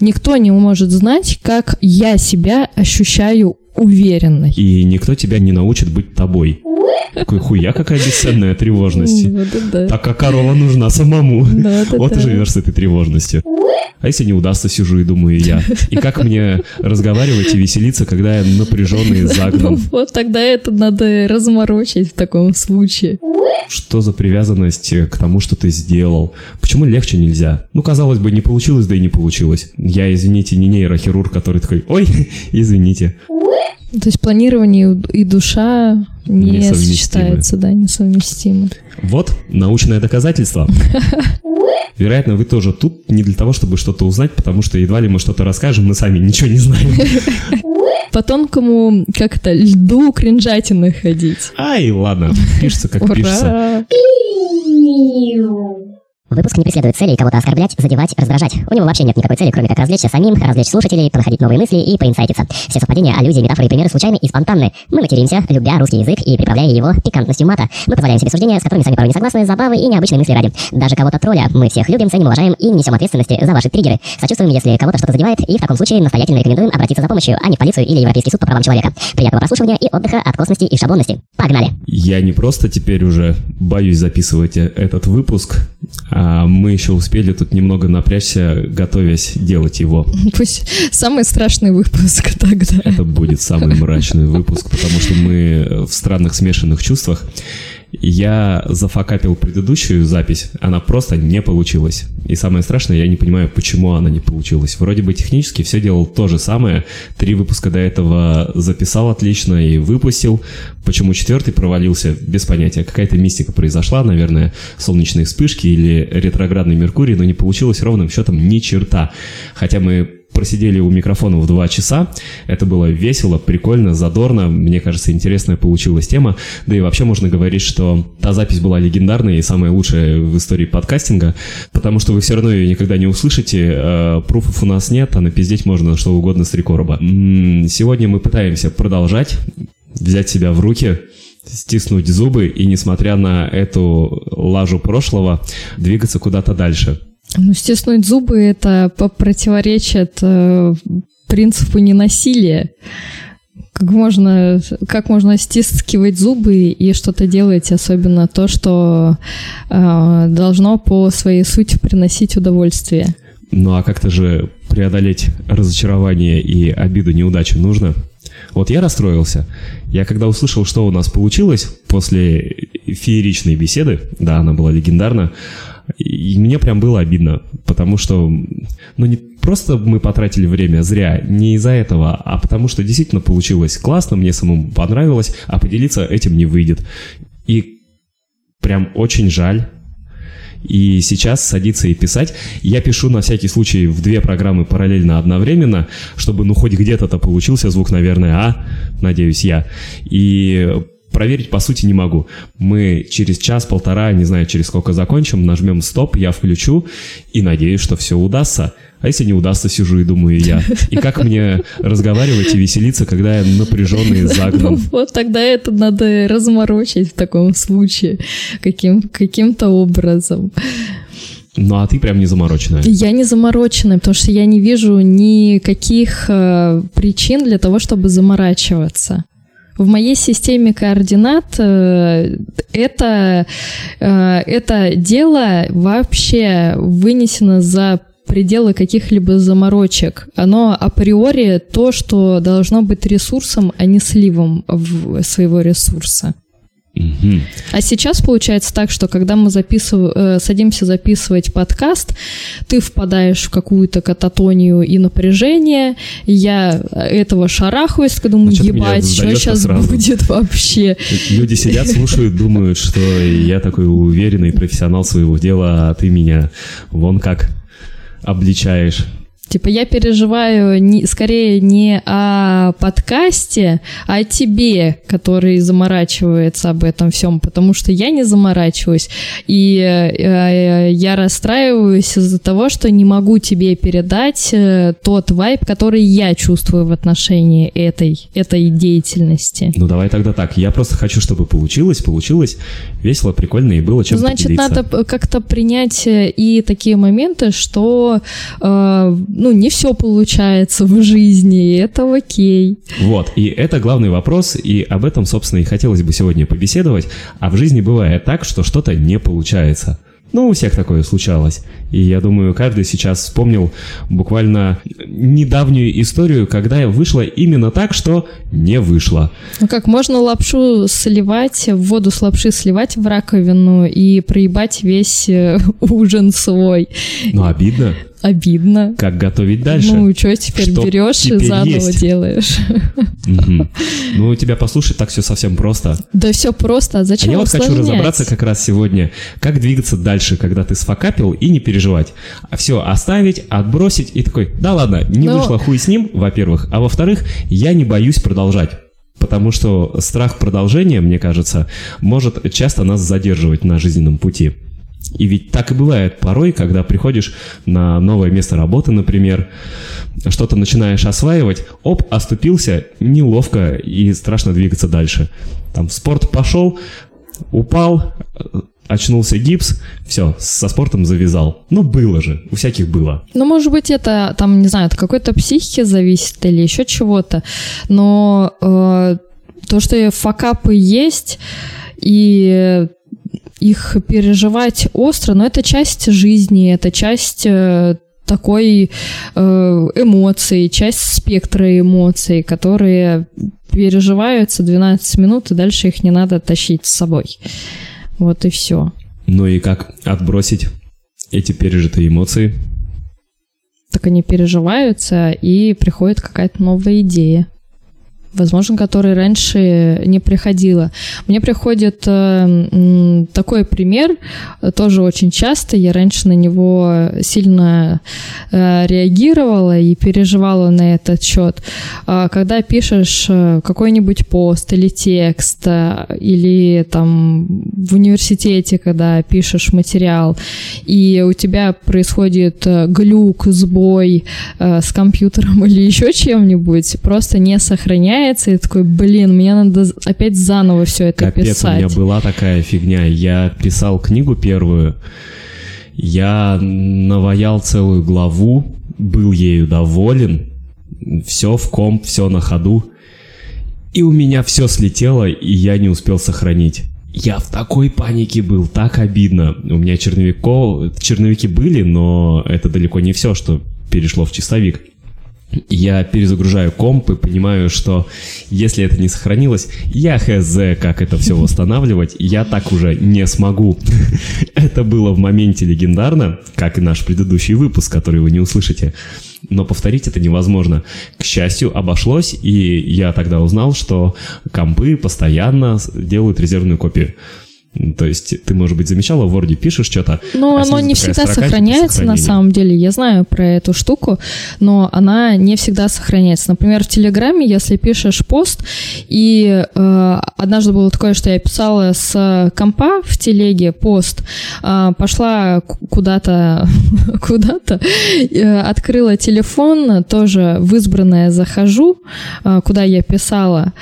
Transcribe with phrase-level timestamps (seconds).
[0.00, 4.52] Никто не может знать, как я себя ощущаю уверенной.
[4.52, 6.62] И никто тебя не научит быть тобой.
[7.14, 9.26] Какой хуя, какая бесценная тревожность.
[9.26, 9.88] Вот да.
[9.88, 11.46] Так как корова нужна самому.
[11.46, 13.42] Да, да, Вот и живешь с этой тревожностью.
[14.00, 15.62] А если не удастся, сижу и думаю я.
[15.88, 19.76] И как мне разговаривать и веселиться, когда я напряженный и загнан?
[19.90, 23.18] Вот тогда это надо разморочить в таком случае.
[23.68, 26.34] Что за привязанность к тому, что ты сделал?
[26.60, 27.66] Почему легче нельзя?
[27.72, 29.72] Ну, казалось бы, не получилось, да и не получилось.
[29.76, 32.06] Я, извините, не нейрохирург, который такой, ой,
[32.52, 33.16] извините.
[34.00, 38.68] То есть планирование и душа не сочетаются, да, несовместимы.
[39.02, 40.68] Вот научное доказательство.
[41.98, 45.18] Вероятно, вы тоже тут не для того, чтобы что-то узнать, потому что едва ли мы
[45.18, 46.90] что-то расскажем, мы сами ничего не знаем.
[48.12, 51.52] По тонкому, как это, льду кринжатины ходить.
[51.56, 53.86] Ай, ладно, пишется как пишется.
[56.28, 58.52] Выпуск не преследует целей кого-то оскорблять, задевать, раздражать.
[58.68, 61.76] У него вообще нет никакой цели, кроме как развлечься самим, развлечь слушателей, понаходить новые мысли
[61.76, 62.44] и поинсайтиться.
[62.50, 64.72] Все совпадения, аллюзии, метафоры и примеры случайны и спонтанны.
[64.90, 67.68] Мы материмся, любя русский язык и приправляя его пикантностью мата.
[67.86, 70.52] Мы позволяем себе суждения, с которыми сами порой не согласны, забавы и необычные мысли ради.
[70.72, 73.98] Даже кого-то тролля мы всех любим, ценим, уважаем и не несем ответственности за ваши триггеры.
[74.20, 77.48] Сочувствуем, если кого-то что-то задевает, и в таком случае настоятельно рекомендуем обратиться за помощью, а
[77.48, 78.92] не в полицию или Европейский суд по правам человека.
[79.14, 81.20] Приятного прослушивания и отдыха от косности и шаблонности.
[81.36, 81.70] Погнали!
[81.86, 85.68] Я не просто теперь уже боюсь записывать этот выпуск,
[86.16, 90.06] мы еще успели тут немного напрячься, готовясь делать его.
[90.36, 92.80] Пусть самый страшный выпуск тогда.
[92.84, 97.24] Это будет самый мрачный выпуск, потому что мы в странных смешанных чувствах.
[98.00, 102.04] Я зафакапил предыдущую запись, она просто не получилась.
[102.26, 104.78] И самое страшное, я не понимаю, почему она не получилась.
[104.80, 106.84] Вроде бы технически все делал то же самое.
[107.16, 110.42] Три выпуска до этого записал отлично и выпустил.
[110.84, 112.84] Почему четвертый провалился, без понятия.
[112.84, 118.58] Какая-то мистика произошла, наверное, солнечные вспышки или ретроградный Меркурий, но не получилось ровным счетом ни
[118.58, 119.12] черта.
[119.54, 122.08] Хотя мы просидели у микрофонов два часа.
[122.46, 124.48] Это было весело, прикольно, задорно.
[124.48, 126.36] Мне кажется, интересная получилась тема.
[126.66, 130.66] Да и вообще можно говорить, что та запись была легендарной и самая лучшая в истории
[130.66, 131.34] подкастинга,
[131.72, 133.72] потому что вы все равно ее никогда не услышите.
[133.74, 136.98] Э, Пруфов у нас нет, а напиздеть можно что угодно с рекорба.
[137.00, 139.38] Сегодня мы пытаемся продолжать,
[139.94, 140.98] взять себя в руки,
[141.46, 145.40] стиснуть зубы и, несмотря на эту лажу прошлого,
[145.78, 147.00] двигаться куда-то дальше.
[147.36, 150.74] Ну, стиснуть зубы это противоречит э,
[151.26, 152.70] принципу ненасилия.
[153.72, 159.18] Как можно, как можно стискивать зубы и что-то делать, особенно то, что
[159.68, 163.14] э, должно по своей сути приносить удовольствие.
[163.50, 167.94] Ну а как-то же преодолеть разочарование и обиду неудачи нужно.
[168.52, 169.46] Вот я расстроился.
[169.88, 175.32] Я когда услышал, что у нас получилось после фееричной беседы, да, она была легендарна,
[175.96, 181.54] и мне прям было обидно, потому что, ну не просто мы потратили время зря, не
[181.54, 186.46] из-за этого, а потому что действительно получилось классно, мне самому понравилось, а поделиться этим не
[186.46, 186.84] выйдет.
[187.46, 187.78] И
[188.60, 189.68] прям очень жаль,
[190.64, 192.34] и сейчас садиться и писать.
[192.62, 195.86] Я пишу на всякий случай в две программы параллельно одновременно,
[196.16, 198.66] чтобы ну хоть где-то-то получился звук, наверное, а,
[199.00, 199.66] надеюсь я.
[200.04, 200.82] И
[201.16, 202.26] проверить по сути не могу.
[202.58, 206.84] Мы через час-полтора, не знаю через сколько закончим, нажмем стоп, я включу
[207.32, 208.74] и надеюсь, что все удастся.
[209.00, 210.62] А если не удастся, сижу и думаю я.
[210.90, 214.76] И как мне разговаривать и веселиться, когда я напряженный и загнан.
[214.92, 218.18] Вот тогда это надо разморочить в таком случае
[218.60, 220.50] каким, каким-то образом.
[221.56, 222.82] Ну а ты прям не замороченная.
[222.84, 229.24] Я не замороченная, потому что я не вижу никаких э, причин для того, чтобы заморачиваться.
[229.78, 232.36] В моей системе координат э,
[232.72, 233.46] это,
[234.00, 240.28] э, это дело вообще вынесено за пределы каких-либо заморочек.
[240.34, 244.64] Оно априори то, что должно быть ресурсом, а не сливом
[245.22, 246.34] своего ресурса.
[247.72, 250.12] А сейчас получается так, что когда мы записыв...
[250.14, 252.14] э, садимся записывать подкаст,
[252.68, 259.34] ты впадаешь в какую-то кататонию и напряжение, я этого шарахаюсь, такая думаю, Ну, ебать, что
[259.34, 259.88] сейчас сразу.
[259.88, 260.96] будет вообще?
[261.30, 266.50] Люди сидят, слушают, думают, что я такой уверенный профессионал своего дела, а ты меня
[266.90, 267.50] вон как
[268.22, 269.04] обличаешь.
[269.48, 277.12] Типа я переживаю не, скорее не о подкасте, а о тебе, который заморачивается об этом
[277.12, 279.08] всем, потому что я не заморачиваюсь.
[279.46, 286.02] И э, я расстраиваюсь из-за того, что не могу тебе передать э, тот вайб, который
[286.02, 289.72] я чувствую в отношении этой, этой деятельности.
[289.76, 290.56] Ну давай тогда так.
[290.56, 292.56] Я просто хочу, чтобы получилось, получилось
[293.00, 294.68] весело, прикольно и было чем Значит, поделиться.
[294.74, 298.20] надо как-то принять э, и такие моменты, что
[298.60, 302.78] э, ну, не все получается в жизни, и это окей.
[303.00, 307.06] Вот, и это главный вопрос, и об этом, собственно, и хотелось бы сегодня побеседовать.
[307.38, 309.98] А в жизни бывает так, что что-то не получается.
[310.32, 311.62] Ну, у всех такое случалось.
[311.92, 313.70] И я думаю, каждый сейчас вспомнил
[314.10, 319.30] буквально недавнюю историю, когда вышло именно так, что не вышло.
[319.60, 325.28] Ну как, можно лапшу сливать, в воду с лапши сливать в раковину и проебать весь
[325.28, 326.88] э, ужин свой.
[327.32, 327.94] Ну, обидно.
[328.26, 328.96] Обидно.
[328.98, 329.94] Как готовить дальше?
[329.94, 332.00] Ну, что теперь Что берешь и теперь заново есть?
[332.00, 332.56] делаешь?
[333.24, 333.70] Мгм.
[334.16, 335.96] Ну, у тебя послушать так все совсем просто.
[336.12, 339.96] Да все просто, а А зачем я вот хочу разобраться как раз сегодня, как двигаться
[339.96, 342.14] дальше, когда ты сфакапил и не переживать.
[342.50, 346.66] А все оставить, отбросить и такой, да ладно, не Но- вышло хуй с ним, во-первых.
[346.72, 348.70] А во-вторых, я не боюсь продолжать.
[349.20, 351.68] Потому что страх продолжения, мне кажется,
[352.00, 354.54] может часто нас задерживать на жизненном пути.
[355.18, 359.48] И ведь так и бывает порой, когда приходишь на новое место работы, например,
[360.28, 365.30] что-то начинаешь осваивать, оп, оступился, неловко и страшно двигаться дальше.
[365.72, 366.78] Там в спорт пошел,
[367.52, 368.14] упал,
[368.88, 371.64] очнулся гипс, все, со спортом завязал.
[371.70, 373.24] Ну, было же, у всяких было.
[373.34, 377.42] Ну, может быть, это, там, не знаю, от какой-то психики зависит или еще чего-то,
[377.88, 379.16] но э,
[379.68, 381.38] то, что факапы есть,
[382.00, 382.86] и
[383.60, 388.90] их переживать остро, но это часть жизни, это часть э, такой
[389.34, 393.26] э, эмоций, часть спектра эмоций, которые
[393.70, 397.38] переживаются 12 минут, и дальше их не надо тащить с собой.
[398.18, 398.92] Вот и все.
[399.26, 400.68] Ну и как отбросить
[401.30, 402.54] эти пережитые эмоции?
[403.96, 407.48] так они переживаются, и приходит какая-то новая идея.
[408.36, 410.90] Возможно, которой раньше не приходила.
[411.26, 414.16] Мне приходит э, такой пример,
[414.62, 415.76] э, тоже очень часто.
[415.76, 418.00] Я раньше на него сильно
[418.52, 421.62] э, реагировала и переживала на этот счет.
[422.06, 429.72] А, Когда пишешь э, какой-нибудь пост или текст, э, или там в университете, когда пишешь
[429.72, 430.36] материал,
[430.84, 434.24] и у тебя происходит э, глюк, сбой
[434.58, 437.58] э, с компьютером или еще чем-нибудь, просто не
[438.26, 441.82] сохраняется, и такой, блин, мне надо опять заново все это Капец, писать.
[441.82, 443.04] у меня была такая фигня.
[443.04, 444.96] Я писал книгу первую,
[445.94, 450.52] я наваял целую главу, был ею доволен,
[451.26, 452.84] все в комп, все на ходу.
[453.92, 456.84] И у меня все слетело, и я не успел сохранить.
[457.14, 459.56] Я в такой панике был, так обидно.
[459.64, 464.82] У меня черновиков, черновики были, но это далеко не все, что перешло в чистовик.
[465.68, 468.06] Я перезагружаю комп и понимаю, что
[468.50, 473.78] если это не сохранилось, я хз, как это все восстанавливать, я так уже не смогу.
[474.54, 478.92] Это было в моменте легендарно, как и наш предыдущий выпуск, который вы не услышите.
[479.48, 480.82] Но повторить это невозможно.
[481.18, 484.16] К счастью, обошлось, и я тогда узнал, что
[484.50, 487.14] компы постоянно делают резервную копию.
[487.96, 491.26] То есть ты, может быть, замечала, в Word пишешь что-то, Но а оно не всегда
[491.26, 492.74] сохраняется на самом деле.
[492.74, 494.18] Я знаю про эту штуку,
[494.60, 496.50] но она не всегда сохраняется.
[496.50, 498.64] Например, в Телеграме, если пишешь пост,
[499.08, 504.22] и э, однажды было такое, что я писала с компа в телеге пост,
[504.62, 506.68] э, пошла куда-то,
[507.20, 507.80] куда-то,
[508.30, 511.98] э, открыла телефон, тоже в избранное захожу,
[512.44, 513.72] э, куда я писала,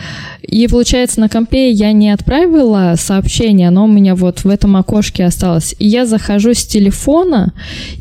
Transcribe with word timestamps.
и 0.43 0.69
получается 0.69 1.21
на 1.21 1.29
компе 1.29 1.71
я 1.71 1.93
не 1.93 2.11
отправила 2.11 2.95
сообщение, 2.97 3.71
у 3.85 3.89
меня 3.89 4.15
вот 4.15 4.45
в 4.45 4.49
этом 4.49 4.77
окошке 4.77 5.25
осталось. 5.25 5.75
И 5.79 5.87
я 5.87 6.07
захожу 6.07 6.55
с 6.55 6.65
телефона, 6.65 7.53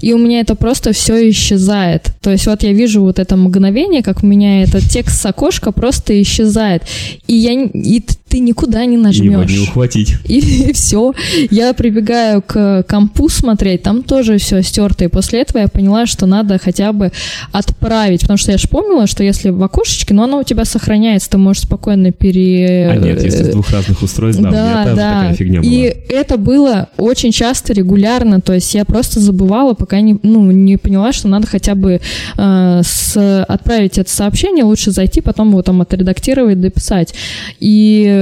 и 0.02 0.14
у 0.14 0.18
меня 0.18 0.40
это 0.40 0.56
просто 0.56 0.92
все 0.94 1.30
исчезает. 1.30 2.12
То 2.22 2.32
есть 2.32 2.48
вот 2.48 2.64
я 2.64 2.74
вижу 2.74 3.02
вот 3.02 3.20
это 3.20 3.36
мгновение, 3.36 4.04
как 4.04 4.24
у 4.24 4.28
меня 4.28 4.64
этот 4.64 4.84
текст 4.84 5.22
с 5.22 5.26
окошка 5.26 5.72
просто 5.72 6.22
исчезает. 6.22 6.84
И 7.28 7.34
я 7.34 7.54
и 7.54 8.02
ты 8.34 8.40
никуда 8.40 8.84
не 8.86 8.96
Его 8.96 9.04
нажмешь. 9.04 9.52
не 9.52 9.60
ухватить. 9.60 10.16
И 10.26 10.72
все. 10.74 11.14
Я 11.52 11.72
прибегаю 11.76 12.42
к 12.42 12.84
компу 12.90 13.30
смотреть, 13.30 13.84
там 13.84 14.02
тоже 14.02 14.40
все 14.40 14.64
стерто. 14.64 15.06
И 15.06 15.08
после 15.08 15.42
этого 15.42 15.60
я 15.60 15.68
поняла, 15.68 16.08
что 16.08 16.26
надо 16.26 16.58
хотя 16.58 16.94
бы 16.94 17.12
отправить. 17.52 18.22
Потому 18.22 18.38
что 18.38 18.52
я 18.52 18.58
же 18.58 18.68
помнила, 18.68 19.06
что 19.06 19.24
если 19.24 19.52
в 19.52 19.62
окошечке, 19.62 20.16
но 20.16 20.24
оно 20.24 20.40
у 20.40 20.44
тебя 20.44 20.66
сохраняется, 20.66 21.30
ты 21.30 21.38
можешь 21.38 21.62
спокойно 21.62 22.12
пере... 22.12 22.90
А 22.90 22.96
нет, 22.96 23.24
если 23.24 23.44
с 23.44 23.50
двух 23.50 23.70
разных 23.70 24.02
устройств, 24.02 24.42
да, 24.42 24.50
у 24.50 24.52
меня 24.52 24.84
тоже 24.84 24.96
такая 24.96 25.34
фигня 25.36 25.62
была. 25.62 25.72
И 25.72 25.96
это 26.10 26.38
было 26.38 26.90
очень 26.98 27.32
часто, 27.32 27.74
регулярно. 27.74 28.42
То 28.42 28.54
есть 28.54 28.74
я 28.74 28.84
просто 28.84 29.20
забывала, 29.20 29.76
пока 29.76 30.02
не, 30.02 30.18
ну, 30.24 30.50
не 30.50 30.78
поняла, 30.78 31.14
что 31.14 31.28
надо 31.28 31.46
хотя 31.46 31.76
бы 31.76 32.02
э, 32.38 32.82
с, 32.84 33.44
отправить 33.48 34.00
это 34.00 34.10
сообщение, 34.10 34.64
лучше 34.64 34.90
зайти, 34.90 35.22
потом 35.22 35.50
его 35.50 35.62
там 35.62 35.82
отредактировать, 35.82 36.60
дописать. 36.60 37.14
И 37.60 38.22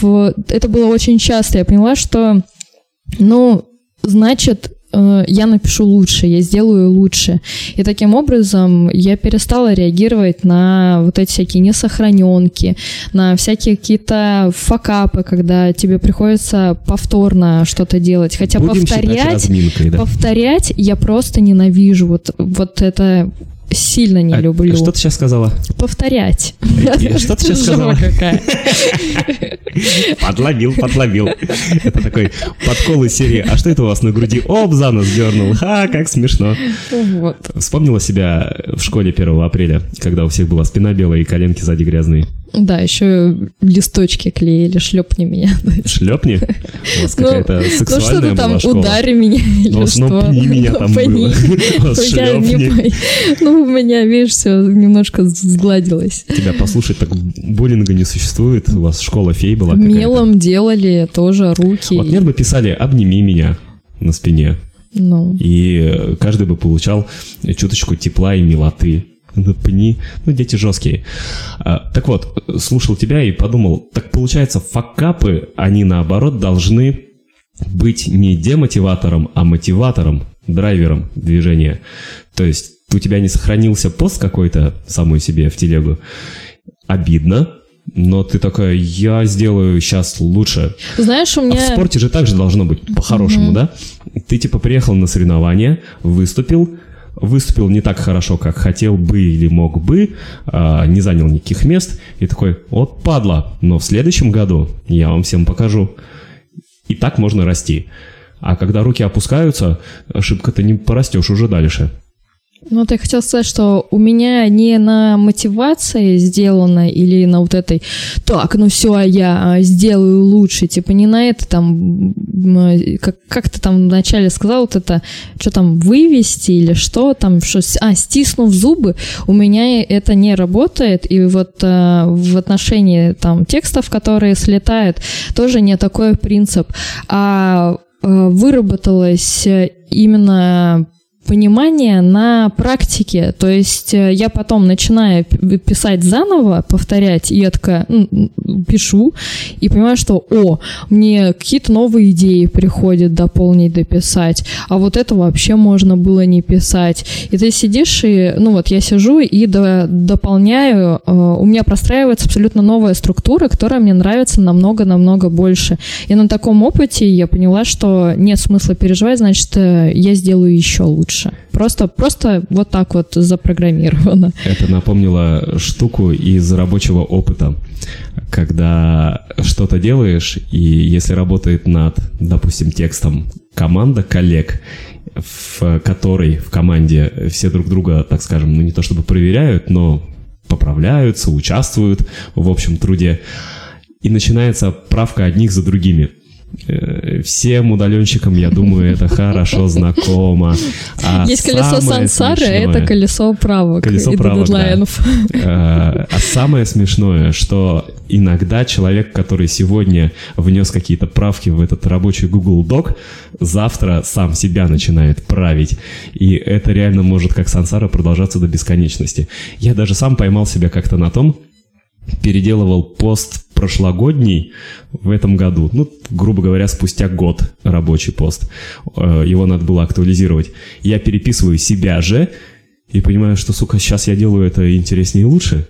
в- 0.00 0.34
это 0.48 0.68
было 0.68 0.86
очень 0.86 1.18
часто. 1.18 1.58
Я 1.58 1.64
поняла, 1.64 1.96
что, 1.96 2.42
ну, 3.18 3.64
значит, 4.02 4.70
э, 4.92 5.24
я 5.28 5.46
напишу 5.46 5.84
лучше, 5.84 6.26
я 6.26 6.40
сделаю 6.40 6.90
лучше. 6.90 7.40
И 7.76 7.82
таким 7.82 8.14
образом 8.14 8.88
я 8.92 9.16
перестала 9.16 9.74
реагировать 9.74 10.44
на 10.44 11.02
вот 11.04 11.18
эти 11.18 11.30
всякие 11.30 11.60
несохраненки, 11.62 12.76
на 13.12 13.36
всякие 13.36 13.76
какие-то 13.76 14.50
факапы, 14.56 15.22
когда 15.22 15.72
тебе 15.72 15.98
приходится 15.98 16.76
повторно 16.86 17.64
что-то 17.66 18.00
делать. 18.00 18.36
Хотя 18.36 18.60
Будем 18.60 18.82
повторять, 18.82 19.32
разминкой, 19.34 19.90
да. 19.90 19.98
повторять 19.98 20.72
я 20.76 20.96
просто 20.96 21.40
ненавижу. 21.40 22.06
Вот, 22.06 22.30
вот 22.38 22.80
это 22.82 23.30
сильно 23.70 24.22
не 24.22 24.34
А, 24.34 24.40
люблю. 24.40 24.76
Что 24.76 24.92
ты 24.92 24.98
сейчас 24.98 25.14
сказала? 25.14 25.52
Повторять. 25.76 26.54
И 27.00 27.18
что 27.18 27.36
ты 27.36 27.44
сейчас 27.44 27.62
сказала? 27.62 27.94
какая. 27.94 28.40
Подловил, 30.20 30.74
подловил. 30.74 31.28
Это 31.28 32.02
такой 32.02 32.30
подкол 32.64 33.04
из 33.04 33.14
серии. 33.14 33.44
А 33.48 33.56
что 33.56 33.70
это 33.70 33.82
у 33.82 33.86
вас 33.86 34.02
на 34.02 34.10
груди? 34.10 34.42
Оп, 34.46 34.72
за 34.72 34.90
нос 34.90 35.06
дернул. 35.08 35.54
Ха, 35.54 35.88
как 35.88 36.08
смешно. 36.08 36.56
Вот. 36.90 37.50
Вспомнила 37.56 38.00
себя 38.00 38.56
в 38.66 38.80
школе 38.80 39.12
1 39.16 39.40
апреля, 39.42 39.82
когда 40.00 40.24
у 40.24 40.28
всех 40.28 40.48
была 40.48 40.64
спина 40.64 40.92
белая 40.92 41.20
и 41.20 41.24
коленки 41.24 41.62
сзади 41.62 41.84
грязные. 41.84 42.26
Да, 42.52 42.78
еще 42.78 43.36
листочки 43.60 44.30
клеили, 44.30 44.78
шлепни 44.78 45.24
меня. 45.24 45.50
Шлепни? 45.84 46.40
У 46.98 47.02
вас 47.02 47.14
какая-то 47.14 47.60
Ну, 47.62 47.70
сексуальная 47.78 48.08
что-то 48.10 48.36
там, 48.36 48.50
была 48.50 48.60
школа. 48.60 48.78
удари 48.80 49.12
меня 49.12 49.38
или 49.64 49.72
Ну, 49.72 49.86
что. 49.86 50.08
ну, 50.08 50.22
пни 50.30 50.46
меня 50.46 50.72
там 50.74 50.92
было. 50.92 51.04
Шлепни. 51.94 52.92
Ну, 53.40 53.62
у 53.62 53.66
меня, 53.66 54.04
видишь, 54.04 54.30
все 54.32 54.60
немножко 54.62 55.24
сгладилось. 55.24 56.24
Тебя 56.28 56.52
послушать, 56.52 56.98
так 56.98 57.10
буллинга 57.14 57.92
не 57.92 58.04
существует. 58.04 58.68
У 58.70 58.80
вас 58.80 59.00
школа 59.00 59.32
фей 59.34 59.54
была. 59.54 59.74
Мелом 59.74 60.38
делали 60.38 61.08
тоже 61.12 61.54
руки. 61.54 61.96
Вот 61.96 62.08
нет 62.08 62.24
бы 62.24 62.32
писали 62.32 62.70
«обними 62.70 63.20
меня» 63.22 63.58
на 64.00 64.12
спине. 64.12 64.56
Ну, 64.94 65.36
И 65.38 66.16
каждый 66.18 66.46
бы 66.46 66.56
получал 66.56 67.06
чуточку 67.56 67.94
тепла 67.94 68.34
и 68.34 68.40
милоты. 68.40 69.04
Пни. 69.34 69.98
Ну, 70.24 70.32
дети 70.32 70.56
жесткие. 70.56 71.04
А, 71.58 71.90
так 71.92 72.08
вот, 72.08 72.44
слушал 72.58 72.96
тебя 72.96 73.22
и 73.22 73.32
подумал, 73.32 73.88
так 73.92 74.10
получается, 74.10 74.60
факапы, 74.60 75.50
они 75.56 75.84
наоборот 75.84 76.40
должны 76.40 77.04
быть 77.66 78.06
не 78.06 78.36
демотиватором, 78.36 79.30
а 79.34 79.44
мотиватором, 79.44 80.24
драйвером 80.46 81.10
движения. 81.14 81.80
То 82.34 82.44
есть 82.44 82.72
у 82.92 82.98
тебя 82.98 83.20
не 83.20 83.28
сохранился 83.28 83.90
пост 83.90 84.20
какой-то 84.20 84.74
самой 84.86 85.20
себе 85.20 85.50
в 85.50 85.56
телегу. 85.56 85.98
Обидно, 86.86 87.50
но 87.94 88.22
ты 88.22 88.38
такая, 88.38 88.74
я 88.74 89.24
сделаю 89.24 89.80
сейчас 89.80 90.20
лучше. 90.20 90.74
знаешь, 90.96 91.36
у 91.36 91.40
А 91.40 91.44
в 91.44 91.46
меня... 91.48 91.66
спорте 91.72 91.98
же 91.98 92.08
также 92.08 92.34
должно 92.36 92.64
быть 92.64 92.80
по-хорошему, 92.94 93.52
да? 93.52 93.70
Ты 94.26 94.38
типа 94.38 94.58
приехал 94.58 94.94
на 94.94 95.06
соревнования, 95.06 95.80
выступил, 96.02 96.76
выступил 97.20 97.68
не 97.68 97.80
так 97.80 97.98
хорошо, 97.98 98.36
как 98.36 98.56
хотел 98.56 98.96
бы 98.96 99.20
или 99.20 99.48
мог 99.48 99.82
бы, 99.82 100.16
а, 100.46 100.86
не 100.86 101.00
занял 101.00 101.26
никаких 101.26 101.64
мест, 101.64 102.00
и 102.18 102.26
такой, 102.26 102.58
вот 102.70 103.02
падла, 103.02 103.58
но 103.60 103.78
в 103.78 103.84
следующем 103.84 104.30
году 104.30 104.68
я 104.86 105.08
вам 105.10 105.22
всем 105.22 105.44
покажу. 105.44 105.96
И 106.88 106.94
так 106.94 107.18
можно 107.18 107.44
расти. 107.44 107.86
А 108.40 108.56
когда 108.56 108.82
руки 108.82 109.02
опускаются, 109.02 109.80
ошибка 110.12 110.52
ты 110.52 110.62
не 110.62 110.74
порастешь 110.74 111.30
уже 111.30 111.48
дальше. 111.48 111.90
Ну, 112.70 112.80
вот 112.80 112.90
я 112.90 112.98
хотела 112.98 113.20
сказать, 113.20 113.46
что 113.46 113.86
у 113.92 113.98
меня 113.98 114.48
не 114.48 114.78
на 114.78 115.16
мотивации 115.16 116.16
сделано 116.18 116.90
или 116.90 117.24
на 117.24 117.40
вот 117.40 117.54
этой 117.54 117.82
«так, 118.24 118.56
ну 118.56 118.68
все, 118.68 118.94
а 118.94 119.04
я 119.04 119.52
а, 119.52 119.60
сделаю 119.62 120.24
лучше», 120.24 120.66
типа 120.66 120.90
не 120.90 121.06
на 121.06 121.28
это 121.28 121.46
там, 121.46 122.12
э, 122.12 122.98
как, 122.98 123.16
как 123.28 123.48
ты 123.48 123.60
там 123.60 123.88
вначале 123.88 124.28
сказал, 124.28 124.62
вот 124.62 124.74
это, 124.74 125.02
что 125.40 125.50
там, 125.50 125.78
вывести 125.78 126.50
или 126.50 126.72
что 126.72 127.14
там, 127.14 127.40
что, 127.40 127.60
а, 127.80 127.94
стиснув 127.94 128.52
зубы, 128.52 128.96
у 129.28 129.32
меня 129.32 129.82
это 129.82 130.16
не 130.16 130.34
работает, 130.34 131.10
и 131.10 131.24
вот 131.24 131.62
э, 131.62 132.04
в 132.06 132.36
отношении 132.36 133.12
там 133.12 133.46
текстов, 133.46 133.88
которые 133.88 134.34
слетают, 134.34 135.00
тоже 135.36 135.60
не 135.60 135.76
такой 135.76 136.16
принцип, 136.16 136.72
а 137.06 137.78
э, 138.02 138.28
выработалось 138.28 139.46
именно 139.90 140.86
понимание 141.28 142.00
на 142.00 142.48
практике. 142.56 143.34
То 143.38 143.48
есть 143.48 143.92
э, 143.92 144.12
я 144.14 144.30
потом 144.30 144.66
начинаю 144.66 145.24
писать 145.24 146.02
заново, 146.02 146.64
повторять, 146.66 147.30
и 147.30 147.38
я 147.38 147.50
такая 147.50 147.86
пишу, 148.66 149.12
и 149.60 149.68
понимаю, 149.68 149.96
что, 149.98 150.24
о, 150.30 150.58
мне 150.88 151.34
какие-то 151.34 151.70
новые 151.70 152.12
идеи 152.12 152.46
приходят 152.46 153.12
дополнить, 153.12 153.74
дописать, 153.74 154.44
а 154.68 154.78
вот 154.78 154.96
это 154.96 155.14
вообще 155.14 155.54
можно 155.56 155.96
было 155.96 156.24
не 156.24 156.40
писать. 156.40 157.04
И 157.30 157.36
ты 157.36 157.50
сидишь, 157.50 158.04
и, 158.04 158.32
ну 158.38 158.52
вот 158.52 158.68
я 158.68 158.80
сижу 158.80 159.20
и 159.20 159.46
до- 159.46 159.86
дополняю, 159.86 161.00
э, 161.06 161.12
у 161.12 161.44
меня 161.44 161.62
простраивается 161.62 162.26
абсолютно 162.26 162.62
новая 162.62 162.94
структура, 162.94 163.48
которая 163.48 163.80
мне 163.80 163.92
нравится 163.92 164.40
намного-намного 164.40 165.28
больше. 165.28 165.76
И 166.08 166.14
на 166.14 166.26
таком 166.26 166.62
опыте 166.62 167.06
я 167.08 167.26
поняла, 167.26 167.64
что 167.66 168.14
нет 168.16 168.38
смысла 168.38 168.74
переживать, 168.74 169.18
значит, 169.18 169.50
э, 169.56 169.92
я 169.94 170.14
сделаю 170.14 170.56
еще 170.56 170.84
лучше. 170.84 171.17
Просто, 171.52 171.88
просто 171.88 172.44
вот 172.50 172.70
так 172.70 172.94
вот 172.94 173.14
запрограммировано. 173.14 174.32
Это 174.44 174.70
напомнило 174.70 175.58
штуку 175.58 176.12
из 176.12 176.52
рабочего 176.52 177.00
опыта, 177.00 177.54
когда 178.30 179.26
что-то 179.42 179.78
делаешь, 179.78 180.38
и 180.50 180.58
если 180.58 181.14
работает 181.14 181.66
над, 181.66 181.98
допустим, 182.20 182.70
текстом 182.70 183.26
команда 183.54 184.02
коллег, 184.02 184.60
в 185.14 185.80
которой 185.80 186.36
в 186.36 186.50
команде 186.50 187.12
все 187.30 187.50
друг 187.50 187.68
друга, 187.68 188.04
так 188.08 188.22
скажем, 188.22 188.54
ну 188.54 188.62
не 188.62 188.72
то 188.72 188.82
чтобы 188.82 189.02
проверяют, 189.02 189.70
но 189.70 190.08
поправляются, 190.46 191.30
участвуют 191.30 192.06
в 192.34 192.48
общем 192.48 192.76
труде, 192.76 193.20
и 194.00 194.10
начинается 194.10 194.70
правка 194.70 195.24
одних 195.24 195.50
за 195.50 195.64
другими. 195.64 196.10
Э, 196.66 197.22
Всем 197.22 197.72
удаленщикам, 197.72 198.34
я 198.36 198.50
думаю, 198.50 198.92
это 198.92 199.06
хорошо 199.08 199.68
знакомо. 199.68 200.56
А 201.04 201.24
Есть 201.26 201.42
колесо 201.42 201.80
сансары, 201.80 202.36
смешное- 202.36 202.68
это 202.70 202.86
колесо 202.86 203.34
правок 203.34 203.84
Колесо 203.84 204.12
и 204.12 204.16
правок, 204.16 204.38
да. 204.40 204.44
дедлайнов. 204.46 205.00
Э, 205.34 206.06
А 206.10 206.18
самое 206.18 206.64
смешное, 206.66 207.32
что 207.32 207.86
иногда 208.08 208.64
человек, 208.64 209.12
который 209.12 209.46
сегодня 209.48 210.10
внес 210.36 210.70
какие-то 210.70 211.06
правки 211.06 211.50
в 211.50 211.60
этот 211.60 211.86
рабочий 211.86 212.26
Google 212.26 212.64
Doc, 212.64 212.96
завтра 213.40 214.02
сам 214.04 214.34
себя 214.34 214.68
начинает 214.68 215.22
править. 215.26 215.78
И 216.14 216.34
это 216.34 216.72
реально 216.72 217.02
может 217.02 217.34
как 217.34 217.48
сансара 217.48 217.88
продолжаться 217.88 218.38
до 218.40 218.48
бесконечности. 218.48 219.28
Я 219.58 219.74
даже 219.74 219.94
сам 219.94 220.16
поймал 220.16 220.46
себя 220.46 220.68
как-то 220.70 220.96
на 220.96 221.10
том, 221.10 221.36
переделывал 222.22 222.82
пост 222.82 223.44
прошлогодний 223.58 224.52
в 224.92 225.10
этом 225.10 225.36
году. 225.36 225.68
Ну, 225.72 225.90
грубо 226.10 226.42
говоря, 226.42 226.68
спустя 226.68 227.08
год 227.08 227.42
рабочий 227.64 228.12
пост. 228.12 228.48
Э, 228.96 229.24
Его 229.26 229.46
надо 229.46 229.64
было 229.64 229.82
актуализировать. 229.82 230.52
Я 230.82 231.00
переписываю 231.00 231.58
себя 231.58 232.00
же 232.00 232.28
и 232.88 233.00
понимаю, 233.00 233.36
что, 233.36 233.52
сука, 233.52 233.78
сейчас 233.80 234.06
я 234.06 234.14
делаю 234.14 234.46
это 234.46 234.76
интереснее 234.76 235.22
и 235.22 235.26
лучше. 235.26 235.66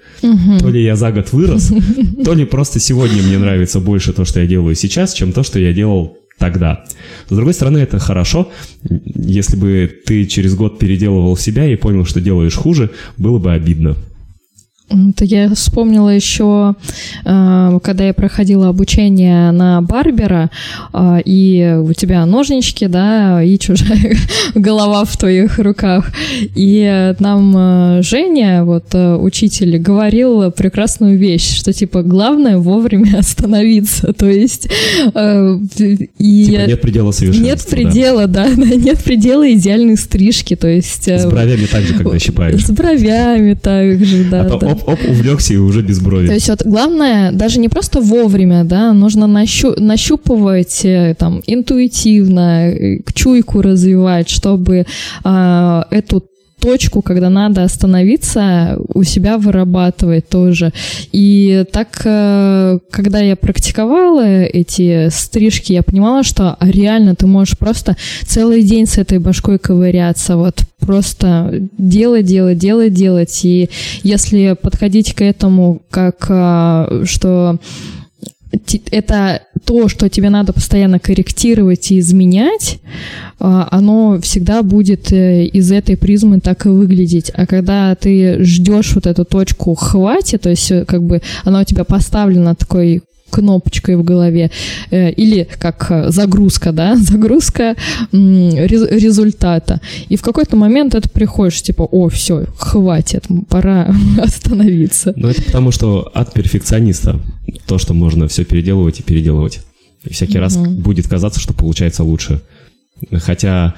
То 0.61 0.69
ли 0.69 0.85
я 0.85 0.97
за 0.97 1.11
год 1.13 1.33
вырос, 1.33 1.73
то 2.25 2.35
ли 2.35 2.45
просто 2.45 2.79
сегодня 2.79 3.23
мне 3.23 3.39
нравится 3.39 3.81
больше 3.81 4.13
то, 4.13 4.27
что 4.27 4.41
я 4.41 4.47
делаю 4.47 4.75
сейчас, 4.75 5.15
чем 5.15 5.33
то, 5.33 5.43
что 5.43 5.59
я 5.59 5.73
делал 5.73 6.19
тогда. 6.39 6.85
С 7.31 7.35
другой 7.35 7.55
стороны, 7.55 7.79
это 7.79 7.99
хорошо. 7.99 8.53
Если 9.15 9.57
бы 9.57 9.91
ты 10.07 10.27
через 10.27 10.55
год 10.55 10.79
переделывал 10.79 11.37
себя 11.39 11.65
и 11.65 11.77
понял, 11.77 12.05
что 12.05 12.21
делаешь 12.21 12.55
хуже, 12.55 12.91
было 13.17 13.39
бы 13.39 13.53
обидно. 13.53 13.97
Это 14.91 15.25
я 15.25 15.55
вспомнила 15.55 16.09
еще, 16.09 16.75
э, 17.25 17.79
когда 17.83 18.05
я 18.07 18.15
проходила 18.15 18.69
обучение 18.69 19.51
на 19.51 19.83
барбера, 19.83 20.51
э, 20.95 21.21
и 21.25 21.77
у 21.79 21.93
тебя 21.93 22.25
ножнички, 22.25 22.87
да, 22.87 23.43
и 23.43 23.59
чужая 23.59 24.17
голова 24.55 25.05
в 25.05 25.17
твоих 25.17 25.59
руках. 25.59 26.11
И 26.55 27.15
нам 27.19 27.55
э, 27.57 28.03
Женя, 28.03 28.65
вот 28.65 28.87
э, 28.95 29.15
учитель, 29.17 29.79
говорил 29.79 30.51
прекрасную 30.53 31.19
вещь, 31.19 31.59
что 31.59 31.73
типа 31.73 32.03
главное 32.03 32.57
вовремя 32.57 33.19
остановиться. 33.19 34.13
То 34.15 34.27
есть 34.27 34.69
э, 35.15 35.59
и 36.19 36.45
Типа 36.47 36.67
нет 36.67 36.81
предела 36.81 37.11
совершенства. 37.13 37.45
нет 37.47 37.67
предела, 37.67 38.27
да, 38.27 38.49
да, 38.57 38.65
нет 38.65 38.99
предела 39.05 39.53
идеальной 39.53 39.97
стрижки. 39.99 40.57
То 40.57 40.69
есть 40.69 41.09
э, 41.09 41.19
С 41.19 41.27
бровями 41.27 41.67
так 41.67 41.83
же, 41.83 41.95
когда 41.95 42.19
щипаешь. 42.19 42.65
с 42.65 42.71
бровями 42.71 43.53
также, 43.53 44.25
да. 44.25 44.43
А 44.43 44.45
то 44.49 44.59
да. 44.59 44.78
Оп-оп, 44.87 44.99
увлекся 45.09 45.55
и 45.55 45.57
уже 45.57 45.83
без 45.83 45.99
То 45.99 46.05
брови. 46.05 46.33
есть 46.33 46.49
вот 46.49 46.63
главное 46.65 47.33
даже 47.33 47.61
не 47.61 47.69
просто 47.69 48.01
вовремя, 48.01 48.65
да, 48.65 48.93
нужно 48.93 49.27
нащу- 49.27 49.79
нащупывать 49.79 50.85
э, 50.85 51.15
там 51.19 51.43
интуитивно, 51.47 52.69
э, 52.71 52.99
чуйку 53.15 53.63
развивать, 53.63 54.29
чтобы 54.29 54.87
а, 55.25 55.87
эту 55.91 56.23
точку, 56.59 57.03
когда 57.03 57.31
надо 57.31 57.63
остановиться, 57.65 58.79
у 58.95 59.03
себя 59.03 59.39
вырабатывать 59.39 60.29
тоже. 60.29 60.73
И 61.13 61.65
так, 61.73 62.01
э, 62.05 62.79
когда 62.91 63.21
я 63.21 63.37
практиковала 63.37 64.25
эти 64.25 65.09
стрижки, 65.11 65.73
я 65.73 65.83
понимала, 65.83 66.23
что 66.23 66.57
реально 66.61 67.15
ты 67.15 67.27
можешь 67.27 67.59
просто 67.59 67.97
целый 68.27 68.63
день 68.63 68.87
с 68.87 68.99
этой 68.99 69.19
башкой 69.19 69.59
ковыряться, 69.59 70.37
вот 70.37 70.63
просто 70.81 71.69
делать, 71.77 72.27
делать, 72.27 72.59
делать, 72.59 72.93
делать. 72.93 73.41
И 73.45 73.69
если 74.03 74.57
подходить 74.61 75.15
к 75.15 75.23
этому 75.23 75.83
как 75.91 76.27
э, 76.29 77.05
что 77.05 77.59
это 78.91 79.43
то, 79.65 79.89
что 79.89 80.09
тебе 80.09 80.31
надо 80.31 80.53
постоянно 80.53 80.99
корректировать 80.99 81.91
и 81.91 81.99
изменять, 81.99 82.79
а, 83.39 83.69
оно 83.71 84.19
всегда 84.21 84.63
будет 84.63 85.13
э, 85.13 85.45
из 85.45 85.71
этой 85.71 85.97
призмы 85.97 86.41
так 86.41 86.65
и 86.67 86.71
выглядеть. 86.71 87.31
А 87.35 87.47
когда 87.47 87.95
ты 87.95 88.43
ждешь 88.43 88.95
вот 88.95 89.07
эту 89.07 89.25
точку 89.25 89.75
хватит, 89.75 90.43
то 90.43 90.51
есть 90.51 90.71
э, 90.71 90.85
как 90.87 91.03
бы 91.03 91.21
она 91.45 91.61
у 91.61 91.65
тебя 91.65 91.85
поставлена 91.85 92.55
такой 92.55 93.03
кнопочкой 93.31 93.97
в 93.97 94.05
голове, 94.05 94.51
э, 94.91 95.11
или 95.13 95.49
как 95.59 96.07
загрузка, 96.09 96.73
да, 96.73 96.97
загрузка 97.01 97.77
результата. 98.13 99.81
И 100.09 100.17
в 100.17 100.23
какой-то 100.23 100.57
момент 100.57 100.95
это 100.95 101.09
приходишь, 101.09 101.63
типа, 101.63 101.83
о, 101.83 102.09
все, 102.09 102.47
хватит, 102.57 103.25
пора 103.49 103.95
остановиться. 104.23 105.13
Ну, 105.17 105.29
это 105.29 105.43
потому, 105.43 105.71
что 105.71 106.11
от 106.15 106.33
перфекциониста 106.33 107.21
то, 107.67 107.79
что 107.79 107.95
можно 107.95 108.29
все 108.29 108.45
переделывать 108.45 109.01
и 109.01 109.03
переделывать. 109.03 109.61
И 110.05 110.13
всякий 110.13 110.39
mm-hmm. 110.39 110.41
раз 110.41 110.57
будет 110.57 111.09
казаться, 111.09 111.41
что 111.41 111.55
получается 111.55 112.05
лучше. 112.05 112.41
Хотя 113.13 113.75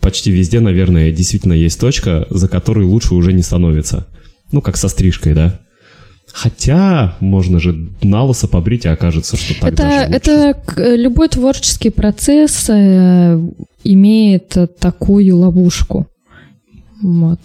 почти 0.00 0.30
везде, 0.30 0.60
наверное, 0.60 1.12
действительно 1.12 1.52
есть 1.52 1.80
точка, 1.80 2.26
за 2.30 2.48
которой 2.48 2.84
лучше 2.84 3.14
уже 3.14 3.32
не 3.32 3.42
становится. 3.42 4.06
Ну, 4.52 4.60
как 4.60 4.76
со 4.76 4.88
стрижкой, 4.88 5.34
да? 5.34 5.60
Хотя 6.32 7.16
можно 7.20 7.58
же 7.58 7.88
на 8.02 8.24
лысо 8.24 8.46
побрить, 8.48 8.84
и 8.84 8.88
окажется, 8.88 9.36
что 9.36 9.60
так 9.60 9.72
это, 9.72 9.82
даже 9.82 10.14
Это 10.14 10.96
любой 10.96 11.28
творческий 11.28 11.90
процесс 11.90 12.66
э, 12.68 13.40
имеет 13.84 14.56
такую 14.78 15.36
ловушку. 15.36 16.06
Вот. 17.02 17.40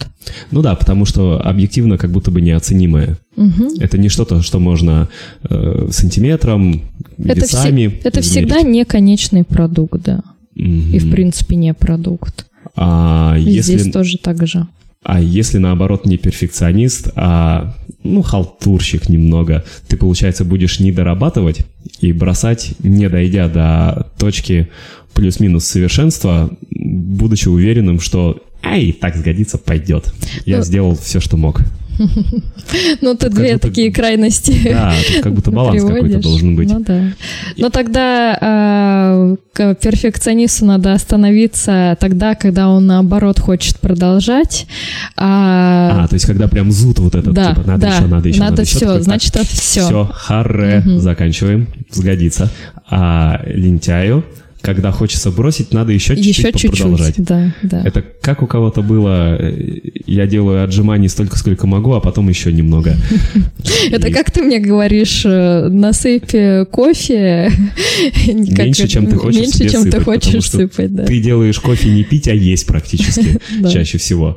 Ну 0.50 0.62
да, 0.62 0.74
потому 0.74 1.04
что 1.06 1.40
объективно 1.40 1.96
как 1.98 2.10
будто 2.10 2.30
бы 2.30 2.40
неоценимое. 2.40 3.16
Угу. 3.36 3.76
Это 3.80 3.96
не 3.96 4.08
что-то, 4.08 4.42
что 4.42 4.58
можно 4.58 5.08
э, 5.48 5.88
сантиметром, 5.90 6.82
это 7.18 7.40
весами 7.40 7.86
вс- 7.86 8.00
Это 8.04 8.20
всегда 8.20 8.62
не 8.62 8.84
конечный 8.84 9.44
продукт, 9.44 10.02
да. 10.02 10.22
Угу. 10.54 10.64
И 10.64 10.98
в 10.98 11.10
принципе 11.10 11.56
не 11.56 11.72
продукт. 11.74 12.46
А 12.74 13.36
И 13.38 13.42
если... 13.42 13.78
Здесь 13.78 13.92
тоже 13.92 14.18
так 14.18 14.46
же. 14.46 14.66
А 15.02 15.20
если 15.20 15.58
наоборот 15.58 16.04
не 16.06 16.16
перфекционист, 16.16 17.10
а 17.14 17.76
ну 18.02 18.22
халтурщик 18.22 19.08
немного, 19.08 19.64
ты 19.88 19.96
получается 19.96 20.44
будешь 20.44 20.80
не 20.80 20.92
дорабатывать 20.92 21.60
и 22.00 22.12
бросать, 22.12 22.74
не 22.80 23.08
дойдя 23.08 23.48
до 23.48 24.10
точки 24.18 24.68
плюс-минус 25.14 25.64
совершенства, 25.64 26.50
будучи 26.70 27.48
уверенным, 27.48 28.00
что 28.00 28.42
ай, 28.62 28.92
так 28.92 29.16
сгодится, 29.16 29.58
пойдет. 29.58 30.12
Я 30.44 30.58
ну, 30.58 30.64
сделал 30.64 30.96
все, 30.96 31.20
что 31.20 31.36
мог. 31.36 31.62
Ну, 33.00 33.14
ты 33.14 33.28
две 33.30 33.58
такие 33.58 33.92
крайности 33.92 34.60
Да, 34.64 34.94
тут 35.06 35.22
как 35.22 35.34
будто 35.34 35.50
баланс 35.50 35.82
какой-то 35.82 36.20
должен 36.20 36.56
быть. 36.56 36.70
Ну 36.70 36.80
да. 36.80 37.12
Но 37.56 37.70
тогда 37.70 38.38
а, 38.40 39.36
к 39.52 39.74
перфекционисту 39.76 40.66
надо 40.66 40.92
остановиться 40.92 41.96
тогда, 42.00 42.34
когда 42.34 42.68
он, 42.68 42.86
наоборот, 42.86 43.38
хочет 43.38 43.78
продолжать. 43.78 44.66
А, 45.16 46.04
а 46.04 46.08
то 46.08 46.14
есть 46.14 46.26
когда 46.26 46.48
прям 46.48 46.70
зуд 46.72 46.98
вот 46.98 47.14
этот, 47.14 47.34
да, 47.34 47.54
типа, 47.54 47.66
надо 47.66 47.80
да, 47.80 47.96
еще, 47.96 48.06
надо 48.06 48.28
еще, 48.28 48.40
надо, 48.40 48.50
надо 48.50 48.64
все, 48.64 49.00
значит, 49.00 49.36
все. 49.36 49.84
Все, 49.84 50.10
харе, 50.12 50.82
заканчиваем, 50.98 51.68
сгодится. 51.90 52.50
А 52.88 53.40
лентяю 53.46 54.24
когда 54.66 54.90
хочется 54.90 55.30
бросить, 55.30 55.72
надо 55.72 55.92
еще 55.92 56.16
чуть-чуть 56.16 56.56
еще 56.56 56.68
продолжать. 56.70 57.14
Да, 57.18 57.54
да. 57.62 57.82
Это 57.84 58.02
как 58.02 58.42
у 58.42 58.48
кого-то 58.48 58.82
было, 58.82 59.36
э, 59.38 59.78
я 60.06 60.26
делаю 60.26 60.64
отжиманий 60.64 61.08
столько, 61.08 61.38
сколько 61.38 61.68
могу, 61.68 61.92
а 61.92 62.00
потом 62.00 62.28
еще 62.28 62.52
немного. 62.52 62.96
Это 63.92 64.10
как 64.10 64.32
ты 64.32 64.42
мне 64.42 64.58
говоришь, 64.58 65.22
э, 65.24 65.68
насыпь 65.68 66.66
кофе... 66.72 67.52
Меньше, 68.26 68.88
чем 68.88 69.06
ты 69.06 69.14
хочешь 69.14 69.40
Меньше, 69.40 69.68
чем 69.68 69.88
ты 69.88 70.00
хочешь 70.00 70.50
сыпать, 70.50 70.92
да. 70.92 71.04
Ты 71.04 71.20
делаешь 71.20 71.60
кофе 71.60 71.88
не 71.88 72.02
пить, 72.02 72.26
а 72.26 72.34
есть 72.34 72.66
практически 72.66 73.38
чаще 73.72 73.98
всего. 73.98 74.36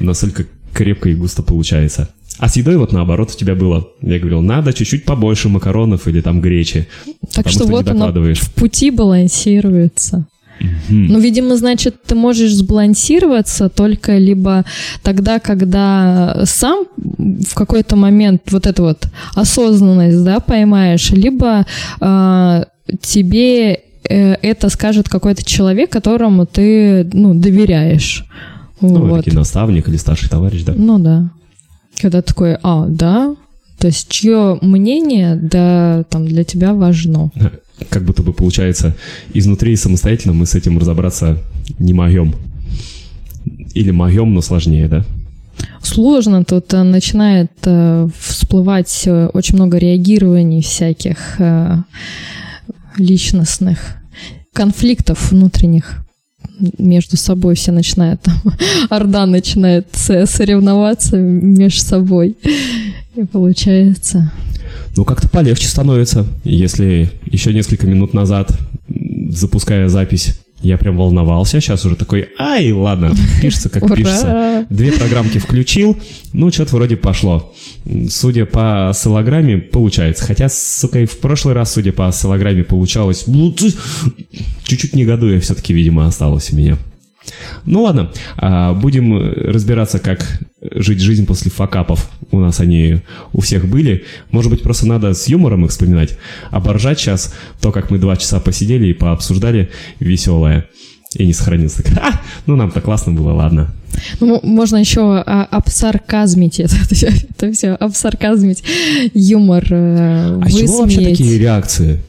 Настолько 0.00 0.46
крепко 0.74 1.10
и 1.10 1.14
густо 1.14 1.44
получается. 1.44 2.08
А 2.40 2.48
с 2.48 2.56
едой 2.56 2.78
вот 2.78 2.92
наоборот 2.92 3.30
у 3.34 3.38
тебя 3.38 3.54
было. 3.54 3.86
Я 4.00 4.18
говорил, 4.18 4.40
надо 4.40 4.72
чуть-чуть 4.72 5.04
побольше 5.04 5.50
макаронов 5.50 6.08
или 6.08 6.22
там 6.22 6.40
гречи. 6.40 6.88
Так 7.34 7.48
что, 7.48 7.64
что 7.64 7.68
вот 7.68 7.88
оно 7.88 8.10
в 8.10 8.54
пути 8.54 8.90
балансируется. 8.90 10.26
Ну, 10.88 11.18
видимо, 11.20 11.56
значит, 11.56 12.02
ты 12.06 12.14
можешь 12.14 12.52
сбалансироваться 12.52 13.68
только 13.68 14.18
либо 14.18 14.64
тогда, 15.02 15.38
когда 15.38 16.42
сам 16.44 16.84
в 16.96 17.54
какой-то 17.54 17.96
момент 17.96 18.42
вот 18.50 18.66
эту 18.66 18.82
вот 18.82 19.08
осознанность, 19.34 20.22
да, 20.22 20.40
поймаешь, 20.40 21.10
либо 21.10 21.66
э, 22.00 22.64
тебе 23.00 23.80
это 24.04 24.68
скажет 24.70 25.08
какой-то 25.08 25.44
человек, 25.44 25.90
которому 25.90 26.44
ты, 26.44 27.08
ну, 27.12 27.32
доверяешь. 27.34 28.24
Ну, 28.80 29.06
вот. 29.06 29.26
наставник 29.32 29.88
или 29.88 29.96
старший 29.96 30.28
товарищ, 30.28 30.64
да? 30.64 30.74
Ну, 30.76 30.98
да. 30.98 31.30
Когда 32.00 32.22
такой, 32.22 32.56
а, 32.62 32.86
да, 32.86 33.34
то 33.78 33.86
есть 33.86 34.08
чье 34.08 34.58
мнение, 34.60 35.36
да, 35.36 36.04
там 36.10 36.26
для 36.26 36.44
тебя 36.44 36.74
важно. 36.74 37.30
Как 37.88 38.04
будто 38.04 38.22
бы 38.22 38.32
получается, 38.32 38.94
изнутри 39.32 39.74
самостоятельно 39.76 40.34
мы 40.34 40.46
с 40.46 40.54
этим 40.54 40.78
разобраться 40.78 41.38
не 41.78 41.94
могем. 41.94 42.34
Или 43.74 43.90
могем, 43.90 44.34
но 44.34 44.42
сложнее, 44.42 44.86
да? 44.88 45.04
Сложно, 45.82 46.44
тут 46.44 46.72
э, 46.74 46.82
начинает 46.82 47.52
э, 47.64 48.08
всплывать 48.18 49.04
э, 49.06 49.28
очень 49.32 49.56
много 49.56 49.78
реагирований 49.78 50.62
всяких 50.62 51.40
личностных, 52.96 53.96
конфликтов 54.52 55.30
внутренних 55.30 56.04
между 56.78 57.16
собой 57.16 57.54
все 57.54 57.72
начинают, 57.72 58.20
там, 58.22 58.34
Орда 58.90 59.26
начинает 59.26 59.86
соревноваться 59.92 61.16
между 61.16 61.80
собой. 61.80 62.36
И 63.16 63.24
получается... 63.24 64.32
Ну, 64.96 65.04
как-то 65.04 65.28
полегче 65.28 65.68
становится, 65.68 66.26
если 66.44 67.10
еще 67.24 67.52
несколько 67.52 67.86
минут 67.86 68.12
назад, 68.12 68.52
запуская 69.30 69.88
запись, 69.88 70.39
я 70.62 70.76
прям 70.78 70.96
волновался, 70.96 71.60
сейчас 71.60 71.84
уже 71.86 71.96
такой, 71.96 72.28
ай, 72.38 72.70
ладно, 72.72 73.12
пишется 73.40 73.68
как 73.68 73.94
пишется. 73.94 74.66
Две 74.68 74.92
программки 74.92 75.38
включил, 75.38 75.96
ну, 76.32 76.52
что-то 76.52 76.76
вроде 76.76 76.96
пошло. 76.96 77.52
Судя 78.08 78.46
по 78.46 78.90
осциллограмме, 78.90 79.58
получается. 79.58 80.24
Хотя, 80.24 80.48
сука, 80.48 81.00
и 81.00 81.06
в 81.06 81.18
прошлый 81.18 81.54
раз, 81.54 81.72
судя 81.72 81.92
по 81.92 82.08
осциллограмме, 82.08 82.64
получалось... 82.64 83.24
Чуть-чуть 84.64 84.94
негодуя 84.94 85.40
все-таки, 85.40 85.72
видимо, 85.72 86.06
осталось 86.06 86.52
у 86.52 86.56
меня. 86.56 86.76
Ну 87.64 87.82
ладно, 87.82 88.10
а, 88.36 88.74
будем 88.74 89.16
разбираться, 89.16 89.98
как 89.98 90.40
жить 90.60 91.00
жизнь 91.00 91.26
после 91.26 91.50
факапов. 91.50 92.10
У 92.30 92.38
нас 92.38 92.60
они 92.60 93.02
у 93.32 93.40
всех 93.40 93.66
были. 93.66 94.04
Может 94.30 94.50
быть, 94.50 94.62
просто 94.62 94.86
надо 94.86 95.14
с 95.14 95.28
юмором 95.28 95.64
их 95.64 95.70
вспоминать. 95.70 96.18
Оборжать 96.50 96.98
сейчас 96.98 97.34
то, 97.60 97.72
как 97.72 97.90
мы 97.90 97.98
два 97.98 98.16
часа 98.16 98.40
посидели 98.40 98.88
и 98.88 98.92
пообсуждали 98.92 99.70
веселое. 99.98 100.66
И 101.16 101.26
не 101.26 101.32
сохранился. 101.32 101.82
А, 102.00 102.20
ну, 102.46 102.56
нам-то 102.56 102.80
классно 102.80 103.12
было, 103.12 103.32
ладно. 103.32 103.74
Ну, 104.20 104.40
можно 104.42 104.76
еще 104.76 105.00
а, 105.00 105.46
обсарказмить 105.50 106.60
это, 106.60 106.76
это, 107.30 107.52
все, 107.52 107.70
обсарказмить 107.72 108.62
юмор, 109.12 109.64
э, 109.70 110.40
А 110.40 110.50
чего 110.50 110.82
вообще 110.82 111.00
такие 111.00 111.38
реакции? 111.38 112.00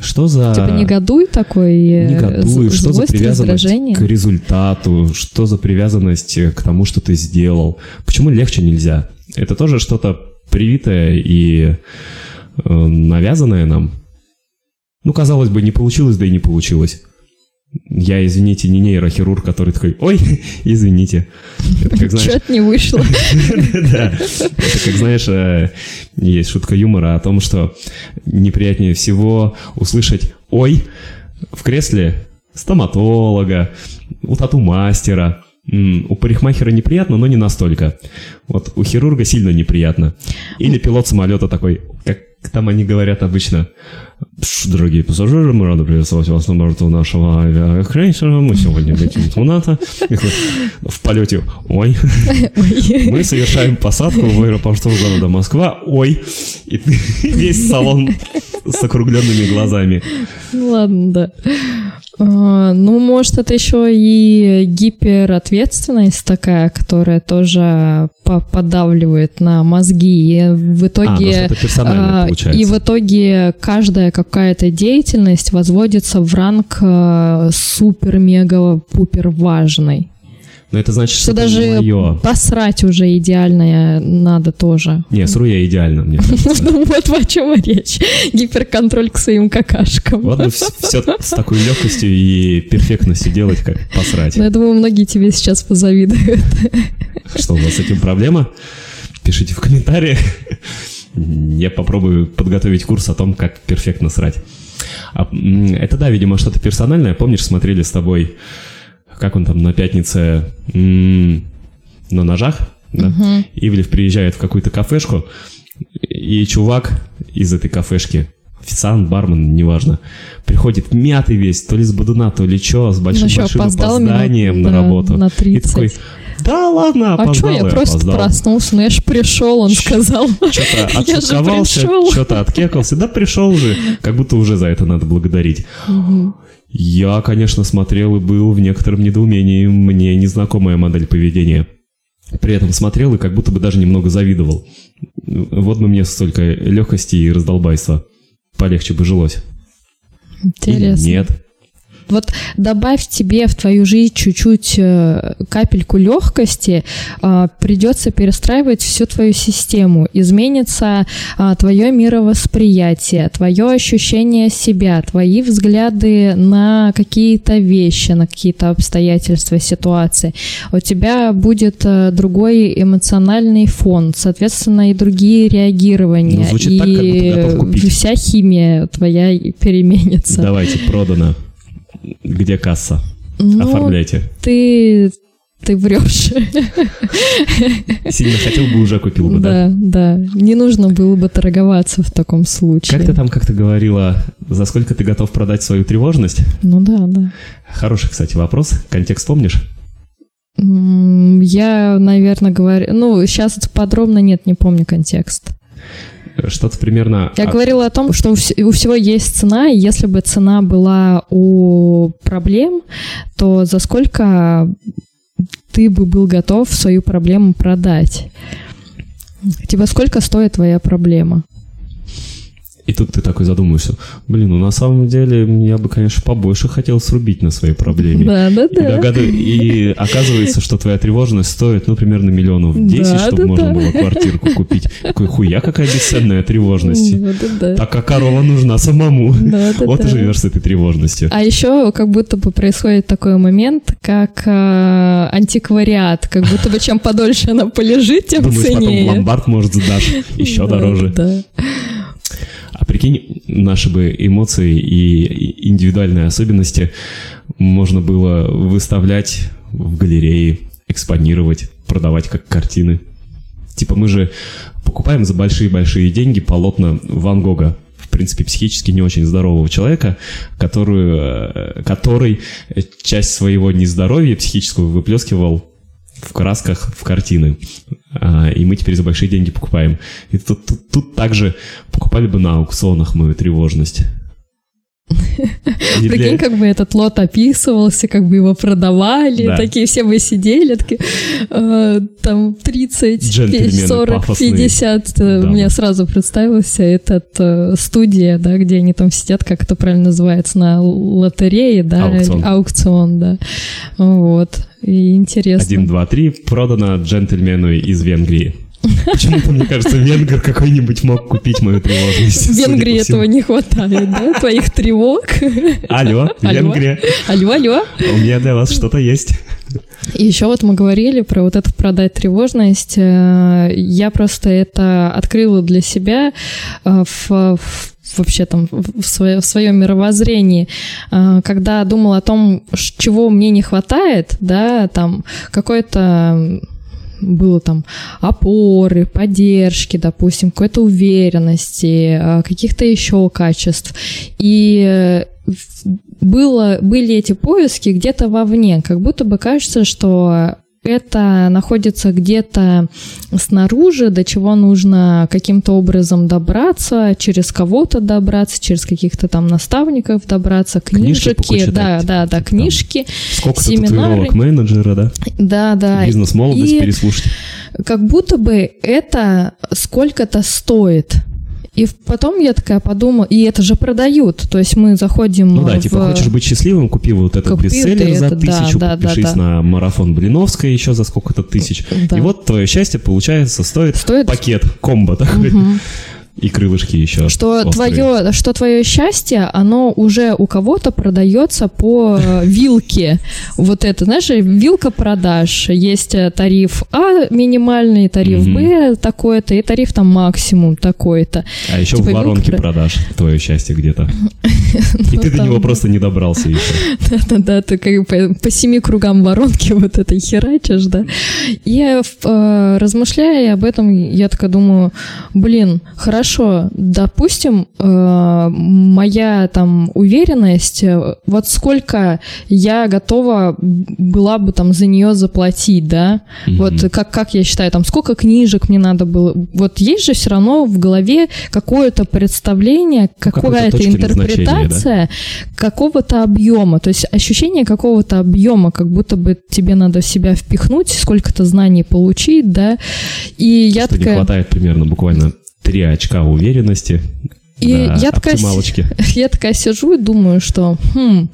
Что 0.00 0.26
за... 0.26 0.54
Типа 0.54 0.70
негодуй 0.70 1.26
такой? 1.26 1.88
Э, 1.88 2.08
негодуй, 2.08 2.70
что 2.70 2.92
за 2.92 3.02
привязанность 3.02 3.66
к 3.96 4.00
результату, 4.02 5.10
что 5.14 5.46
за 5.46 5.58
привязанность 5.58 6.38
к 6.54 6.62
тому, 6.62 6.84
что 6.84 7.00
ты 7.00 7.14
сделал. 7.14 7.78
Почему 8.06 8.30
легче 8.30 8.62
нельзя? 8.62 9.08
Это 9.36 9.54
тоже 9.54 9.78
что-то 9.78 10.18
привитое 10.50 11.16
и 11.16 11.76
э, 12.64 12.72
навязанное 12.72 13.66
нам? 13.66 13.90
Ну, 15.04 15.12
казалось 15.12 15.48
бы, 15.48 15.62
не 15.62 15.70
получилось, 15.70 16.16
да 16.16 16.26
и 16.26 16.30
не 16.30 16.38
получилось. 16.38 17.02
Я, 17.88 18.24
извините, 18.26 18.68
не 18.68 18.80
нейрохирург, 18.80 19.44
который 19.44 19.72
такой, 19.72 19.96
ой, 20.00 20.18
извините. 20.64 21.28
Это 21.84 21.96
как, 21.96 22.10
знаешь... 22.10 22.26
Чё-то 22.26 22.52
не 22.52 22.60
вышло. 22.60 23.00
Да, 23.92 24.12
это 24.12 24.84
как, 24.84 24.94
знаешь, 24.94 25.28
э, 25.28 25.70
есть 26.16 26.50
шутка 26.50 26.74
юмора 26.74 27.14
о 27.14 27.20
том, 27.20 27.40
что 27.40 27.76
неприятнее 28.26 28.94
всего 28.94 29.56
услышать 29.76 30.34
«ой» 30.50 30.82
в 31.52 31.62
кресле 31.62 32.26
стоматолога, 32.54 33.70
у 34.22 34.34
тату-мастера, 34.36 35.44
У 35.72 36.16
парикмахера 36.16 36.70
неприятно, 36.70 37.16
но 37.16 37.26
не 37.26 37.36
настолько. 37.36 37.98
Вот 38.48 38.72
у 38.74 38.82
хирурга 38.82 39.24
сильно 39.24 39.50
неприятно. 39.50 40.14
Или 40.58 40.78
пилот 40.78 41.06
самолета 41.06 41.48
такой, 41.48 41.82
как 42.04 42.18
там 42.52 42.68
они 42.68 42.84
говорят 42.84 43.22
обычно. 43.22 43.68
«Пш, 44.40 44.66
Дорогие 44.66 45.02
пассажиры, 45.04 45.52
мы 45.52 45.66
рады 45.66 45.84
приветствовать 45.84 46.28
вас 46.28 46.48
на 46.48 46.54
борту 46.54 46.88
нашего 46.88 47.42
авиакрейсера. 47.42 48.40
Мы 48.40 48.54
сегодня 48.56 48.94
летим 48.94 49.22
в 49.22 49.36
вот 49.36 50.92
В 50.92 51.00
полете. 51.00 51.42
Ой, 51.68 51.96
мы 53.06 53.24
совершаем 53.24 53.76
посадку 53.76 54.26
в 54.26 54.42
аэропорту 54.42 54.90
города 54.90 55.28
Москва. 55.28 55.78
Ой, 55.86 56.22
и 56.66 56.80
весь 57.22 57.68
салон 57.68 58.10
с 58.66 58.82
округленными 58.82 59.52
глазами. 59.52 60.02
Ну 60.52 60.70
ладно, 60.70 61.12
да. 61.12 61.30
А, 62.18 62.74
Ну, 62.74 62.98
может, 62.98 63.38
это 63.38 63.54
еще 63.54 63.88
и 63.90 64.64
гиперответственность 64.66 66.24
такая, 66.24 66.68
которая 66.68 67.20
тоже 67.20 68.08
по- 68.24 68.40
подавливает 68.40 69.40
на 69.40 69.64
мозги. 69.64 70.36
И 70.36 70.48
в 70.50 70.84
А, 70.84 70.86
итоге... 70.88 71.24
ну 71.26 71.32
что-то 71.32 71.56
персональное 71.60 72.24
а. 72.24 72.50
И 72.52 72.64
в 72.66 72.76
итоге 72.76 73.54
каждая 73.60 74.09
какая-то 74.10 74.70
деятельность 74.70 75.52
возводится 75.52 76.20
в 76.20 76.34
ранг 76.34 76.78
э, 76.80 77.50
супер-мега-пупер 77.52 79.28
важной. 79.30 80.08
Но 80.72 80.78
это 80.78 80.92
значит, 80.92 81.16
Что 81.16 81.32
что 81.32 81.32
даже 81.32 81.80
мое. 81.80 82.14
посрать 82.18 82.84
уже 82.84 83.16
идеальное 83.16 83.98
надо 83.98 84.52
тоже. 84.52 85.02
Не, 85.10 85.26
сру 85.26 85.44
я 85.44 85.64
идеально, 85.66 86.04
мне. 86.04 86.20
Ну 86.60 86.84
вот 86.84 87.08
о 87.10 87.24
чем 87.24 87.54
речь. 87.60 87.98
Гиперконтроль 88.32 89.10
к 89.10 89.18
своим 89.18 89.50
какашкам. 89.50 90.24
Ладно, 90.26 90.48
все 90.50 91.02
с 91.18 91.30
такой 91.30 91.58
легкостью 91.58 92.10
и 92.10 92.60
перфектностью 92.60 93.32
делать, 93.32 93.58
как 93.58 93.78
посрать. 93.92 94.36
Но 94.36 94.44
я 94.44 94.50
думаю, 94.50 94.74
многие 94.74 95.06
тебе 95.06 95.32
сейчас 95.32 95.64
позавидуют. 95.64 96.40
Что 97.34 97.54
у 97.54 97.56
вас 97.56 97.74
с 97.74 97.78
этим 97.80 97.98
проблема? 97.98 98.48
Пишите 99.24 99.54
в 99.54 99.60
комментариях. 99.60 100.18
Я 101.14 101.70
попробую 101.70 102.26
подготовить 102.26 102.84
курс 102.84 103.08
о 103.08 103.14
том, 103.14 103.34
как 103.34 103.58
перфектно 103.60 104.08
срать. 104.10 104.36
А, 105.12 105.28
это 105.32 105.96
да, 105.96 106.10
видимо, 106.10 106.38
что-то 106.38 106.60
персональное. 106.60 107.14
Помнишь, 107.14 107.44
смотрели 107.44 107.82
с 107.82 107.90
тобой, 107.90 108.36
как 109.18 109.36
он 109.36 109.44
там 109.44 109.58
на 109.58 109.72
пятнице 109.72 110.44
на 110.72 112.24
ножах? 112.24 112.58
Да? 112.92 113.12
Ивлев 113.54 113.88
приезжает 113.88 114.34
в 114.34 114.38
какую-то 114.38 114.70
кафешку, 114.70 115.24
и 116.08 116.44
чувак 116.46 117.00
из 117.32 117.52
этой 117.52 117.70
кафешки, 117.70 118.28
официант, 118.60 119.08
бармен, 119.08 119.54
неважно, 119.54 119.98
приходит 120.44 120.92
мятый 120.92 121.36
весь, 121.36 121.62
то 121.62 121.76
ли 121.76 121.84
с 121.84 121.92
бодуна, 121.92 122.30
то 122.30 122.44
ли 122.44 122.58
что, 122.58 122.92
с 122.92 122.98
Ну, 122.98 123.04
большим, 123.04 123.44
опозданием 123.44 124.58
минут, 124.58 124.64
на 124.64 124.70
да, 124.70 124.82
работу. 124.82 125.16
на 125.16 125.26
И 125.28 125.30
30. 125.30 125.70
такой, 125.70 125.92
да 126.44 126.68
ладно, 126.70 127.14
А 127.14 127.14
опоздал 127.14 127.34
что, 127.34 127.48
я 127.50 127.58
и 127.68 127.70
просто 127.70 127.96
опоздал. 127.96 128.14
проснулся, 128.16 128.76
ну 128.76 128.82
я 128.82 128.90
ж 128.90 129.02
пришел, 129.04 129.60
он 129.60 129.70
сказал. 129.70 130.28
Что-то 130.28 131.02
Я 131.06 131.18
отшуковался, 131.18 131.80
что-то 132.10 132.40
откекался. 132.40 132.96
Да 132.96 133.08
пришел 133.08 133.54
же, 133.56 133.76
как 134.02 134.16
будто 134.16 134.36
уже 134.36 134.56
за 134.56 134.66
это 134.66 134.84
надо 134.86 135.06
благодарить. 135.06 135.66
Я, 136.68 137.20
конечно, 137.22 137.64
смотрел 137.64 138.16
и 138.16 138.20
был 138.20 138.52
в 138.52 138.60
некотором 138.60 139.02
недоумении. 139.02 139.66
Мне 139.66 140.14
незнакомая 140.16 140.76
модель 140.76 141.06
поведения. 141.06 141.66
При 142.40 142.54
этом 142.54 142.72
смотрел 142.72 143.14
и 143.14 143.18
как 143.18 143.34
будто 143.34 143.50
бы 143.50 143.58
даже 143.58 143.78
немного 143.78 144.08
завидовал. 144.08 144.64
Вот 145.26 145.78
бы 145.78 145.88
мне 145.88 146.04
столько 146.04 146.42
легкости 146.42 147.16
и 147.16 147.32
раздолбайства. 147.32 148.04
Полегче 148.56 148.94
бы 148.94 149.04
жилось. 149.04 149.38
Или 150.42 150.48
Интересно. 150.76 151.06
нет. 151.06 151.28
Вот 152.10 152.32
добавь 152.56 153.06
тебе 153.08 153.46
в 153.46 153.54
твою 153.54 153.84
жизнь 153.84 154.14
чуть-чуть 154.14 154.74
э, 154.78 155.34
капельку 155.48 155.96
легкости, 155.96 156.84
а, 157.22 157.48
придется 157.60 158.10
перестраивать 158.10 158.82
всю 158.82 159.06
твою 159.06 159.32
систему. 159.32 160.06
Изменится 160.12 161.06
а, 161.36 161.54
твое 161.54 161.90
мировосприятие, 161.90 163.28
твое 163.28 163.70
ощущение 163.70 164.50
себя, 164.50 165.02
твои 165.02 165.42
взгляды 165.42 166.34
на 166.34 166.92
какие-то 166.94 167.58
вещи, 167.58 168.12
на 168.12 168.26
какие-то 168.26 168.70
обстоятельства, 168.70 169.58
ситуации. 169.58 170.34
У 170.72 170.78
тебя 170.80 171.32
будет 171.32 171.82
э, 171.84 172.10
другой 172.12 172.72
эмоциональный 172.76 173.66
фон, 173.66 174.12
соответственно, 174.16 174.90
и 174.90 174.94
другие 174.94 175.48
реагирования. 175.48 176.38
Ну, 176.38 176.44
звучит 176.44 176.78
так, 176.78 176.86
как 176.86 176.96
будто 176.96 177.06
и 177.06 177.30
готов 177.30 177.58
купить. 177.58 177.92
вся 177.92 178.14
химия 178.14 178.86
твоя 178.86 179.32
и 179.32 179.52
переменится. 179.52 180.42
Давайте, 180.42 180.78
продано. 180.78 181.34
Где 182.24 182.58
касса? 182.58 183.00
Ну, 183.38 183.62
Оформляйте. 183.62 184.22
ты 184.42 185.10
ты 185.62 185.76
врешь. 185.76 186.32
Сильно 188.10 188.38
хотел 188.38 188.64
бы, 188.68 188.80
уже 188.80 188.98
купил 188.98 189.28
бы, 189.28 189.40
да? 189.40 189.68
Да, 189.68 190.16
да. 190.16 190.26
Не 190.34 190.54
нужно 190.54 190.88
было 190.88 191.16
бы 191.16 191.28
торговаться 191.28 192.02
в 192.02 192.10
таком 192.10 192.46
случае. 192.46 192.98
Как 192.98 193.06
ты 193.06 193.12
там 193.12 193.28
как-то 193.28 193.52
говорила, 193.52 194.16
за 194.48 194.64
сколько 194.64 194.94
ты 194.94 195.04
готов 195.04 195.30
продать 195.30 195.62
свою 195.62 195.84
тревожность? 195.84 196.40
Ну 196.62 196.80
да, 196.80 196.98
да. 197.06 197.32
Хороший, 197.68 198.08
кстати, 198.08 198.36
вопрос. 198.36 198.72
Контекст 198.88 199.26
помнишь? 199.26 199.62
Я, 200.56 201.98
наверное, 201.98 202.52
говорю... 202.52 202.94
Ну, 202.94 203.24
сейчас 203.26 203.58
подробно 203.72 204.18
нет, 204.18 204.46
не 204.46 204.54
помню 204.54 204.84
контекст. 204.86 205.50
Что-то 206.48 206.78
примерно... 206.78 207.32
Я 207.36 207.44
а, 207.44 207.50
говорила 207.50 207.86
о 207.86 207.90
том, 207.90 208.12
что 208.12 208.30
у 208.30 208.34
вс- 208.34 208.60
у 208.62 208.70
всего 208.70 208.94
есть 208.94 209.36
цена, 209.36 209.68
и 209.68 209.78
если 209.78 210.06
бы 210.06 210.20
цена 210.20 210.62
была 210.62 211.24
у 211.30 212.10
проблем, 212.22 212.82
то 213.36 213.64
за 213.64 213.78
сколько 213.78 214.68
ты 215.72 215.90
бы 215.90 216.06
был 216.06 216.26
готов 216.26 216.68
свою 216.72 217.02
проблему 217.02 217.52
продать? 217.54 218.30
Типа, 219.68 219.86
сколько 219.86 220.20
стоит 220.20 220.52
твоя 220.52 220.78
проблема? 220.78 221.44
И 222.90 222.92
тут 222.92 223.12
ты 223.12 223.20
такой 223.20 223.46
задумаешься. 223.46 223.94
Блин, 224.26 224.48
ну 224.48 224.58
на 224.58 224.70
самом 224.72 225.06
деле 225.06 225.42
я 225.66 225.78
бы, 225.78 225.88
конечно, 225.88 226.22
побольше 226.24 226.68
хотел 226.68 226.98
срубить 227.00 227.40
на 227.42 227.50
своей 227.50 227.74
проблеме. 227.74 228.24
Да, 228.24 228.50
да, 228.50 228.64
И, 228.64 228.74
да. 228.74 228.96
догад- 228.98 229.18
и 229.18 229.94
оказывается, 229.96 230.60
что 230.60 230.76
твоя 230.76 230.98
тревожность 230.98 231.50
стоит, 231.50 231.86
ну, 231.86 231.94
примерно 231.96 232.30
миллионов 232.30 232.74
10, 232.86 233.12
Да, 233.12 233.18
чтобы 233.18 233.36
да, 233.42 233.46
можно 233.46 233.68
да. 233.68 233.74
было 233.74 233.90
квартирку 233.92 234.48
купить. 234.54 234.88
Такой, 235.02 235.26
хуя, 235.28 235.60
какая 235.60 235.86
бесценная 235.86 236.42
тревожность. 236.42 237.20
Да, 237.20 237.32
да, 237.40 237.46
да. 237.60 237.76
Так 237.76 237.90
как 237.92 238.06
корова 238.06 238.42
нужна 238.42 238.76
самому. 238.78 239.32
Да, 239.40 239.72
да, 239.78 239.84
Вот 239.86 240.00
и 240.00 240.02
да. 240.04 240.08
живешь 240.08 240.38
с 240.40 240.44
этой 240.44 240.60
тревожностью. 240.60 241.28
А 241.32 241.42
еще 241.42 241.92
как 241.92 242.08
будто 242.10 242.36
бы 242.36 242.50
происходит 242.50 243.06
такой 243.06 243.36
момент, 243.38 243.94
как 244.02 244.42
э, 244.46 245.28
антиквариат. 245.32 246.28
Как 246.28 246.44
будто 246.46 246.68
бы 246.70 246.78
чем 246.80 246.98
подольше 246.98 247.50
она 247.50 247.66
полежит, 247.66 248.26
тем 248.26 248.42
Думаешь, 248.42 248.62
потом 248.66 248.82
ценнее. 248.82 249.10
ломбард, 249.10 249.46
может, 249.46 249.74
сдашь 249.74 250.08
еще 250.36 250.66
дороже. 250.66 251.12
Да. 251.14 251.42
Прикинь, 252.90 253.40
наши 253.46 253.88
бы 253.88 254.12
эмоции 254.18 254.76
и 254.76 255.68
индивидуальные 255.68 256.26
особенности 256.26 256.90
можно 257.56 258.00
было 258.00 258.50
выставлять 258.50 259.42
в 259.70 259.96
галерее, 259.96 260.58
экспонировать, 260.88 261.70
продавать 261.86 262.28
как 262.28 262.48
картины. 262.48 262.98
Типа 263.76 263.94
мы 263.94 264.08
же 264.08 264.32
покупаем 264.84 265.24
за 265.24 265.34
большие-большие 265.34 266.10
деньги 266.10 266.40
полотна 266.40 266.98
Ван 267.04 267.42
Гога, 267.42 267.76
в 267.96 268.08
принципе, 268.08 268.42
психически 268.42 268.90
не 268.90 269.02
очень 269.02 269.24
здорового 269.24 269.68
человека, 269.68 270.16
которую, 270.58 271.16
э, 271.54 271.82
который 271.84 272.40
часть 273.04 273.30
своего 273.34 273.70
нездоровья 273.70 274.34
психического 274.34 274.86
выплескивал 274.86 275.69
в 276.20 276.32
красках 276.32 276.92
в 276.96 277.02
картины. 277.02 277.56
А, 278.14 278.50
и 278.50 278.64
мы 278.64 278.76
теперь 278.76 278.96
за 278.96 279.02
большие 279.02 279.28
деньги 279.28 279.50
покупаем. 279.50 279.98
И 280.30 280.38
тут, 280.38 280.64
тут, 280.66 280.90
тут 280.90 281.14
также 281.14 281.54
покупали 281.92 282.26
бы 282.26 282.38
на 282.38 282.56
аукционах 282.56 283.14
мою 283.14 283.34
тревожность. 283.34 284.02
Прикинь, 285.98 286.38
как 286.38 286.56
бы 286.56 286.66
этот 286.66 286.94
лот 286.94 287.18
описывался, 287.18 288.06
как 288.06 288.28
бы 288.28 288.36
его 288.36 288.54
продавали, 288.54 289.46
Да. 289.46 289.56
такие 289.56 289.86
все 289.86 290.04
бы 290.04 290.18
сидели, 290.20 290.76
такие, 290.76 291.00
э, 291.50 292.00
там 292.22 292.54
30, 292.54 293.24
Джентльмены 293.24 293.86
40, 293.88 294.14
пафосные. 294.20 294.52
50. 294.52 295.20
э, 295.20 295.40
Да. 295.42 295.48
Мне 295.48 295.68
сразу 295.68 296.06
представился 296.06 296.84
этот 296.84 297.26
э, 297.38 297.74
студия, 297.76 298.38
да, 298.38 298.56
где 298.56 298.76
они 298.76 298.92
там 298.92 299.10
сидят, 299.10 299.42
как 299.42 299.62
это 299.64 299.74
правильно 299.74 300.04
называется, 300.04 300.58
на 300.58 300.80
лотерее, 300.80 301.82
да, 301.82 302.04
Аукцион. 302.06 302.44
аукцион, 302.44 303.18
да. 303.18 303.38
Вот. 303.98 304.66
И 304.82 305.14
интересно. 305.14 305.66
Один, 305.66 305.86
два, 305.86 306.06
три. 306.06 306.30
Продано 306.30 306.96
джентльмену 306.96 307.72
из 307.72 308.02
Венгрии. 308.02 308.54
Почему-то, 309.04 309.52
мне 309.52 309.66
кажется, 309.66 309.98
венгер 309.98 310.40
какой-нибудь 310.40 311.02
мог 311.02 311.28
купить 311.28 311.60
мою 311.60 311.80
тревожность. 311.80 312.48
В 312.48 312.56
Венгрии 312.56 312.98
этого 312.98 313.24
не 313.24 313.42
хватает, 313.42 314.10
да, 314.10 314.32
твоих 314.40 314.70
тревог. 314.70 315.26
Алло, 315.88 316.30
Алло. 316.40 316.50
Венгрия, 316.52 316.98
Алло, 317.28 317.52
алло. 317.52 317.84
у 317.98 318.16
меня 318.16 318.40
для 318.40 318.54
вас 318.54 318.70
что-то 318.72 318.98
есть. 318.98 319.34
И 320.14 320.26
еще 320.26 320.46
вот 320.46 320.62
мы 320.62 320.74
говорили 320.74 321.20
про 321.20 321.42
вот 321.42 321.56
это 321.56 321.72
продать 321.74 322.14
тревожность. 322.14 322.94
Э, 322.96 323.70
я 323.72 324.10
просто 324.10 324.48
это 324.48 325.12
открыла 325.12 325.62
для 325.62 325.80
себя 325.80 326.32
э, 326.84 327.04
в, 327.06 327.28
в 327.28 327.92
вообще 328.16 328.46
там 328.46 328.68
в, 328.70 329.02
свое, 329.02 329.40
в 329.40 329.44
своем 329.44 329.76
мировоззрении, 329.76 330.68
э, 331.10 331.40
когда 331.44 331.84
думала 331.84 332.18
о 332.18 332.20
том, 332.20 332.62
чего 332.74 333.30
мне 333.30 333.50
не 333.50 333.62
хватает, 333.62 334.36
да, 334.40 334.88
там 334.88 335.24
какой-то 335.50 336.60
было 337.20 337.60
там 337.60 337.84
опоры, 338.20 339.04
поддержки, 339.04 339.98
допустим, 339.98 340.50
какой-то 340.50 340.82
уверенности, 340.82 342.42
каких-то 342.42 342.84
еще 342.86 343.28
качеств. 343.28 343.94
И 344.38 345.26
было, 346.20 346.78
были 346.80 347.14
эти 347.14 347.32
поиски 347.32 347.90
где-то 347.90 348.28
вовне, 348.28 348.82
как 348.82 349.00
будто 349.00 349.24
бы 349.24 349.38
кажется, 349.38 349.84
что 349.84 350.56
это 350.82 351.48
находится 351.50 352.10
где-то 352.10 352.88
снаружи, 353.36 354.08
до 354.10 354.24
чего 354.24 354.54
нужно 354.54 355.28
каким-то 355.30 355.72
образом 355.72 356.26
добраться, 356.26 357.14
через 357.18 357.52
кого-то 357.52 358.00
добраться, 358.00 358.60
через 358.60 358.86
каких-то 358.86 359.28
там 359.28 359.46
наставников 359.46 360.26
добраться, 360.26 360.80
книжки, 360.80 361.34
книжки 361.34 361.70
да, 361.70 362.00
да, 362.02 362.26
да, 362.26 362.42
книжки, 362.42 363.06
Сколько 363.32 363.62
семинары. 363.62 364.28
Менеджера, 364.32 364.94
да? 364.94 365.12
Да, 365.38 365.74
да. 365.74 366.06
Бизнес-молодость 366.06 366.72
и 366.72 366.80
переслушать. 366.80 367.24
Как 367.84 368.04
будто 368.04 368.38
бы 368.38 368.70
это 368.82 369.52
сколько-то 369.72 370.42
стоит. 370.42 371.16
И 371.74 371.86
потом 372.04 372.40
я 372.40 372.52
такая 372.52 372.80
подумала, 372.80 373.24
и 373.24 373.42
это 373.42 373.62
же 373.62 373.76
продают, 373.76 374.44
то 374.50 374.58
есть 374.58 374.76
мы 374.76 374.96
заходим 374.96 375.54
Ну 375.54 375.64
да, 375.64 375.78
в... 375.78 375.82
типа 375.82 376.10
хочешь 376.10 376.26
быть 376.26 376.42
счастливым, 376.42 376.88
купи 376.88 377.12
вот 377.12 377.36
этот 377.36 377.52
Купи 377.52 377.64
бестселлер 377.64 378.16
за 378.16 378.26
это, 378.26 378.34
да, 378.34 378.40
тысячу, 378.40 378.78
да, 378.78 378.96
да, 378.96 379.08
подпишись 379.08 379.32
да. 379.32 379.36
на 379.36 379.62
марафон 379.62 380.14
Блиновская 380.14 380.72
еще 380.72 380.94
за 380.94 381.04
сколько-то 381.04 381.44
тысяч. 381.44 381.86
Да. 382.08 382.18
И 382.18 382.20
вот 382.20 382.44
твое 382.44 382.66
счастье, 382.66 382.98
получается, 382.98 383.62
стоит, 383.62 383.96
Стоит- 383.96 384.26
пакет, 384.26 384.64
комбо 384.80 385.14
такой. 385.16 385.52
И 386.40 386.48
крылышки 386.48 386.96
еще. 386.96 387.28
Что 387.28 387.62
острые. 387.66 387.72
твое, 387.72 388.32
что 388.32 388.52
твое 388.52 388.82
счастье, 388.84 389.50
оно 389.52 389.92
уже 389.94 390.34
у 390.36 390.46
кого-то 390.46 390.90
продается 390.90 391.68
по 391.68 392.18
э, 392.18 392.44
вилке. 392.44 393.18
Вот 393.56 393.84
это, 393.84 394.04
знаешь, 394.04 394.28
вилка 394.30 394.90
продаж. 394.90 395.68
Есть 395.68 396.14
э, 396.14 396.30
тариф 396.30 396.82
А 396.92 397.26
минимальный, 397.30 398.08
тариф. 398.08 398.46
Б 398.46 398.96
такой-то 398.96 399.54
и 399.54 399.62
тариф 399.62 399.92
там 399.92 400.06
максимум 400.06 400.76
такой-то. 400.76 401.44
А 401.72 401.80
еще 401.80 401.96
в 401.96 402.10
воронке 402.10 402.52
продаж 402.52 402.94
твое 403.16 403.38
счастье 403.38 403.74
где-то. 403.74 404.08
И 405.12 405.18
ты 405.18 405.30
до 405.30 405.38
там- 405.38 405.46
него 405.46 405.60
просто 405.60 405.88
не 405.88 405.98
добрался 405.98 406.48
еще. 406.48 406.72
Да-да-да, 407.10 407.62
ты 407.62 407.78
как 407.78 407.92
бы 407.98 408.34
по, 408.34 408.50
семи 408.50 408.80
кругам 408.80 409.22
воронки 409.22 409.72
вот 409.72 409.98
этой 409.98 410.20
херачишь, 410.20 410.86
да. 410.86 411.04
И 411.64 411.80
э, 411.80 412.76
размышляя 412.80 413.54
об 413.54 413.64
этом, 413.64 413.92
я 413.92 414.28
такая 414.28 414.50
думаю, 414.50 414.92
блин, 415.34 415.80
хорошо, 415.96 416.29
допустим, 416.38 417.66
э, 417.78 418.48
моя 418.50 419.48
там 419.48 419.90
уверенность, 419.94 420.82
э, 420.84 421.16
вот 421.26 421.48
сколько 421.48 422.20
я 422.48 422.88
готова 422.88 423.56
была 423.58 424.38
бы 424.38 424.52
там 424.52 424.72
за 424.72 424.86
нее 424.86 425.14
заплатить, 425.14 425.88
да, 425.88 426.20
Мгм. 426.46 426.56
вот 426.58 426.90
как, 426.90 427.10
как 427.10 427.34
я 427.34 427.44
считаю, 427.44 427.70
там, 427.70 427.84
сколько 427.84 428.14
книжек 428.14 428.68
мне 428.68 428.78
надо 428.78 429.06
было, 429.06 429.34
вот 429.54 429.78
есть 429.78 430.04
же 430.04 430.12
все 430.12 430.30
равно 430.30 430.64
в 430.64 430.78
голове 430.78 431.28
какое-то 431.50 432.04
представление, 432.04 433.08
какой-то 433.18 433.48
какая-то 433.48 433.76
назначения, 433.76 433.98
да? 433.98 434.06
интерпретация, 434.06 435.08
какого-то 435.56 436.22
объема, 436.22 436.78
то 436.80 436.88
есть 436.88 437.06
ощущение 437.12 437.64
какого-то 437.64 438.18
объема, 438.20 438.70
как 438.70 438.88
будто 438.90 439.16
бы 439.16 439.36
тебе 439.50 439.74
надо 439.74 440.00
в 440.00 440.06
себя 440.06 440.34
впихнуть, 440.34 440.88
сколько-то 440.88 441.44
знаний 441.44 441.82
получить, 441.82 442.50
да, 442.50 442.78
и 443.38 443.46
я 443.74 443.84
Что 443.86 443.94
не 443.94 443.98
такая... 443.98 444.16
хватает 444.16 444.48
примерно 444.48 444.84
буквально 444.86 445.32
три 445.70 445.82
очка 445.82 446.24
уверенности. 446.24 447.00
И 447.60 447.72
до 447.72 447.94
я 447.94 448.10
такая, 448.10 448.36
я 449.14 449.28
такая 449.28 449.52
сижу 449.52 449.92
и 449.92 449.98
думаю, 449.98 450.40
что, 450.40 450.76
хм, 450.94 451.28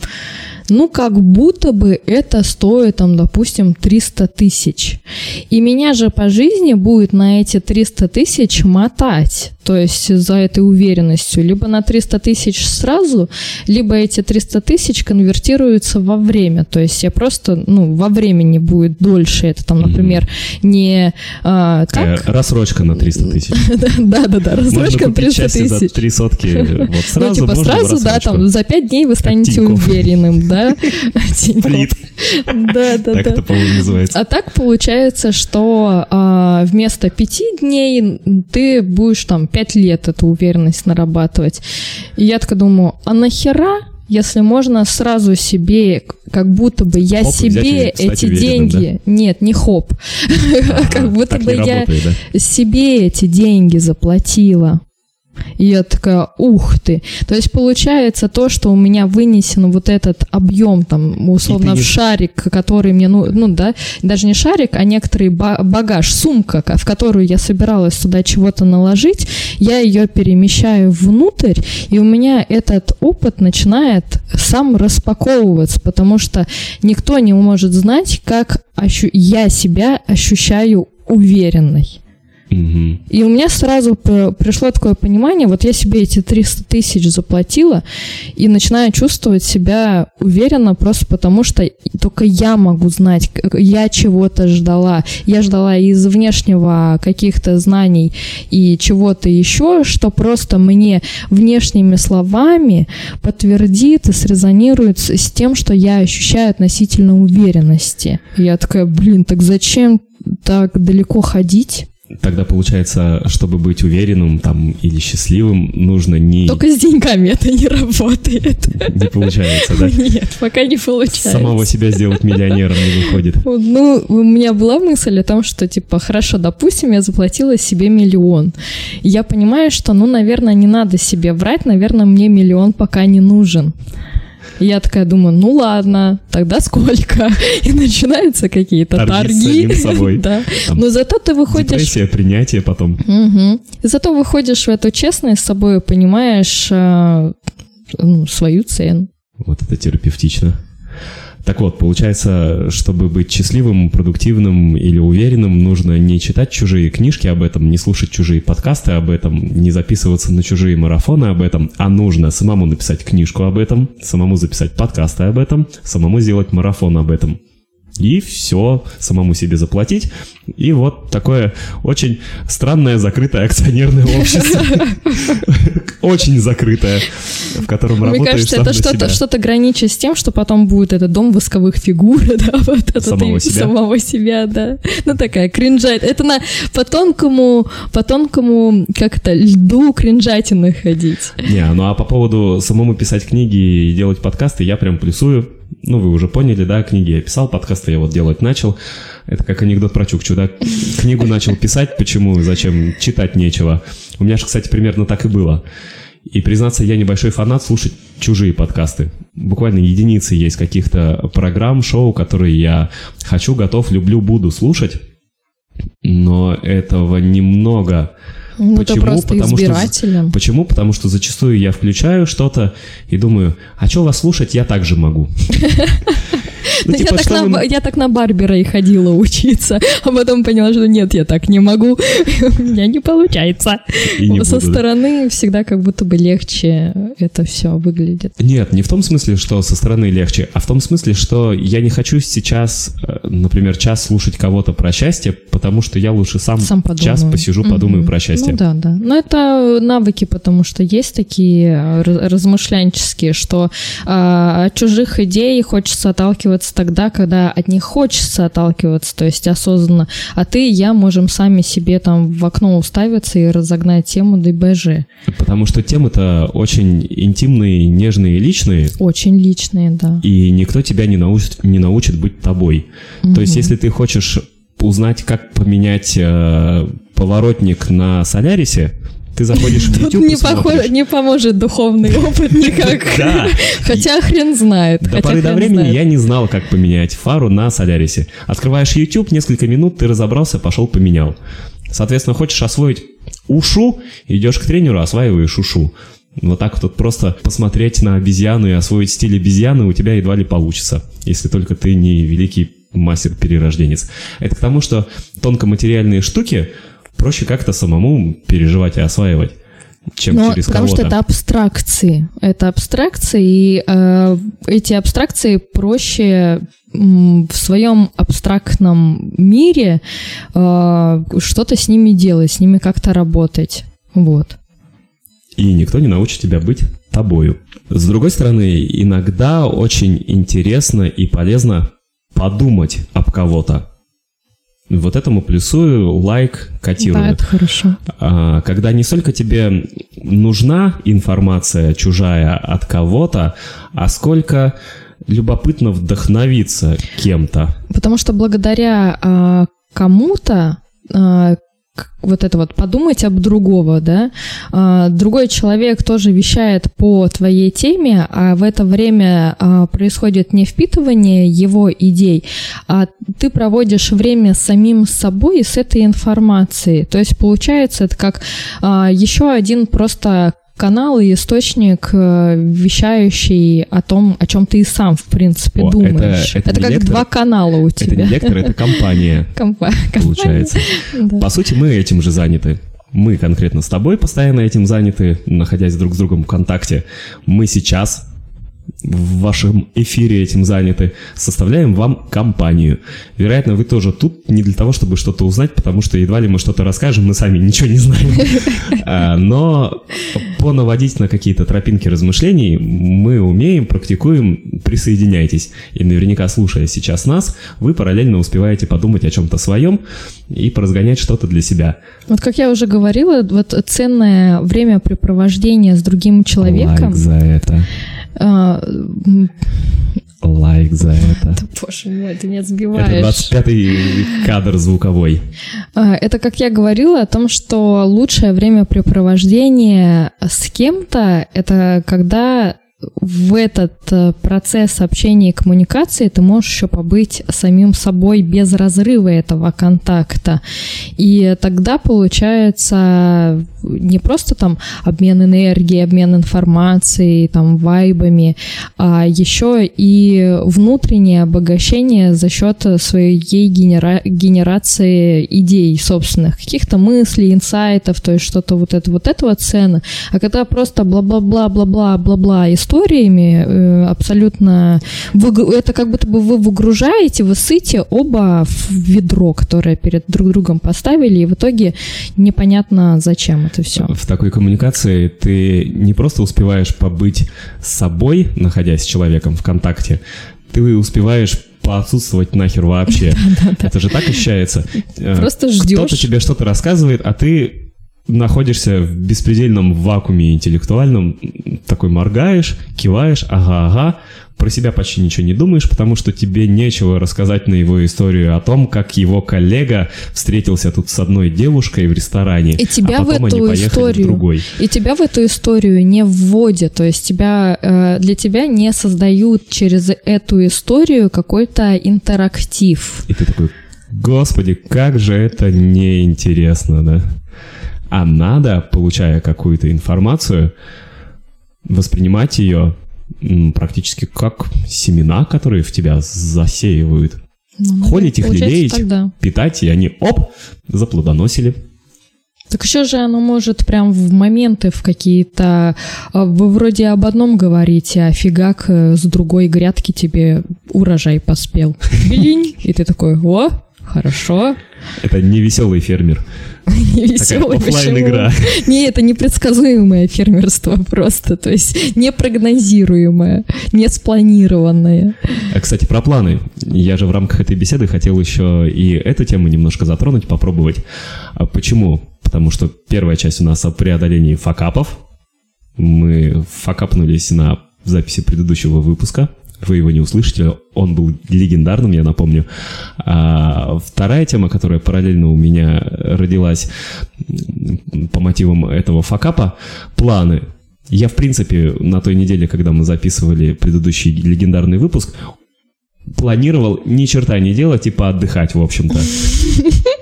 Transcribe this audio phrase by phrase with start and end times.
[0.68, 5.00] ну как будто бы это стоит, там, допустим, 300 тысяч.
[5.48, 10.60] И меня же по жизни будет на эти 300 тысяч мотать, то есть за этой
[10.60, 11.42] уверенностью.
[11.42, 13.28] Либо на 300 тысяч сразу,
[13.66, 16.64] либо эти 300 тысяч конвертируются во время.
[16.64, 19.48] То есть я просто, ну, во времени будет дольше.
[19.48, 20.28] Это там, например,
[20.62, 22.24] не а, так...
[22.26, 23.50] рассрочка на 300 тысяч.
[23.98, 25.92] Да-да-да, рассрочка купить 300 счастье за тысяч.
[25.92, 26.46] три сотки.
[26.86, 30.76] Вот сразу ну, типа, сразу, да, там, за пять дней вы станете уверенным, да?
[31.14, 31.90] Флит.
[32.46, 34.20] Да, да, Так это, по-моему, называется.
[34.20, 38.20] А так получается, что а, вместо пяти дней
[38.52, 41.62] ты будешь там пять лет эту уверенность нарабатывать.
[42.18, 47.32] И я так думаю, а нахера, если можно сразу себе, как будто бы я Хоп,
[47.32, 49.94] взять себе и стать эти уверенным, деньги, нет, не хоп,
[50.92, 52.38] как будто бы я да?
[52.38, 54.82] себе эти деньги заплатила.
[55.58, 57.02] И я такая, ух ты.
[57.26, 62.32] То есть получается то, что у меня вынесен вот этот объем, там, условно, в шарик,
[62.34, 66.84] который мне, ну, ну да, даже не шарик, а некоторый ба- багаж, сумка, ка- в
[66.84, 69.26] которую я собиралась туда чего-то наложить,
[69.58, 76.46] я ее перемещаю внутрь, и у меня этот опыт начинает сам распаковываться, потому что
[76.82, 82.00] никто не может знать, как ощу- я себя ощущаю уверенной.
[82.48, 87.82] И у меня сразу пришло такое понимание, вот я себе эти 300 тысяч заплатила
[88.36, 91.68] и начинаю чувствовать себя уверенно просто потому, что
[92.00, 95.04] только я могу знать, я чего-то ждала.
[95.26, 98.12] Я ждала из внешнего каких-то знаний
[98.50, 102.86] и чего-то еще, что просто мне внешними словами
[103.22, 108.20] подтвердит и срезонирует с тем, что я ощущаю относительно уверенности.
[108.36, 110.00] Я такая, блин, так зачем
[110.44, 111.86] так далеко ходить?
[112.20, 116.46] Тогда получается, чтобы быть уверенным там или счастливым, нужно не...
[116.46, 118.68] Только с деньгами это не работает.
[118.94, 119.90] Не получается, да?
[119.96, 121.32] Нет, пока не получается.
[121.32, 123.36] Самого себя сделать миллионером не выходит.
[123.44, 128.52] Ну, у меня была мысль о том, что, типа, хорошо, допустим, я заплатила себе миллион.
[129.02, 133.72] Я понимаю, что, ну, наверное, не надо себе врать, наверное, мне миллион пока не нужен.
[134.58, 137.30] И я такая думаю, ну ладно, тогда сколько?
[137.62, 140.18] И начинаются какие-то Торги с собой.
[140.18, 140.42] Да.
[140.66, 142.98] Там Но зато ты выходишь Депрессия, принятие потом.
[143.82, 147.32] И зато выходишь в эту честность с собой понимаешь э,
[147.98, 149.08] ну, свою цену.
[149.38, 150.54] Вот это терапевтично.
[151.46, 157.40] Так вот, получается, чтобы быть счастливым, продуктивным или уверенным, нужно не читать чужие книжки об
[157.40, 161.88] этом, не слушать чужие подкасты об этом, не записываться на чужие марафоны об этом, а
[161.88, 167.12] нужно самому написать книжку об этом, самому записать подкасты об этом, самому сделать марафон об
[167.12, 167.38] этом.
[167.98, 170.10] И все самому себе заплатить.
[170.56, 174.60] И вот такое очень странное закрытое акционерное общество.
[176.02, 177.00] Очень закрытое,
[177.56, 181.10] в котором Мне работаешь кажется, сам это что-то, граничит с тем, что потом будет этот
[181.10, 183.60] дом восковых фигур, да, вот это Самого себя.
[183.60, 184.78] самого себя, да.
[185.04, 186.02] Ну такая кринжать.
[186.04, 186.38] Это на
[186.72, 191.32] по тонкому, по тонкому, как это, льду кринжатины ходить.
[191.38, 195.50] Не, ну а по поводу самому писать книги и делать подкасты, я прям плюсую.
[195.82, 198.76] Ну, вы уже поняли, да, книги я писал, подкасты я вот делать начал.
[199.26, 200.48] Это как анекдот про Чукчу, да?
[200.98, 203.82] Книгу начал писать, почему, зачем, читать нечего.
[204.18, 205.64] У меня же, кстати, примерно так и было.
[206.24, 209.12] И, признаться, я небольшой фанат слушать чужие подкасты.
[209.34, 212.90] Буквально единицы есть каких-то программ, шоу, которые я
[213.24, 215.00] хочу, готов, люблю, буду слушать.
[216.02, 218.16] Но этого немного.
[218.58, 219.06] Ну это Почему?
[219.06, 220.30] просто Потому что-.
[220.32, 220.64] Почему?
[220.64, 222.74] Потому что зачастую я включаю что-то
[223.08, 225.28] и думаю, а что вас слушать, я также могу.
[226.84, 230.44] Ну, я, типа, так на, вы- я так на Барбера и ходила учиться, а потом
[230.44, 231.92] поняла, что нет, я так не могу,
[232.58, 233.78] у меня не получается.
[234.18, 234.72] Не Со буду, да.
[234.72, 238.34] стороны всегда как будто бы легче это все выглядит.
[238.38, 241.80] Нет, не в том смысле, что со стороны легче, а в том смысле, что я
[241.80, 246.60] не хочу сейчас, э, например, час слушать кого-то про счастье, потому что я лучше сам,
[246.60, 247.04] Сам подумаю.
[247.04, 248.45] час посижу, подумаю про счастье.
[248.50, 248.90] Ну да, да.
[248.90, 253.70] Но это навыки, потому что есть такие э, раз- размышлянческие, что
[254.04, 260.08] а, от чужих идей хочется отталкиваться тогда, когда от них хочется отталкиваться, то есть осознанно.
[260.34, 265.06] А ты и я можем сами себе там в окно уставиться и разогнать тему ДБЖ.
[265.38, 270.20] Потому что темы-то очень интимные, нежные личные, Очень личные, да.
[270.22, 272.86] и никто тебя не научит, не научит быть тобой.
[273.34, 274.38] То есть, если ты хочешь
[274.80, 278.94] узнать, как поменять э, поворотник на Солярисе,
[279.36, 283.06] ты заходишь в YouTube не, похоже, не поможет духовный опыт никак.
[283.18, 283.48] Да.
[283.82, 285.02] Хотя хрен знает.
[285.02, 285.94] До поры до времени знает.
[285.94, 288.28] я не знал, как поменять фару на Солярисе.
[288.46, 291.36] Открываешь YouTube, несколько минут, ты разобрался, пошел поменял.
[291.90, 293.04] Соответственно, хочешь освоить
[293.46, 295.92] ушу, идешь к тренеру, осваиваешь ушу.
[296.40, 300.44] Вот так вот просто посмотреть на обезьяну и освоить стиль обезьяны у тебя едва ли
[300.44, 304.10] получится, если только ты не великий мастер-перерожденец.
[304.40, 305.06] Это к тому, что
[305.40, 306.70] тонкоматериальные штуки
[307.16, 309.52] проще как-то самому переживать и осваивать,
[310.14, 311.02] чем Но через потому кого-то.
[311.02, 312.28] что это абстракции.
[312.40, 316.60] Это абстракции, и э, эти абстракции проще
[316.92, 320.00] в своем абстрактном мире
[320.54, 323.84] э, что-то с ними делать, с ними как-то работать.
[324.14, 324.56] Вот.
[325.56, 326.80] и никто не научит тебя быть
[327.10, 327.58] тобою.
[327.88, 331.90] С другой стороны, иногда очень интересно и полезно
[332.36, 333.90] подумать об кого-то.
[334.88, 337.24] Вот этому плюсую, лайк, котирую.
[337.24, 337.96] Да, это хорошо.
[338.20, 339.84] А, Когда не столько тебе
[340.22, 343.56] нужна информация чужая от кого-то,
[343.94, 344.74] а сколько
[345.26, 347.74] любопытно вдохновиться кем-то.
[347.92, 350.78] Потому что благодаря а, кому-то
[351.12, 351.56] а,
[352.22, 354.30] вот это вот подумать об другого, да,
[354.72, 360.64] а, другой человек тоже вещает по твоей теме, а в это время а, происходит не
[360.64, 362.44] впитывание его идей,
[362.88, 363.06] а
[363.38, 367.04] ты проводишь время с самим собой и с этой информацией.
[367.04, 368.40] То есть получается это как
[368.82, 374.84] а, еще один просто канал и источник, э, вещающий о том, о чем ты и
[374.84, 376.54] сам, в принципе, О, это- думаешь.
[376.56, 377.08] это не как лектор?
[377.10, 378.24] два канала у Это тебя.
[378.24, 380.78] не лектор, это компания, Компа- получается.
[381.14, 381.38] Да.
[381.38, 382.78] По сути, мы этим же заняты.
[383.12, 387.04] Мы конкретно с тобой постоянно этим заняты, находясь друг с другом в контакте.
[387.46, 388.26] Мы сейчас
[389.02, 393.00] в вашем эфире этим заняты, составляем вам компанию.
[393.36, 396.58] Вероятно, вы тоже тут не для того, чтобы что-то узнать, потому что едва ли мы
[396.58, 398.32] что-то расскажем, мы сами ничего не знаем.
[399.08, 400.04] А, Но
[400.58, 405.70] понаводить на какие-то тропинки размышлений мы умеем, практикуем, присоединяйтесь.
[405.94, 410.00] И наверняка, слушая сейчас нас, вы параллельно успеваете подумать о чем-то своем
[410.48, 411.98] и поразгонять что-то для себя.
[412.28, 417.06] Вот как я уже говорила, вот ценное времяпрепровождение с другим человеком.
[417.06, 417.86] Лайк за это.
[418.38, 418.82] А,
[420.42, 421.54] Лайк за это.
[421.80, 423.24] Боже мой, ты меня Это сбиваешь.
[423.24, 425.40] 25-й кадр звуковой.
[425.94, 432.76] А, Это, как я говорила, о том, что лучшее времяпрепровождение с кем-то— это когда
[433.20, 439.28] в этот э, процесс общения и коммуникации ты можешь еще побыть самим собой без разрыва
[439.28, 440.62] этого контакта.
[441.18, 448.56] И тогда получается не просто там обмен энергией, обмен информацией, там вайбами,
[448.96, 458.22] а еще и внутреннее обогащение за счет своей генера- генерации идей собственных, каких-то мыслей, инсайтов,
[458.22, 460.00] то есть что-то вот это, вот этого цена.
[460.32, 465.00] А когда просто бла-бла-бла, бла-бла, бла-бла, и историями э, абсолютно...
[465.34, 470.48] Вы, это как будто бы вы выгружаете, вы сыте оба в ведро, которое перед друг
[470.50, 471.94] другом поставили, и в итоге
[472.36, 474.06] непонятно, зачем это все.
[474.08, 477.48] В такой коммуникации ты не просто успеваешь побыть
[477.82, 480.20] собой, находясь с человеком в контакте,
[480.72, 483.32] ты успеваешь поотсутствовать нахер вообще.
[483.80, 484.84] Это же так ощущается.
[485.18, 485.96] Э, Просто ждешь.
[485.98, 487.85] Кто-то тебе что-то рассказывает, а ты
[488.28, 491.38] находишься в беспредельном вакууме интеллектуальном,
[491.86, 494.18] такой моргаешь, киваешь, ага-ага,
[494.56, 498.60] про себя почти ничего не думаешь, потому что тебе нечего рассказать на его историю о
[498.60, 503.42] том, как его коллега встретился тут с одной девушкой в ресторане, и тебя а потом
[503.42, 504.62] в эту они поехали историю, в другой.
[504.80, 509.68] И тебя в эту историю не вводят, то есть тебя, э, для тебя не создают
[509.68, 513.24] через эту историю какой-то интерактив.
[513.28, 513.70] И ты такой,
[514.10, 517.22] господи, как же это неинтересно, да?
[518.08, 520.72] А надо, получая какую-то информацию,
[521.84, 522.94] воспринимать ее
[523.74, 527.36] практически как семена, которые в тебя засеивают.
[527.78, 529.30] Ну, Ходить их лелеять, тогда.
[529.40, 530.52] питать, и они, оп,
[530.88, 531.74] заплодоносили.
[532.68, 535.94] Так еще же оно может прям в моменты в какие-то...
[536.32, 541.96] А, вы вроде об одном говорите, а фигак э, с другой грядки тебе урожай поспел.
[542.30, 543.70] И ты такой, о,
[544.06, 544.76] хорошо.
[545.22, 546.42] Это не веселый фермер.
[546.86, 547.78] Не веселый,
[548.20, 548.52] игра.
[548.86, 555.34] Не, это непредсказуемое фермерство просто, то есть непрогнозируемое, не спланированное.
[555.74, 556.60] А, кстати, про планы.
[556.82, 561.04] Я же в рамках этой беседы хотел еще и эту тему немножко затронуть, попробовать.
[561.54, 562.20] А почему?
[562.42, 565.18] Потому что первая часть у нас о преодолении факапов.
[565.96, 569.48] Мы факапнулись на записи предыдущего выпуска
[569.86, 572.66] вы его не услышите, он был легендарным, я напомню.
[573.18, 576.90] А вторая тема, которая параллельно у меня родилась
[578.32, 579.76] по мотивам этого факапа,
[580.16, 580.62] планы.
[581.08, 585.34] Я, в принципе, на той неделе, когда мы записывали предыдущий легендарный выпуск,
[586.36, 589.18] планировал ни черта не делать, типа отдыхать, в общем-то.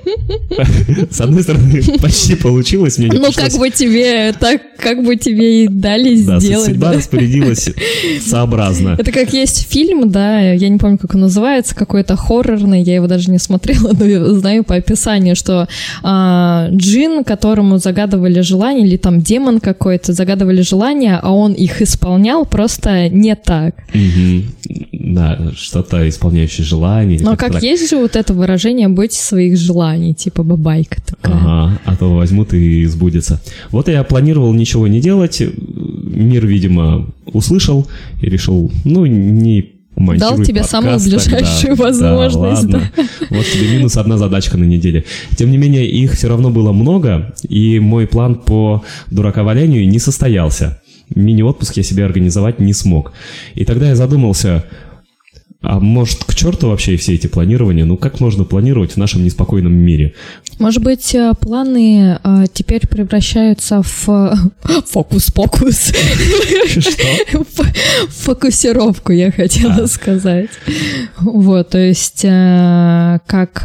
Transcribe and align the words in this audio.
С 1.10 1.20
одной 1.20 1.42
стороны, 1.42 1.82
почти 2.02 2.34
получилось. 2.34 2.98
Мне 2.98 3.08
ну, 3.12 3.32
как 3.32 3.52
бы 3.52 3.70
тебе, 3.70 4.32
так, 4.32 4.62
как 4.78 5.02
бы 5.02 5.16
тебе 5.16 5.64
и 5.64 5.68
дали 5.68 6.14
сделать. 6.16 6.48
Да, 6.48 6.64
судьба 6.64 6.92
распорядилась 6.92 7.70
сообразно. 8.20 8.96
Это 8.98 9.12
как 9.12 9.32
есть 9.32 9.70
фильм, 9.70 10.10
да, 10.10 10.40
я 10.40 10.68
не 10.68 10.78
помню, 10.78 10.98
как 10.98 11.14
он 11.14 11.22
называется, 11.22 11.74
какой-то 11.74 12.16
хоррорный, 12.16 12.82
я 12.82 12.96
его 12.96 13.06
даже 13.06 13.30
не 13.30 13.38
смотрела, 13.38 13.92
но 13.98 14.34
знаю 14.34 14.64
по 14.64 14.74
описанию, 14.74 15.36
что 15.36 15.68
а, 16.02 16.68
джин, 16.70 17.24
которому 17.24 17.78
загадывали 17.78 18.40
желание, 18.40 18.86
или 18.86 18.96
там 18.96 19.20
демон 19.20 19.60
какой-то, 19.60 20.12
загадывали 20.12 20.62
желание, 20.62 21.18
а 21.22 21.32
он 21.32 21.52
их 21.52 21.82
исполнял 21.82 22.44
просто 22.44 23.08
не 23.08 23.34
так. 23.34 23.74
Да, 25.06 25.52
что-то 25.54 26.08
исполняющее 26.08 26.64
желание. 26.64 27.20
Но 27.20 27.36
как 27.36 27.62
есть 27.62 27.90
же 27.90 27.96
вот 27.98 28.16
это 28.16 28.32
выражение 28.32 28.88
«быть 28.88 29.12
своих 29.12 29.58
желаний», 29.58 30.14
типа 30.14 30.42
бабайка 30.42 30.96
такая. 31.04 31.34
Ага, 31.34 31.78
а 31.84 31.96
то 31.96 32.14
возьмут 32.14 32.54
и 32.54 32.86
сбудется. 32.86 33.40
Вот 33.70 33.88
я 33.88 34.02
планировал 34.02 34.54
ничего 34.54 34.88
не 34.88 35.00
делать, 35.00 35.42
мир, 35.42 36.46
видимо, 36.46 37.06
услышал 37.26 37.86
и 38.22 38.26
решил, 38.30 38.72
ну, 38.84 39.04
не 39.04 39.72
Дал 39.96 40.36
тебе 40.38 40.62
подкаст, 40.62 40.70
самую 40.70 40.98
ближайшую 40.98 41.76
тогда. 41.76 41.84
возможность. 41.84 42.66
Да, 42.66 42.78
ладно. 42.78 42.92
Да. 42.96 43.04
Вот 43.30 43.46
тебе 43.46 43.76
минус 43.76 43.96
одна 43.96 44.18
задачка 44.18 44.58
на 44.58 44.64
неделе. 44.64 45.04
Тем 45.36 45.50
не 45.50 45.56
менее, 45.56 45.88
их 45.88 46.12
все 46.14 46.28
равно 46.28 46.50
было 46.50 46.72
много, 46.72 47.32
и 47.48 47.78
мой 47.78 48.08
план 48.08 48.34
по 48.34 48.82
дураковалению 49.10 49.88
не 49.88 50.00
состоялся. 50.00 50.80
Мини-отпуск 51.14 51.76
я 51.76 51.82
себе 51.82 52.04
организовать 52.04 52.58
не 52.58 52.72
смог. 52.72 53.12
И 53.54 53.64
тогда 53.64 53.88
я 53.90 53.96
задумался, 53.96 54.64
а 55.64 55.80
может, 55.80 56.24
к 56.24 56.34
черту 56.34 56.68
вообще 56.68 56.96
все 56.96 57.14
эти 57.14 57.26
планирования? 57.26 57.84
Ну, 57.84 57.96
как 57.96 58.20
можно 58.20 58.44
планировать 58.44 58.92
в 58.92 58.96
нашем 58.96 59.24
неспокойном 59.24 59.72
мире? 59.72 60.14
Может 60.58 60.82
быть, 60.82 61.14
э, 61.14 61.32
планы 61.40 62.18
а, 62.22 62.46
теперь 62.46 62.86
превращаются 62.86 63.82
в 63.82 64.08
э, 64.08 64.34
фокус-покус. 64.86 65.92
Что? 66.66 67.44
Фокусировку, 68.08 69.12
я 69.12 69.32
хотела 69.32 69.84
а. 69.84 69.86
сказать. 69.86 70.50
Вот, 71.18 71.70
то 71.70 71.78
есть 71.78 72.22
как 72.22 73.64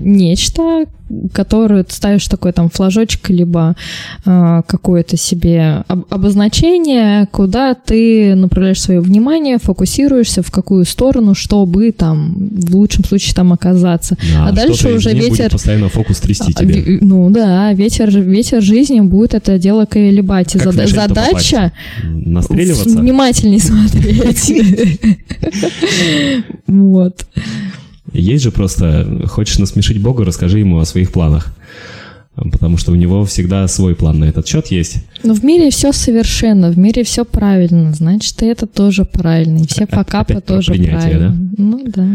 нечто, 0.00 0.86
которую 1.32 1.84
ты 1.84 1.94
ставишь 1.94 2.26
такой 2.28 2.52
там 2.52 2.70
флажочек, 2.70 3.30
либо 3.30 3.76
э, 4.24 4.62
какое-то 4.66 5.16
себе 5.16 5.84
об- 5.88 6.06
обозначение, 6.10 7.26
куда 7.30 7.74
ты 7.74 8.34
направляешь 8.34 8.80
свое 8.80 9.00
внимание, 9.00 9.58
фокусируешься 9.58 10.42
в 10.42 10.50
какую 10.50 10.84
сторону, 10.84 11.34
чтобы 11.34 11.92
там 11.92 12.50
в 12.50 12.74
лучшем 12.74 13.04
случае 13.04 13.34
там 13.34 13.52
оказаться. 13.52 14.16
Да, 14.32 14.48
а 14.48 14.52
дальше 14.52 14.94
уже 14.94 15.12
ветер... 15.12 15.30
Будет 15.30 15.52
постоянно 15.52 15.88
фокус 15.88 16.20
трясти 16.20 16.52
а, 16.54 16.60
тебе. 16.60 16.98
Ну 17.00 17.30
да, 17.30 17.72
ветер, 17.72 18.10
ветер 18.10 18.62
жизни 18.62 19.00
будет 19.00 19.34
это 19.34 19.58
дело 19.58 19.84
колебать. 19.86 20.52
Как 20.52 20.72
Зад- 20.72 20.88
задача... 20.88 21.72
Настреливаться? 22.02 22.98
Внимательнее 22.98 23.60
смотреть. 23.60 24.52
Вот. 26.66 27.26
Есть 28.12 28.44
же 28.44 28.50
просто, 28.50 29.26
хочешь 29.28 29.58
насмешить 29.58 30.00
Бога, 30.00 30.24
расскажи 30.24 30.58
ему 30.58 30.78
о 30.78 30.84
своих 30.84 31.12
планах. 31.12 31.54
Потому 32.34 32.78
что 32.78 32.92
у 32.92 32.94
него 32.94 33.24
всегда 33.24 33.66
свой 33.68 33.94
план 33.94 34.20
на 34.20 34.24
этот 34.24 34.46
счет 34.46 34.68
есть. 34.68 34.98
Но 35.24 35.34
в 35.34 35.44
мире 35.44 35.70
все 35.70 35.92
совершенно, 35.92 36.70
в 36.70 36.78
мире 36.78 37.02
все 37.02 37.24
правильно, 37.24 37.92
значит, 37.92 38.40
и 38.42 38.46
это 38.46 38.66
тоже 38.66 39.04
правильно, 39.04 39.58
и 39.58 39.66
все 39.66 39.86
факапы 39.86 40.34
Опять 40.34 40.46
тоже 40.46 40.72
правильно. 40.74 41.30
Да? 41.30 41.62
Ну 41.62 41.84
да. 41.86 42.06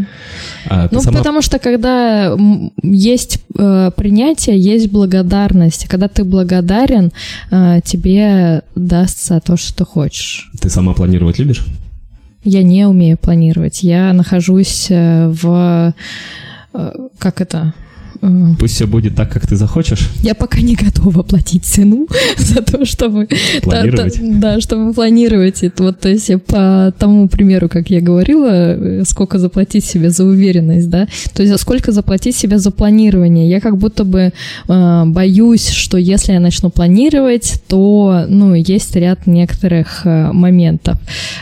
А, 0.68 0.88
ну, 0.90 1.00
сама... 1.00 1.18
потому 1.18 1.42
что 1.42 1.58
когда 1.58 2.34
есть 2.82 3.40
э, 3.56 3.90
принятие, 3.94 4.58
есть 4.58 4.90
благодарность. 4.90 5.86
Когда 5.86 6.08
ты 6.08 6.24
благодарен, 6.24 7.12
э, 7.50 7.80
тебе 7.84 8.62
дастся 8.74 9.40
то, 9.44 9.56
что 9.56 9.76
ты 9.76 9.84
хочешь. 9.84 10.50
Ты 10.60 10.70
сама 10.70 10.94
планировать 10.94 11.38
любишь? 11.38 11.62
Я 12.48 12.62
не 12.62 12.86
умею 12.86 13.18
планировать. 13.18 13.82
Я 13.82 14.12
нахожусь 14.12 14.86
э, 14.88 15.26
в... 15.26 15.92
Э, 16.72 16.92
как 17.18 17.40
это? 17.40 17.74
Пусть 18.58 18.74
все 18.74 18.86
будет 18.86 19.14
так, 19.14 19.30
как 19.30 19.46
ты 19.46 19.56
захочешь. 19.56 20.10
Я 20.22 20.34
пока 20.34 20.60
не 20.60 20.74
готова 20.74 21.22
платить 21.22 21.64
цену 21.64 22.06
за 22.38 22.62
то, 22.62 22.84
чтобы... 22.84 23.28
Планировать. 23.62 24.20
Да, 24.20 24.54
да, 24.54 24.60
чтобы 24.60 24.92
планировать. 24.92 25.62
Это 25.62 25.82
вот, 25.82 26.00
то 26.00 26.08
есть 26.08 26.30
по 26.44 26.92
тому 26.98 27.28
примеру, 27.28 27.68
как 27.68 27.90
я 27.90 28.00
говорила, 28.00 28.48
э, 28.50 29.04
сколько 29.04 29.38
заплатить 29.38 29.84
себе 29.84 30.10
за 30.10 30.24
уверенность, 30.24 30.88
да? 30.88 31.08
То 31.34 31.42
есть 31.42 31.58
сколько 31.60 31.92
заплатить 31.92 32.36
себе 32.36 32.58
за 32.58 32.70
планирование. 32.70 33.48
Я 33.48 33.60
как 33.60 33.76
будто 33.76 34.04
бы 34.04 34.32
э, 34.68 35.02
боюсь, 35.06 35.68
что 35.68 35.98
если 35.98 36.32
я 36.32 36.40
начну 36.40 36.70
планировать, 36.70 37.62
то, 37.68 38.24
ну, 38.28 38.54
есть 38.54 38.96
ряд 38.96 39.26
некоторых 39.26 40.02
э, 40.04 40.32
моментов. 40.32 40.98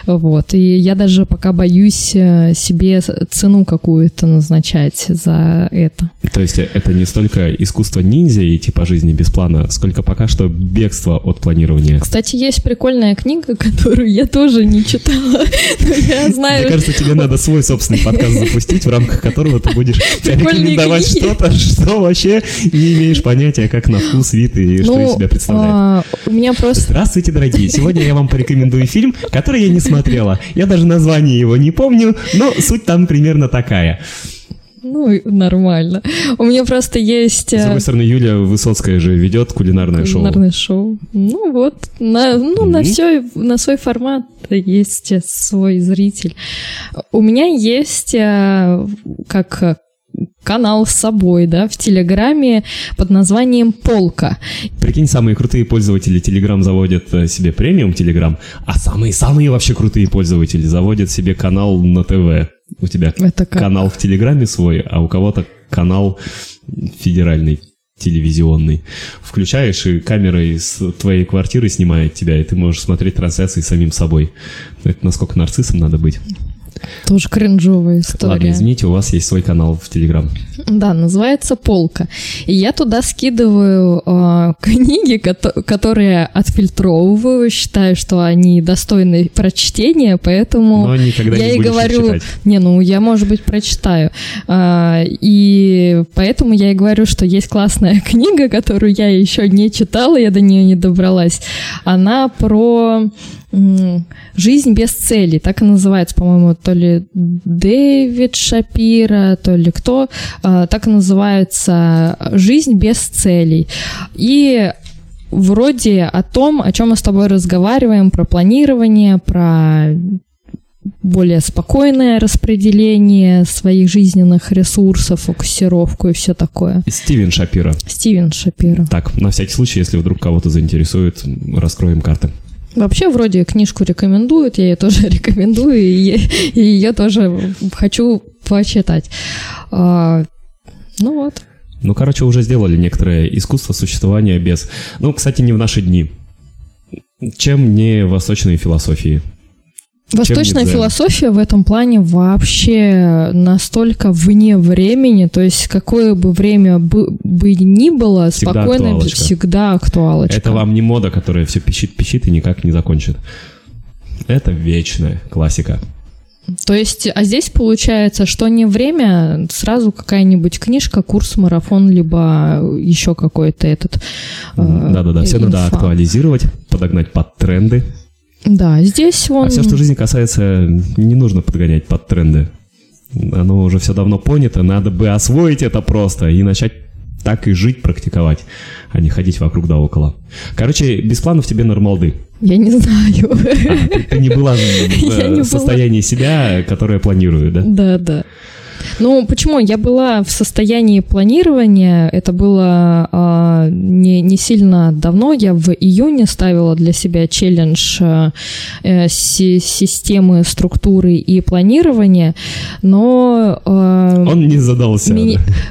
Вот. 0.06 0.54
И 0.54 0.76
я 0.76 0.94
даже 0.94 1.26
пока 1.26 1.52
боюсь 1.52 2.12
э, 2.14 2.52
себе 2.54 3.00
цену 3.30 3.64
какую-то 3.64 4.26
назначать 4.26 5.06
за 5.08 5.68
это. 5.70 6.10
То 6.32 6.40
есть 6.40 6.58
это 6.74 6.92
не 6.92 7.04
столько 7.04 7.50
искусство 7.54 8.00
ниндзя 8.00 8.42
идти 8.56 8.70
по 8.70 8.84
жизни 8.84 9.12
без 9.12 9.30
плана, 9.30 9.70
сколько 9.70 10.02
пока 10.02 10.26
что 10.28 10.48
бегство 10.48 11.16
от 11.18 11.40
планирования. 11.40 12.00
Кстати, 12.00 12.36
есть 12.36 12.62
прикольная 12.62 13.14
книга, 13.14 13.54
которую 13.56 14.10
я 14.12 14.26
тоже 14.26 14.64
не 14.64 14.84
читала, 14.84 15.44
но 15.80 15.94
я 15.94 16.28
знаю... 16.30 16.62
Мне 16.64 16.72
кажется, 16.72 16.92
тебе 16.92 17.14
надо 17.14 17.36
свой 17.38 17.62
собственный 17.62 18.00
подкаст 18.00 18.38
запустить, 18.38 18.84
в 18.84 18.90
рамках 18.90 19.20
которого 19.20 19.60
ты 19.60 19.72
будешь 19.74 20.00
рекомендовать 20.24 21.06
что-то, 21.06 21.50
что 21.52 22.00
вообще 22.00 22.42
не 22.64 22.94
имеешь 22.94 23.22
понятия, 23.22 23.68
как 23.68 23.88
на 23.88 23.98
вкус, 24.00 24.32
вид 24.32 24.56
и 24.56 24.82
что 24.82 25.00
из 25.00 25.08
Ну, 25.10 25.14
себя 25.16 25.28
представляет. 25.28 25.70
а, 25.72 26.04
у 26.26 26.30
меня 26.32 26.52
просто... 26.52 26.82
Здравствуйте, 26.84 27.32
дорогие! 27.32 27.68
Сегодня 27.68 28.02
я 28.02 28.14
вам 28.14 28.28
порекомендую 28.28 28.86
фильм, 28.86 29.14
который 29.30 29.62
я 29.62 29.68
не 29.68 29.80
смотрела. 29.80 30.40
Я 30.54 30.66
даже 30.66 30.86
название 30.86 31.38
его 31.38 31.56
не 31.56 31.70
помню, 31.70 32.16
но 32.34 32.52
суть 32.58 32.84
там 32.84 33.06
примерно 33.06 33.48
такая. 33.48 34.00
Ну, 34.84 35.18
нормально. 35.24 36.02
У 36.36 36.44
меня 36.44 36.64
просто 36.64 36.98
есть... 36.98 37.50
С 37.50 37.54
э, 37.54 37.64
другой 37.64 37.80
стороны, 37.80 38.02
Юлия 38.02 38.36
Высоцкая 38.36 39.00
же 39.00 39.16
ведет 39.16 39.52
кулинарное 39.52 40.04
шоу. 40.04 40.20
Кулинарное 40.20 40.50
шоу. 40.50 40.98
Ну 41.12 41.52
вот, 41.52 41.74
на, 41.98 42.36
ну, 42.36 42.66
на 42.66 42.80
Мгм. 42.80 42.84
все, 42.84 43.24
на 43.34 43.56
свой 43.56 43.78
формат 43.78 44.24
есть 44.50 45.10
э, 45.10 45.22
свой 45.24 45.78
зритель. 45.78 46.36
У 47.12 47.22
меня 47.22 47.46
есть 47.46 48.14
э, 48.14 48.86
как 49.26 49.80
канал 50.42 50.86
с 50.86 50.90
собой, 50.90 51.46
да, 51.46 51.66
в 51.66 51.76
Телеграме 51.76 52.62
под 52.96 53.10
названием 53.10 53.72
«Полка». 53.72 54.38
Прикинь, 54.80 55.06
самые 55.06 55.34
крутые 55.34 55.64
пользователи 55.64 56.20
Telegram 56.20 56.60
заводят 56.62 57.08
себе 57.30 57.52
премиум 57.52 57.90
Telegram, 57.92 58.36
а 58.66 58.78
самые-самые 58.78 59.50
вообще 59.50 59.74
крутые 59.74 60.08
пользователи 60.08 60.62
заводят 60.62 61.10
себе 61.10 61.34
канал 61.34 61.80
на 61.82 62.04
ТВ. 62.04 62.50
У 62.80 62.86
тебя 62.86 63.12
Это 63.16 63.46
как? 63.46 63.60
канал 63.60 63.90
в 63.90 63.98
Телеграме 63.98 64.46
свой, 64.46 64.80
а 64.80 65.00
у 65.00 65.08
кого-то 65.08 65.46
канал 65.70 66.18
федеральный 66.98 67.60
телевизионный. 67.98 68.82
Включаешь, 69.22 69.86
и 69.86 70.00
камера 70.00 70.42
из 70.42 70.82
твоей 70.98 71.24
квартиры 71.24 71.68
снимает 71.68 72.14
тебя, 72.14 72.40
и 72.40 72.44
ты 72.44 72.56
можешь 72.56 72.82
смотреть 72.82 73.14
трансляции 73.14 73.60
самим 73.60 73.92
собой. 73.92 74.32
Это 74.82 75.04
насколько 75.04 75.38
нарциссом 75.38 75.78
надо 75.78 75.98
быть. 75.98 76.18
Тоже 77.06 77.28
кринжовая 77.28 78.00
история. 78.00 78.32
Ладно, 78.34 78.50
извините, 78.50 78.86
у 78.86 78.92
вас 78.92 79.12
есть 79.12 79.26
свой 79.26 79.42
канал 79.42 79.78
в 79.80 79.88
Телеграм. 79.88 80.28
Да, 80.66 80.94
называется 80.94 81.56
«Полка». 81.56 82.08
И 82.46 82.54
я 82.54 82.72
туда 82.72 83.02
скидываю 83.02 84.02
э, 84.04 84.52
книги, 84.60 85.16
кото- 85.18 85.62
которые 85.62 86.26
отфильтровываю, 86.26 87.50
считаю, 87.50 87.96
что 87.96 88.20
они 88.24 88.60
достойны 88.62 89.28
прочтения, 89.34 90.16
поэтому 90.16 90.86
Но 90.86 90.96
никогда 90.96 91.36
я 91.36 91.52
не 91.52 91.56
и 91.58 91.60
говорю, 91.60 92.06
читать. 92.06 92.22
не, 92.44 92.58
ну 92.58 92.80
я, 92.80 93.00
может 93.00 93.28
быть, 93.28 93.42
прочитаю. 93.42 94.10
А, 94.48 95.02
и 95.04 96.04
поэтому 96.14 96.54
я 96.54 96.70
и 96.70 96.74
говорю, 96.74 97.06
что 97.06 97.24
есть 97.24 97.48
классная 97.48 98.00
книга, 98.06 98.48
которую 98.48 98.94
я 98.96 99.08
еще 99.08 99.48
не 99.48 99.70
читала, 99.70 100.16
я 100.16 100.30
до 100.30 100.40
нее 100.40 100.64
не 100.64 100.76
добралась. 100.76 101.40
Она 101.84 102.28
про 102.28 103.04
жизнь 104.34 104.72
без 104.72 104.90
цели, 104.90 105.38
так 105.38 105.62
и 105.62 105.64
называется, 105.64 106.14
по-моему, 106.14 106.54
то 106.54 106.72
ли 106.72 107.04
Дэвид 107.14 108.36
Шапира, 108.36 109.36
то 109.42 109.56
ли 109.56 109.70
кто, 109.70 110.08
а, 110.42 110.66
так 110.66 110.86
и 110.86 110.90
называется 110.90 112.16
«Жизнь 112.32 112.74
без 112.74 112.98
целей». 112.98 113.66
И 114.14 114.72
вроде 115.30 116.04
о 116.04 116.22
том, 116.22 116.62
о 116.62 116.72
чем 116.72 116.90
мы 116.90 116.96
с 116.96 117.02
тобой 117.02 117.26
разговариваем, 117.26 118.10
про 118.10 118.24
планирование, 118.24 119.18
про 119.18 119.88
более 121.02 121.40
спокойное 121.40 122.20
распределение 122.20 123.44
своих 123.44 123.88
жизненных 123.90 124.52
ресурсов, 124.52 125.22
фокусировку 125.22 126.08
и 126.08 126.12
все 126.12 126.34
такое. 126.34 126.82
Стивен 126.88 127.30
Шапира. 127.30 127.74
Стивен 127.86 128.32
Шапира. 128.32 128.86
Так, 128.86 129.18
на 129.20 129.30
всякий 129.30 129.52
случай, 129.52 129.78
если 129.80 129.96
вдруг 129.96 130.18
кого-то 130.20 130.50
заинтересует, 130.50 131.22
раскроем 131.56 132.00
карты. 132.00 132.30
Вообще, 132.74 133.08
вроде 133.08 133.44
книжку 133.44 133.84
рекомендуют, 133.84 134.58
я 134.58 134.64
ее 134.64 134.76
тоже 134.76 135.02
рекомендую, 135.08 135.78
и, 135.78 136.16
и 136.54 136.60
ее 136.60 136.92
тоже 136.92 137.54
хочу 137.72 138.22
почитать. 138.48 139.10
А, 139.70 140.24
ну 141.00 141.14
вот. 141.14 141.42
Ну, 141.82 141.94
короче, 141.94 142.24
уже 142.24 142.42
сделали 142.42 142.76
некоторое 142.76 143.26
искусство 143.26 143.72
существования 143.72 144.38
без... 144.38 144.70
Ну, 145.00 145.12
кстати, 145.12 145.42
не 145.42 145.52
в 145.52 145.58
наши 145.58 145.82
дни. 145.82 146.10
Чем 147.36 147.74
не 147.74 148.06
восточные 148.06 148.56
философии? 148.56 149.22
Восточная 150.12 150.64
философия 150.66 151.30
в 151.30 151.38
этом 151.38 151.64
плане 151.64 152.00
вообще 152.00 153.30
настолько 153.32 154.12
вне 154.12 154.56
времени, 154.56 155.26
то 155.26 155.40
есть 155.40 155.66
какое 155.66 156.14
бы 156.14 156.32
время 156.32 156.78
бы, 156.78 157.08
бы 157.24 157.54
ни 157.54 157.90
было, 157.90 158.30
Всегда 158.30 158.52
спокойно 158.52 158.90
актуалочка. 158.90 159.20
всегда 159.20 159.72
актуалочка. 159.72 160.36
Это 160.36 160.52
вам 160.52 160.74
не 160.74 160.82
мода, 160.82 161.10
которая 161.10 161.46
все 161.46 161.60
пищит-пищит 161.60 162.28
и 162.28 162.30
никак 162.30 162.64
не 162.64 162.70
закончит. 162.70 163.16
Это 164.28 164.52
вечная 164.52 165.20
классика. 165.30 165.80
То 166.66 166.74
есть, 166.74 167.08
а 167.12 167.24
здесь 167.24 167.48
получается, 167.48 168.26
что 168.26 168.48
не 168.48 168.66
время, 168.66 169.46
сразу 169.50 169.90
какая-нибудь 169.92 170.60
книжка, 170.60 171.02
курс, 171.02 171.36
марафон, 171.38 171.90
либо 171.90 172.60
еще 172.78 173.14
какой-то 173.14 173.66
этот... 173.66 173.96
э, 173.96 174.90
Да-да-да, 174.92 175.22
все 175.22 175.38
надо 175.38 175.66
актуализировать, 175.66 176.42
подогнать 176.68 177.12
под 177.12 177.34
тренды. 177.36 177.82
Да, 178.44 178.82
здесь 178.82 179.30
он... 179.30 179.46
А 179.46 179.50
все, 179.50 179.62
что 179.62 179.76
жизнь 179.76 179.94
касается, 179.94 180.66
не 180.96 181.14
нужно 181.14 181.42
подгонять 181.42 181.86
под 181.86 182.06
тренды. 182.06 182.48
Оно 183.32 183.62
уже 183.62 183.78
все 183.78 183.94
давно 183.94 184.18
понято, 184.18 184.62
надо 184.62 184.90
бы 184.90 185.08
освоить 185.08 185.62
это 185.62 185.80
просто 185.80 186.28
и 186.28 186.42
начать 186.42 186.72
так 187.22 187.48
и 187.48 187.52
жить, 187.52 187.80
практиковать, 187.80 188.40
а 188.92 189.00
не 189.00 189.08
ходить 189.08 189.40
вокруг 189.40 189.66
да 189.66 189.78
около. 189.78 190.14
Короче, 190.54 191.00
без 191.00 191.20
планов 191.20 191.46
тебе 191.46 191.64
нормалды. 191.64 192.14
Я 192.40 192.58
не 192.58 192.70
знаю. 192.70 193.32
А, 193.32 193.88
ты, 193.88 194.02
ты 194.02 194.18
не 194.18 194.28
была 194.28 194.54
в 194.54 194.58
не 195.36 195.44
состоянии 195.44 196.02
себя, 196.02 196.62
которое 196.68 196.98
планирую, 196.98 197.50
да? 197.50 197.62
Да, 197.64 197.98
да. 197.98 198.24
Ну, 199.00 199.26
почему? 199.26 199.58
Я 199.58 199.76
была 199.78 200.22
в 200.22 200.30
состоянии 200.30 201.00
планирования, 201.00 202.08
это 202.08 202.32
было 202.32 203.08
а, 203.12 203.68
не, 203.70 204.20
не 204.20 204.36
сильно 204.36 204.92
давно, 204.92 205.32
я 205.32 205.54
в 205.54 205.70
июне 205.70 206.26
ставила 206.26 206.74
для 206.74 206.92
себя 206.92 207.26
челлендж 207.26 207.98
а, 208.00 208.32
э, 208.82 209.08
си- 209.08 209.60
системы, 209.60 210.44
структуры 210.44 211.14
и 211.14 211.40
планирования, 211.40 212.34
но... 212.82 213.60
а, 213.64 214.24
Он 214.28 214.48
не 214.48 214.58
задался. 214.58 215.14
Да. 215.14 215.20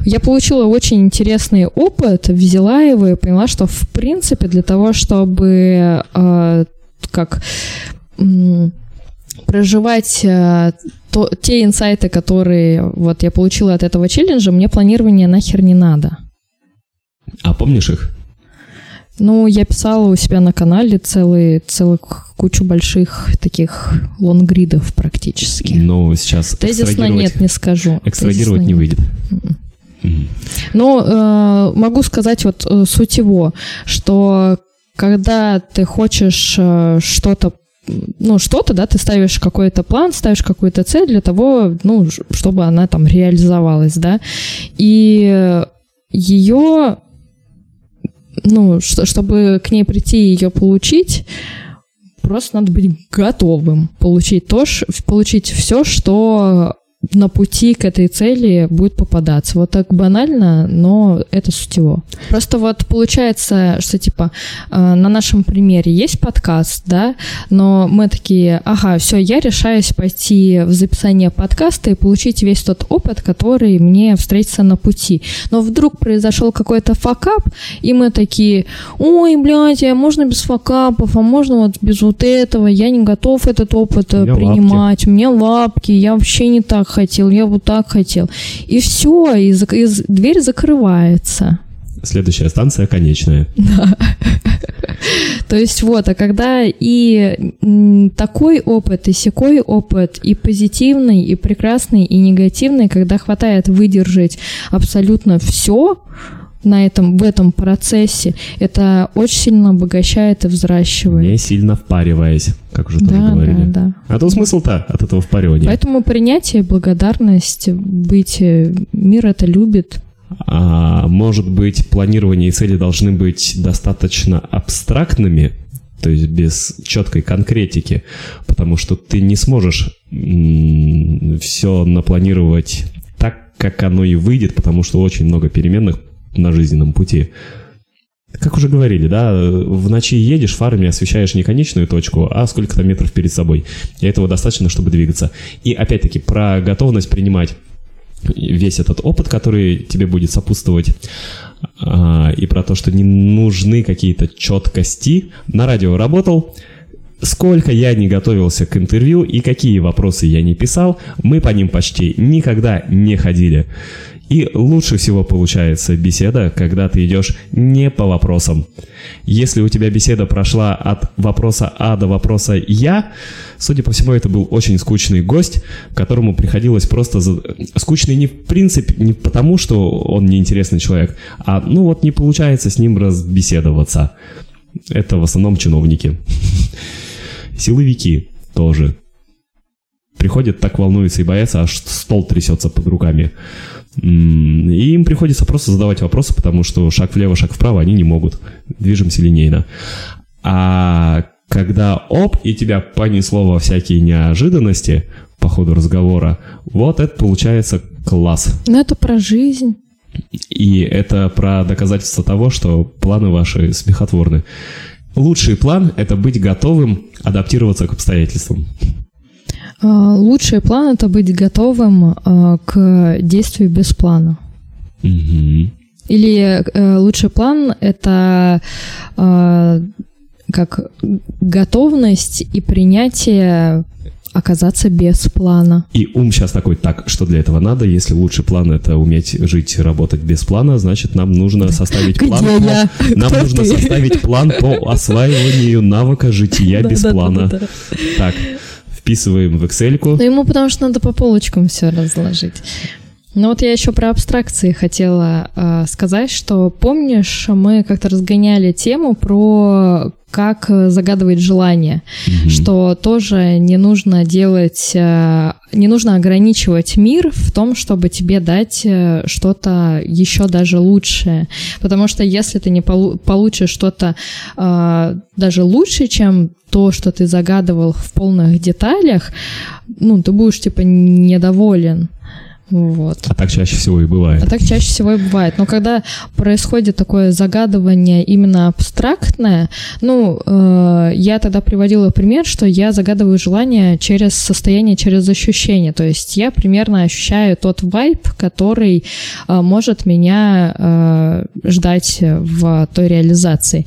Я 0.05 0.19
получила 0.19 0.65
очень 0.65 1.01
интересный 1.01 1.65
опыт, 1.67 2.27
взяла 2.29 2.81
его 2.81 3.07
и 3.07 3.15
поняла, 3.15 3.47
что 3.47 3.65
в 3.65 3.87
принципе 3.89 4.47
для 4.47 4.61
того, 4.61 4.93
чтобы 4.93 6.03
э, 6.13 6.65
как 7.11 7.41
проживать 9.45 10.21
э, 10.23 10.71
то- 11.13 11.29
те 11.41 11.63
инсайты, 11.63 12.09
которые 12.09 12.81
вот 12.95 13.23
я 13.23 13.31
получила 13.31 13.73
от 13.73 13.83
этого 13.83 14.09
челленджа, 14.09 14.51
мне 14.51 14.67
планирование 14.67 15.27
нахер 15.27 15.61
не 15.61 15.73
надо. 15.75 16.17
А 17.43 17.53
помнишь 17.53 17.89
их? 17.89 18.09
Ну, 19.19 19.45
я 19.47 19.63
писала 19.63 20.07
у 20.09 20.15
себя 20.15 20.39
на 20.41 20.51
канале 20.53 20.97
целый, 20.97 21.59
целую 21.67 21.99
кучу 22.35 22.63
больших 22.65 23.29
таких 23.39 23.93
лонгридов 24.19 24.91
практически. 24.95 25.73
Ну, 25.73 26.15
сейчас 26.15 26.57
Тезисно 26.57 27.07
нет, 27.09 27.39
не 27.39 27.47
скажу. 27.47 28.01
экстрагировать 28.03 28.61
Тезисно 28.61 28.73
не 28.73 28.73
нет. 28.73 28.77
выйдет. 28.77 28.99
Мгм. 30.01 30.27
Ну, 30.73 30.99
э, 31.05 31.73
могу 31.75 32.01
сказать 32.03 32.43
вот 32.43 32.65
э, 32.69 32.85
суть 32.87 33.17
его, 33.19 33.53
что 33.85 34.57
когда 34.95 35.59
ты 35.59 35.85
хочешь 35.85 36.55
э, 36.57 36.99
что-то 37.01 37.53
ну, 38.19 38.39
что-то, 38.39 38.73
да, 38.73 38.85
ты 38.85 38.97
ставишь 38.97 39.39
какой-то 39.39 39.83
план, 39.83 40.13
ставишь 40.13 40.41
какую-то 40.43 40.83
цель 40.83 41.07
для 41.07 41.21
того, 41.21 41.75
ну, 41.83 42.07
чтобы 42.31 42.63
она 42.65 42.87
там 42.87 43.05
реализовалась, 43.05 43.95
да, 43.95 44.19
и 44.77 45.63
ее, 46.09 46.97
ну, 48.43 48.79
что- 48.79 49.05
чтобы 49.05 49.61
к 49.63 49.71
ней 49.71 49.83
прийти 49.83 50.17
и 50.17 50.35
ее 50.35 50.49
получить, 50.49 51.25
просто 52.21 52.57
надо 52.59 52.71
быть 52.71 52.91
готовым 53.11 53.89
получить 53.99 54.47
то, 54.47 54.63
получить 55.05 55.51
все, 55.51 55.83
что 55.83 56.75
на 57.11 57.27
пути 57.27 57.73
к 57.73 57.85
этой 57.85 58.07
цели 58.07 58.67
будет 58.69 58.95
попадаться. 58.95 59.59
Вот 59.59 59.71
так 59.71 59.87
банально, 59.93 60.67
но 60.67 61.21
это 61.31 61.51
суть 61.51 61.77
его. 61.77 62.03
Просто 62.29 62.57
вот 62.57 62.85
получается, 62.87 63.77
что 63.79 63.97
типа 63.97 64.31
э, 64.71 64.77
на 64.77 65.09
нашем 65.09 65.43
примере 65.43 65.91
есть 65.93 66.19
подкаст, 66.19 66.83
да, 66.85 67.15
но 67.49 67.87
мы 67.89 68.07
такие, 68.07 68.61
ага, 68.63 68.97
все, 68.97 69.17
я 69.17 69.39
решаюсь 69.39 69.91
пойти 69.93 70.61
в 70.65 70.71
записание 70.71 71.29
подкаста 71.29 71.91
и 71.91 71.95
получить 71.95 72.41
весь 72.41 72.63
тот 72.63 72.85
опыт, 72.89 73.21
который 73.21 73.79
мне 73.79 74.15
встретится 74.15 74.63
на 74.63 74.77
пути. 74.77 75.21
Но 75.51 75.61
вдруг 75.61 75.99
произошел 75.99 76.51
какой-то 76.51 76.93
факап, 76.93 77.43
и 77.81 77.93
мы 77.93 78.11
такие, 78.11 78.65
ой, 78.97 79.35
блядь, 79.35 79.83
а 79.83 79.93
можно 79.93 80.25
без 80.25 80.41
факапов, 80.41 81.17
а 81.17 81.21
можно 81.21 81.55
вот 81.57 81.75
без 81.81 82.01
вот 82.01 82.23
этого, 82.23 82.67
я 82.67 82.89
не 82.89 83.03
готов 83.03 83.47
этот 83.47 83.73
опыт 83.73 84.13
э, 84.13 84.23
У 84.23 84.35
принимать, 84.35 85.05
у 85.05 85.09
меня 85.09 85.29
лапки, 85.29 85.91
я 85.91 86.13
вообще 86.13 86.47
не 86.47 86.61
так 86.61 86.92
хотел, 86.93 87.29
я 87.29 87.45
вот 87.45 87.63
так 87.63 87.89
хотел. 87.89 88.29
И 88.67 88.79
все, 88.79 89.35
и, 89.35 89.51
и 89.51 89.87
дверь 90.07 90.41
закрывается. 90.41 91.59
Следующая 92.03 92.49
станция 92.49 92.87
конечная. 92.87 93.47
То 95.47 95.57
есть 95.57 95.83
вот, 95.83 96.09
а 96.09 96.15
когда 96.15 96.63
и 96.63 97.53
такой 98.15 98.59
опыт, 98.59 99.07
и 99.07 99.13
секой 99.13 99.61
опыт, 99.61 100.19
и 100.23 100.35
позитивный, 100.35 101.23
и 101.23 101.35
прекрасный, 101.35 102.03
и 102.05 102.17
негативный, 102.17 102.89
когда 102.89 103.17
хватает 103.17 103.67
выдержать 103.67 104.37
абсолютно 104.71 105.39
все 105.39 105.99
на 106.65 106.85
этом, 106.85 107.17
в 107.17 107.23
этом 107.23 107.51
процессе, 107.51 108.35
это 108.59 109.09
очень 109.15 109.37
сильно 109.37 109.69
обогащает 109.69 110.45
и 110.45 110.47
взращивает. 110.47 111.29
Не 111.29 111.37
сильно 111.37 111.75
впариваясь, 111.75 112.49
как 112.71 112.89
уже 112.89 112.99
тоже 112.99 113.11
Да, 113.11 113.31
говорили. 113.31 113.63
да, 113.65 113.93
да. 114.07 114.15
А 114.15 114.19
то 114.19 114.29
смысл-то 114.29 114.85
от 114.87 115.01
этого 115.03 115.21
впаривания. 115.21 115.65
Поэтому 115.67 116.01
принятие, 116.03 116.63
благодарность, 116.63 117.69
быть, 117.69 118.37
э, 118.41 118.73
мир 118.91 119.25
это 119.25 119.45
любит. 119.45 120.01
А, 120.47 121.07
может 121.07 121.49
быть, 121.49 121.87
планирование 121.89 122.49
и 122.49 122.51
цели 122.51 122.75
должны 122.77 123.11
быть 123.11 123.55
достаточно 123.61 124.39
абстрактными, 124.39 125.51
то 126.01 126.09
есть 126.09 126.27
без 126.27 126.77
четкой 126.83 127.21
конкретики, 127.21 128.03
потому 128.47 128.77
что 128.77 128.95
ты 128.95 129.21
не 129.21 129.35
сможешь 129.35 129.97
все 131.39 131.85
напланировать 131.85 132.85
так, 133.17 133.51
как 133.57 133.83
оно 133.83 134.03
и 134.03 134.15
выйдет, 134.15 134.55
потому 134.55 134.83
что 134.83 135.01
очень 135.01 135.25
много 135.25 135.49
переменных 135.49 135.99
на 136.35 136.51
жизненном 136.51 136.93
пути. 136.93 137.31
Как 138.39 138.57
уже 138.57 138.67
говорили, 138.67 139.07
да, 139.07 139.31
в 139.33 139.89
ночи 139.89 140.15
едешь, 140.15 140.55
фарами 140.55 140.87
освещаешь 140.87 141.35
не 141.35 141.43
конечную 141.43 141.87
точку, 141.87 142.27
а 142.31 142.47
сколько-то 142.47 142.83
метров 142.83 143.11
перед 143.11 143.31
собой. 143.31 143.63
И 144.01 144.07
этого 144.07 144.27
достаточно, 144.27 144.69
чтобы 144.69 144.89
двигаться. 144.89 145.31
И 145.63 145.73
опять-таки 145.73 146.19
про 146.19 146.59
готовность 146.59 147.09
принимать 147.09 147.55
весь 148.35 148.79
этот 148.79 149.01
опыт, 149.03 149.29
который 149.29 149.77
тебе 149.77 150.07
будет 150.07 150.31
сопутствовать, 150.31 150.95
а, 151.79 152.33
и 152.35 152.45
про 152.45 152.63
то, 152.63 152.75
что 152.75 152.91
не 152.91 153.03
нужны 153.03 153.83
какие-то 153.83 154.27
четкости. 154.27 155.31
На 155.47 155.65
радио 155.65 155.97
работал, 155.97 156.55
сколько 157.21 157.71
я 157.71 157.93
не 157.95 158.07
готовился 158.07 158.65
к 158.65 158.77
интервью 158.77 159.23
и 159.23 159.39
какие 159.39 159.79
вопросы 159.79 160.25
я 160.25 160.41
не 160.41 160.55
писал, 160.55 160.99
мы 161.21 161.41
по 161.41 161.49
ним 161.49 161.69
почти 161.69 162.13
никогда 162.17 162.83
не 162.89 163.15
ходили. 163.17 163.67
И 164.33 164.49
лучше 164.55 164.97
всего 164.97 165.23
получается 165.23 165.95
беседа, 165.95 166.51
когда 166.55 166.89
ты 166.89 167.05
идешь 167.05 167.35
не 167.51 167.91
по 167.91 168.07
вопросам. 168.07 168.65
Если 169.25 169.61
у 169.61 169.69
тебя 169.69 169.91
беседа 169.91 170.25
прошла 170.25 170.73
от 170.73 171.11
вопроса 171.17 171.71
А 171.77 171.95
до 171.97 172.07
вопроса 172.07 172.55
Я, 172.67 173.11
судя 173.59 173.83
по 173.83 173.91
всему, 173.91 174.11
это 174.11 174.29
был 174.29 174.47
очень 174.49 174.79
скучный 174.79 175.21
гость, 175.21 175.63
которому 175.93 176.35
приходилось 176.35 176.87
просто... 176.87 177.19
за- 177.19 177.43
Скучный 177.75 178.15
не 178.15 178.25
в 178.25 178.45
принципе, 178.45 178.95
не 178.97 179.13
потому, 179.13 179.59
что 179.59 179.91
он 179.91 180.25
неинтересный 180.25 180.79
человек, 180.79 181.15
а 181.45 181.61
ну 181.61 181.83
вот 181.83 182.03
не 182.03 182.09
получается 182.09 182.71
с 182.71 182.79
ним 182.79 182.97
разбеседоваться. 182.97 184.13
Это 184.89 185.17
в 185.17 185.23
основном 185.23 185.57
чиновники. 185.57 186.17
Силовики 187.55 188.29
тоже. 188.55 188.95
Приходят, 190.17 190.59
так 190.59 190.79
волнуются 190.79 191.21
и 191.21 191.25
боятся, 191.25 191.61
аж 191.61 191.77
стол 191.77 192.23
трясется 192.25 192.69
под 192.69 192.87
руками. 192.87 193.31
И 194.01 194.93
им 194.93 195.05
приходится 195.05 195.45
просто 195.45 195.71
задавать 195.71 196.01
вопросы, 196.01 196.33
потому 196.33 196.63
что 196.63 196.89
шаг 196.89 197.13
влево, 197.15 197.35
шаг 197.35 197.53
вправо 197.53 197.81
они 197.81 197.93
не 197.93 198.03
могут. 198.03 198.39
Движемся 198.79 199.21
линейно. 199.21 199.65
А 200.41 201.25
когда 201.47 201.97
оп, 202.09 202.37
и 202.43 202.53
тебя 202.55 202.79
понесло 202.79 203.47
во 203.47 203.59
всякие 203.59 204.01
неожиданности 204.01 205.05
по 205.39 205.47
ходу 205.49 205.75
разговора, 205.75 206.39
вот 206.65 206.99
это 206.99 207.15
получается 207.15 207.81
класс. 208.05 208.59
Но 208.67 208.79
это 208.79 208.95
про 208.95 209.19
жизнь. 209.19 209.75
И 210.49 210.79
это 210.79 211.29
про 211.29 211.63
доказательство 211.63 212.23
того, 212.23 212.49
что 212.49 212.83
планы 212.83 213.29
ваши 213.29 213.73
смехотворны. 213.73 214.43
Лучший 215.15 215.55
план– 215.55 215.91
это 215.95 216.15
быть 216.15 216.41
готовым 216.41 217.05
адаптироваться 217.23 217.87
к 217.87 217.93
обстоятельствам. 217.93 218.65
А, 219.83 220.15
Лучший 220.15 220.61
план 220.61 220.93
это 220.95 221.07
быть 221.09 221.33
готовым 221.35 222.15
а, 222.23 222.57
к 222.65 223.17
действию 223.19 223.69
без 223.69 223.93
плана. 223.93 224.37
Мгм. 225.01 225.71
Или 226.07 226.63
э, 226.73 226.97
лучший 226.97 227.29
план 227.29 227.75
это 227.79 228.61
а, 229.17 229.81
как 230.51 230.91
готовность 231.41 232.41
и 232.53 232.61
принятие 232.61 233.83
оказаться 234.33 234.89
без 234.89 235.27
плана. 235.29 235.85
И 235.93 236.09
ум 236.13 236.31
сейчас 236.31 236.51
такой, 236.51 236.75
так, 236.75 237.03
что 237.07 237.25
для 237.25 237.39
этого 237.39 237.59
надо? 237.59 237.85
Если 237.85 238.13
лучший 238.13 238.43
план– 238.43 238.71
это 238.73 238.97
уметь 238.97 239.37
жить, 239.47 239.77
работать 239.79 240.21
без 240.21 240.43
плана, 240.43 240.79
значит, 240.79 241.15
нам 241.15 241.31
нужно 241.31 241.71
составить 241.71 242.17
Где 242.17 242.27
план 242.27 242.45
я? 242.63 242.89
по... 242.97 243.03
Нам 243.15 243.29
Кто 243.29 243.41
нужно 243.41 243.63
ты? 243.63 243.65
составить 243.65 244.21
план 244.21 244.51
по 244.59 244.91
осваиванию 244.91 245.81
навыка 245.81 246.31
жития 246.31 246.81
без 246.81 247.01
плана. 247.01 247.49
Так, 248.17 248.33
вписываем 249.03 249.57
в 249.57 249.65
Excel. 249.65 249.99
Ну, 250.01 250.23
ему 250.23 250.45
потому 250.45 250.69
что 250.69 250.87
надо 250.87 251.01
по 251.01 251.11
полочкам 251.11 251.67
все 251.67 251.89
разложить. 251.89 252.63
Ну 253.35 253.49
вот 253.49 253.61
я 253.61 253.71
еще 253.71 253.91
про 253.91 254.11
абстракции 254.11 254.71
хотела 254.71 255.51
э, 255.55 255.85
сказать, 255.87 256.31
что 256.31 256.69
помнишь, 256.69 257.47
мы 257.49 257.83
как-то 257.83 258.09
разгоняли 258.09 258.71
тему 258.71 259.15
про 259.15 260.13
как 260.33 260.65
э, 260.69 260.89
загадывать 260.89 261.39
желание, 261.39 262.01
что 262.47 262.95
тоже 262.95 263.59
не 263.59 263.77
нужно 263.77 264.25
делать, 264.25 264.91
э, 264.95 265.53
не 265.71 265.87
нужно 265.87 266.15
ограничивать 266.15 266.97
мир 266.97 267.29
в 267.31 267.51
том, 267.51 267.75
чтобы 267.75 268.09
тебе 268.09 268.39
дать 268.39 268.81
э, 268.83 269.21
что-то 269.27 270.01
еще 270.03 270.47
даже 270.47 270.79
лучшее, 270.79 271.47
потому 271.81 272.07
что 272.07 272.23
если 272.23 272.57
ты 272.57 272.71
не 272.71 272.81
полу- 272.81 273.17
получишь 273.17 273.69
что-то 273.69 274.15
даже 275.37 275.63
лучше, 275.63 276.07
чем 276.07 276.49
то, 276.69 276.91
что 276.91 277.11
ты 277.11 277.27
загадывал 277.27 277.93
в 277.93 278.11
полных 278.13 278.59
деталях, 278.59 279.31
ну 279.99 280.23
ты 280.23 280.31
будешь 280.31 280.59
типа 280.59 280.81
недоволен. 280.81 282.09
Вот. 282.73 283.19
А 283.27 283.35
так 283.35 283.51
чаще 283.51 283.75
всего 283.75 284.01
и 284.01 284.07
бывает. 284.07 284.41
А 284.43 284.47
так 284.47 284.59
чаще 284.59 284.87
всего 284.87 285.11
и 285.11 285.17
бывает. 285.17 285.59
Но 285.59 285.67
когда 285.67 286.01
происходит 286.35 286.95
такое 286.95 287.31
загадывание 287.31 288.23
именно 288.23 288.67
абстрактное, 288.67 289.69
ну, 290.01 290.41
э, 290.43 291.11
я 291.13 291.37
тогда 291.37 291.61
приводила 291.61 292.09
пример, 292.09 292.47
что 292.47 292.65
я 292.65 292.91
загадываю 292.91 293.37
желание 293.37 293.99
через 293.99 294.33
состояние, 294.33 294.95
через 294.95 295.29
ощущение. 295.29 295.93
То 295.93 296.03
есть 296.03 296.35
я 296.35 296.49
примерно 296.49 297.03
ощущаю 297.03 297.57
тот 297.57 297.83
вайб, 297.83 298.27
который 298.39 299.03
э, 299.47 299.61
может 299.61 300.07
меня 300.07 300.73
э, 300.75 301.45
ждать 301.65 302.17
в 302.21 302.87
той 302.91 303.07
реализации. 303.07 303.85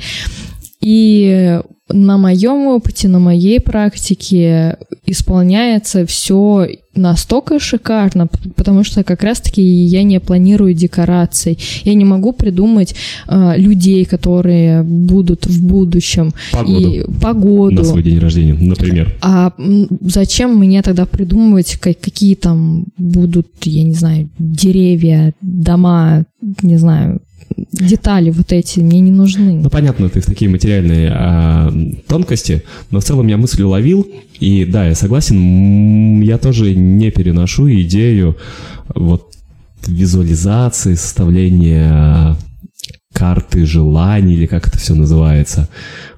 И 0.80 1.61
на 1.89 2.18
моем 2.18 2.66
опыте, 2.66 3.09
на 3.09 3.18
моей 3.18 3.61
практике 3.61 4.76
исполняется 5.07 6.05
все 6.05 6.66
настолько 6.97 7.61
шикарно, 7.61 8.26
потому 8.57 8.82
что 8.82 9.05
как 9.05 9.22
раз-таки 9.22 9.62
я 9.62 10.03
не 10.03 10.18
планирую 10.18 10.74
декораций, 10.74 11.59
я 11.84 11.95
не 11.95 12.05
могу 12.05 12.32
придумать 12.32 12.95
э, 13.28 13.55
людей, 13.59 14.05
которые 14.05 14.82
будут 14.82 15.47
в 15.47 15.64
будущем 15.64 16.32
Погоду. 16.53 16.91
и 16.91 17.05
погоду. 17.20 17.76
На 17.76 17.84
свой 17.84 18.03
день 18.03 18.18
рождения, 18.18 18.55
например. 18.55 19.14
А 19.20 19.53
зачем 20.01 20.57
мне 20.57 20.82
тогда 20.82 21.05
придумывать, 21.07 21.76
ка- 21.76 21.95
какие 21.95 22.34
там 22.34 22.87
будут, 22.99 23.47
я 23.62 23.82
не 23.84 23.95
знаю, 23.95 24.28
деревья, 24.39 25.34
дома, 25.41 26.24
не 26.62 26.78
знаю, 26.78 27.20
детали 27.57 28.30
вот 28.30 28.52
эти 28.52 28.80
мне 28.80 29.00
не 29.00 29.11
нужны. 29.11 29.61
Ну, 29.62 29.70
понятно, 29.70 30.09
ты 30.09 30.20
в 30.20 30.26
такие 30.26 30.50
материальные 30.50 31.11
а, 31.12 31.72
тонкости, 32.07 32.62
но 32.90 33.00
в 33.00 33.04
целом 33.04 33.26
я 33.26 33.36
мысль 33.36 33.62
уловил, 33.62 34.07
и 34.38 34.64
да, 34.64 34.86
я 34.86 34.94
согласен, 34.94 36.20
я 36.20 36.38
тоже 36.38 36.74
не 36.74 37.11
переношу 37.11 37.70
идею 37.70 38.36
вот 38.94 39.32
визуализации, 39.86 40.94
составления 40.94 42.36
карты 43.12 43.64
желаний, 43.64 44.34
или 44.34 44.46
как 44.46 44.68
это 44.68 44.78
все 44.78 44.94
называется. 44.94 45.68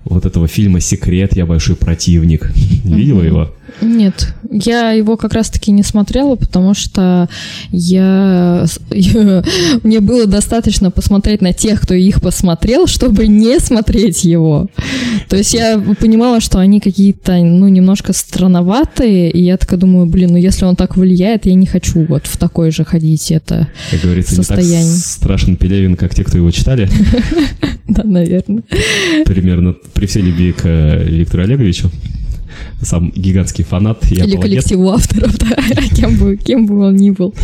Вот 0.04 0.24
этого 0.24 0.48
фильма 0.48 0.80
«Секрет», 0.80 1.36
я 1.36 1.44
большой 1.46 1.76
противник. 1.76 2.50
Видела 2.84 3.22
его? 3.22 3.50
Нет, 3.82 4.34
я 4.50 4.92
его 4.92 5.16
как 5.18 5.34
раз-таки 5.34 5.70
не 5.72 5.82
смотрела, 5.82 6.36
потому 6.36 6.72
что 6.74 7.28
я, 7.70 8.64
я- 8.90 9.44
мне 9.82 10.00
было 10.00 10.26
достаточно 10.26 10.90
посмотреть 10.90 11.42
на 11.42 11.52
тех, 11.52 11.82
кто 11.82 11.94
их 11.94 12.20
посмотрел, 12.22 12.86
чтобы 12.86 13.26
не 13.26 13.60
смотреть 13.60 14.24
его. 14.24 14.68
То 15.28 15.36
есть 15.36 15.52
я 15.52 15.78
понимала, 16.00 16.40
что 16.40 16.58
они 16.58 16.80
какие-то, 16.80 17.36
ну, 17.36 17.68
немножко 17.68 18.12
странноватые, 18.14 19.30
и 19.30 19.42
я 19.42 19.58
такая 19.58 19.78
думаю, 19.78 20.06
блин, 20.06 20.30
ну 20.30 20.36
если 20.38 20.64
он 20.64 20.74
так 20.74 20.96
влияет, 20.96 21.44
я 21.46 21.54
не 21.54 21.66
хочу 21.66 22.04
вот 22.06 22.26
в 22.26 22.36
такой 22.38 22.70
же 22.70 22.84
ходить, 22.84 23.30
это, 23.30 23.68
Как 23.90 24.00
говорится, 24.00 24.32
не 24.32 24.36
Состояние. 24.44 24.94
так 24.94 25.04
страшен 25.06 25.56
Пелевин, 25.56 25.96
как 25.96 26.14
те, 26.14 26.24
кто 26.24 26.38
его 26.38 26.50
читали. 26.50 26.88
да, 27.88 28.02
наверное. 28.04 28.62
Примерно 29.26 29.74
при 29.94 30.06
всей 30.06 30.22
любви 30.22 30.52
к 30.52 30.64
э, 30.64 31.04
Виктору 31.04 31.44
Олеговичу. 31.44 31.90
сам 32.82 33.10
гигантский 33.14 33.64
фанат. 33.64 34.04
Я 34.10 34.24
Или 34.24 34.36
коллективу 34.36 34.90
авторов, 34.90 35.36
да, 35.38 35.56
кем 35.94 36.16
бы, 36.16 36.36
кем 36.36 36.66
бы 36.66 36.86
он 36.86 36.96
ни 36.96 37.10
был. 37.10 37.34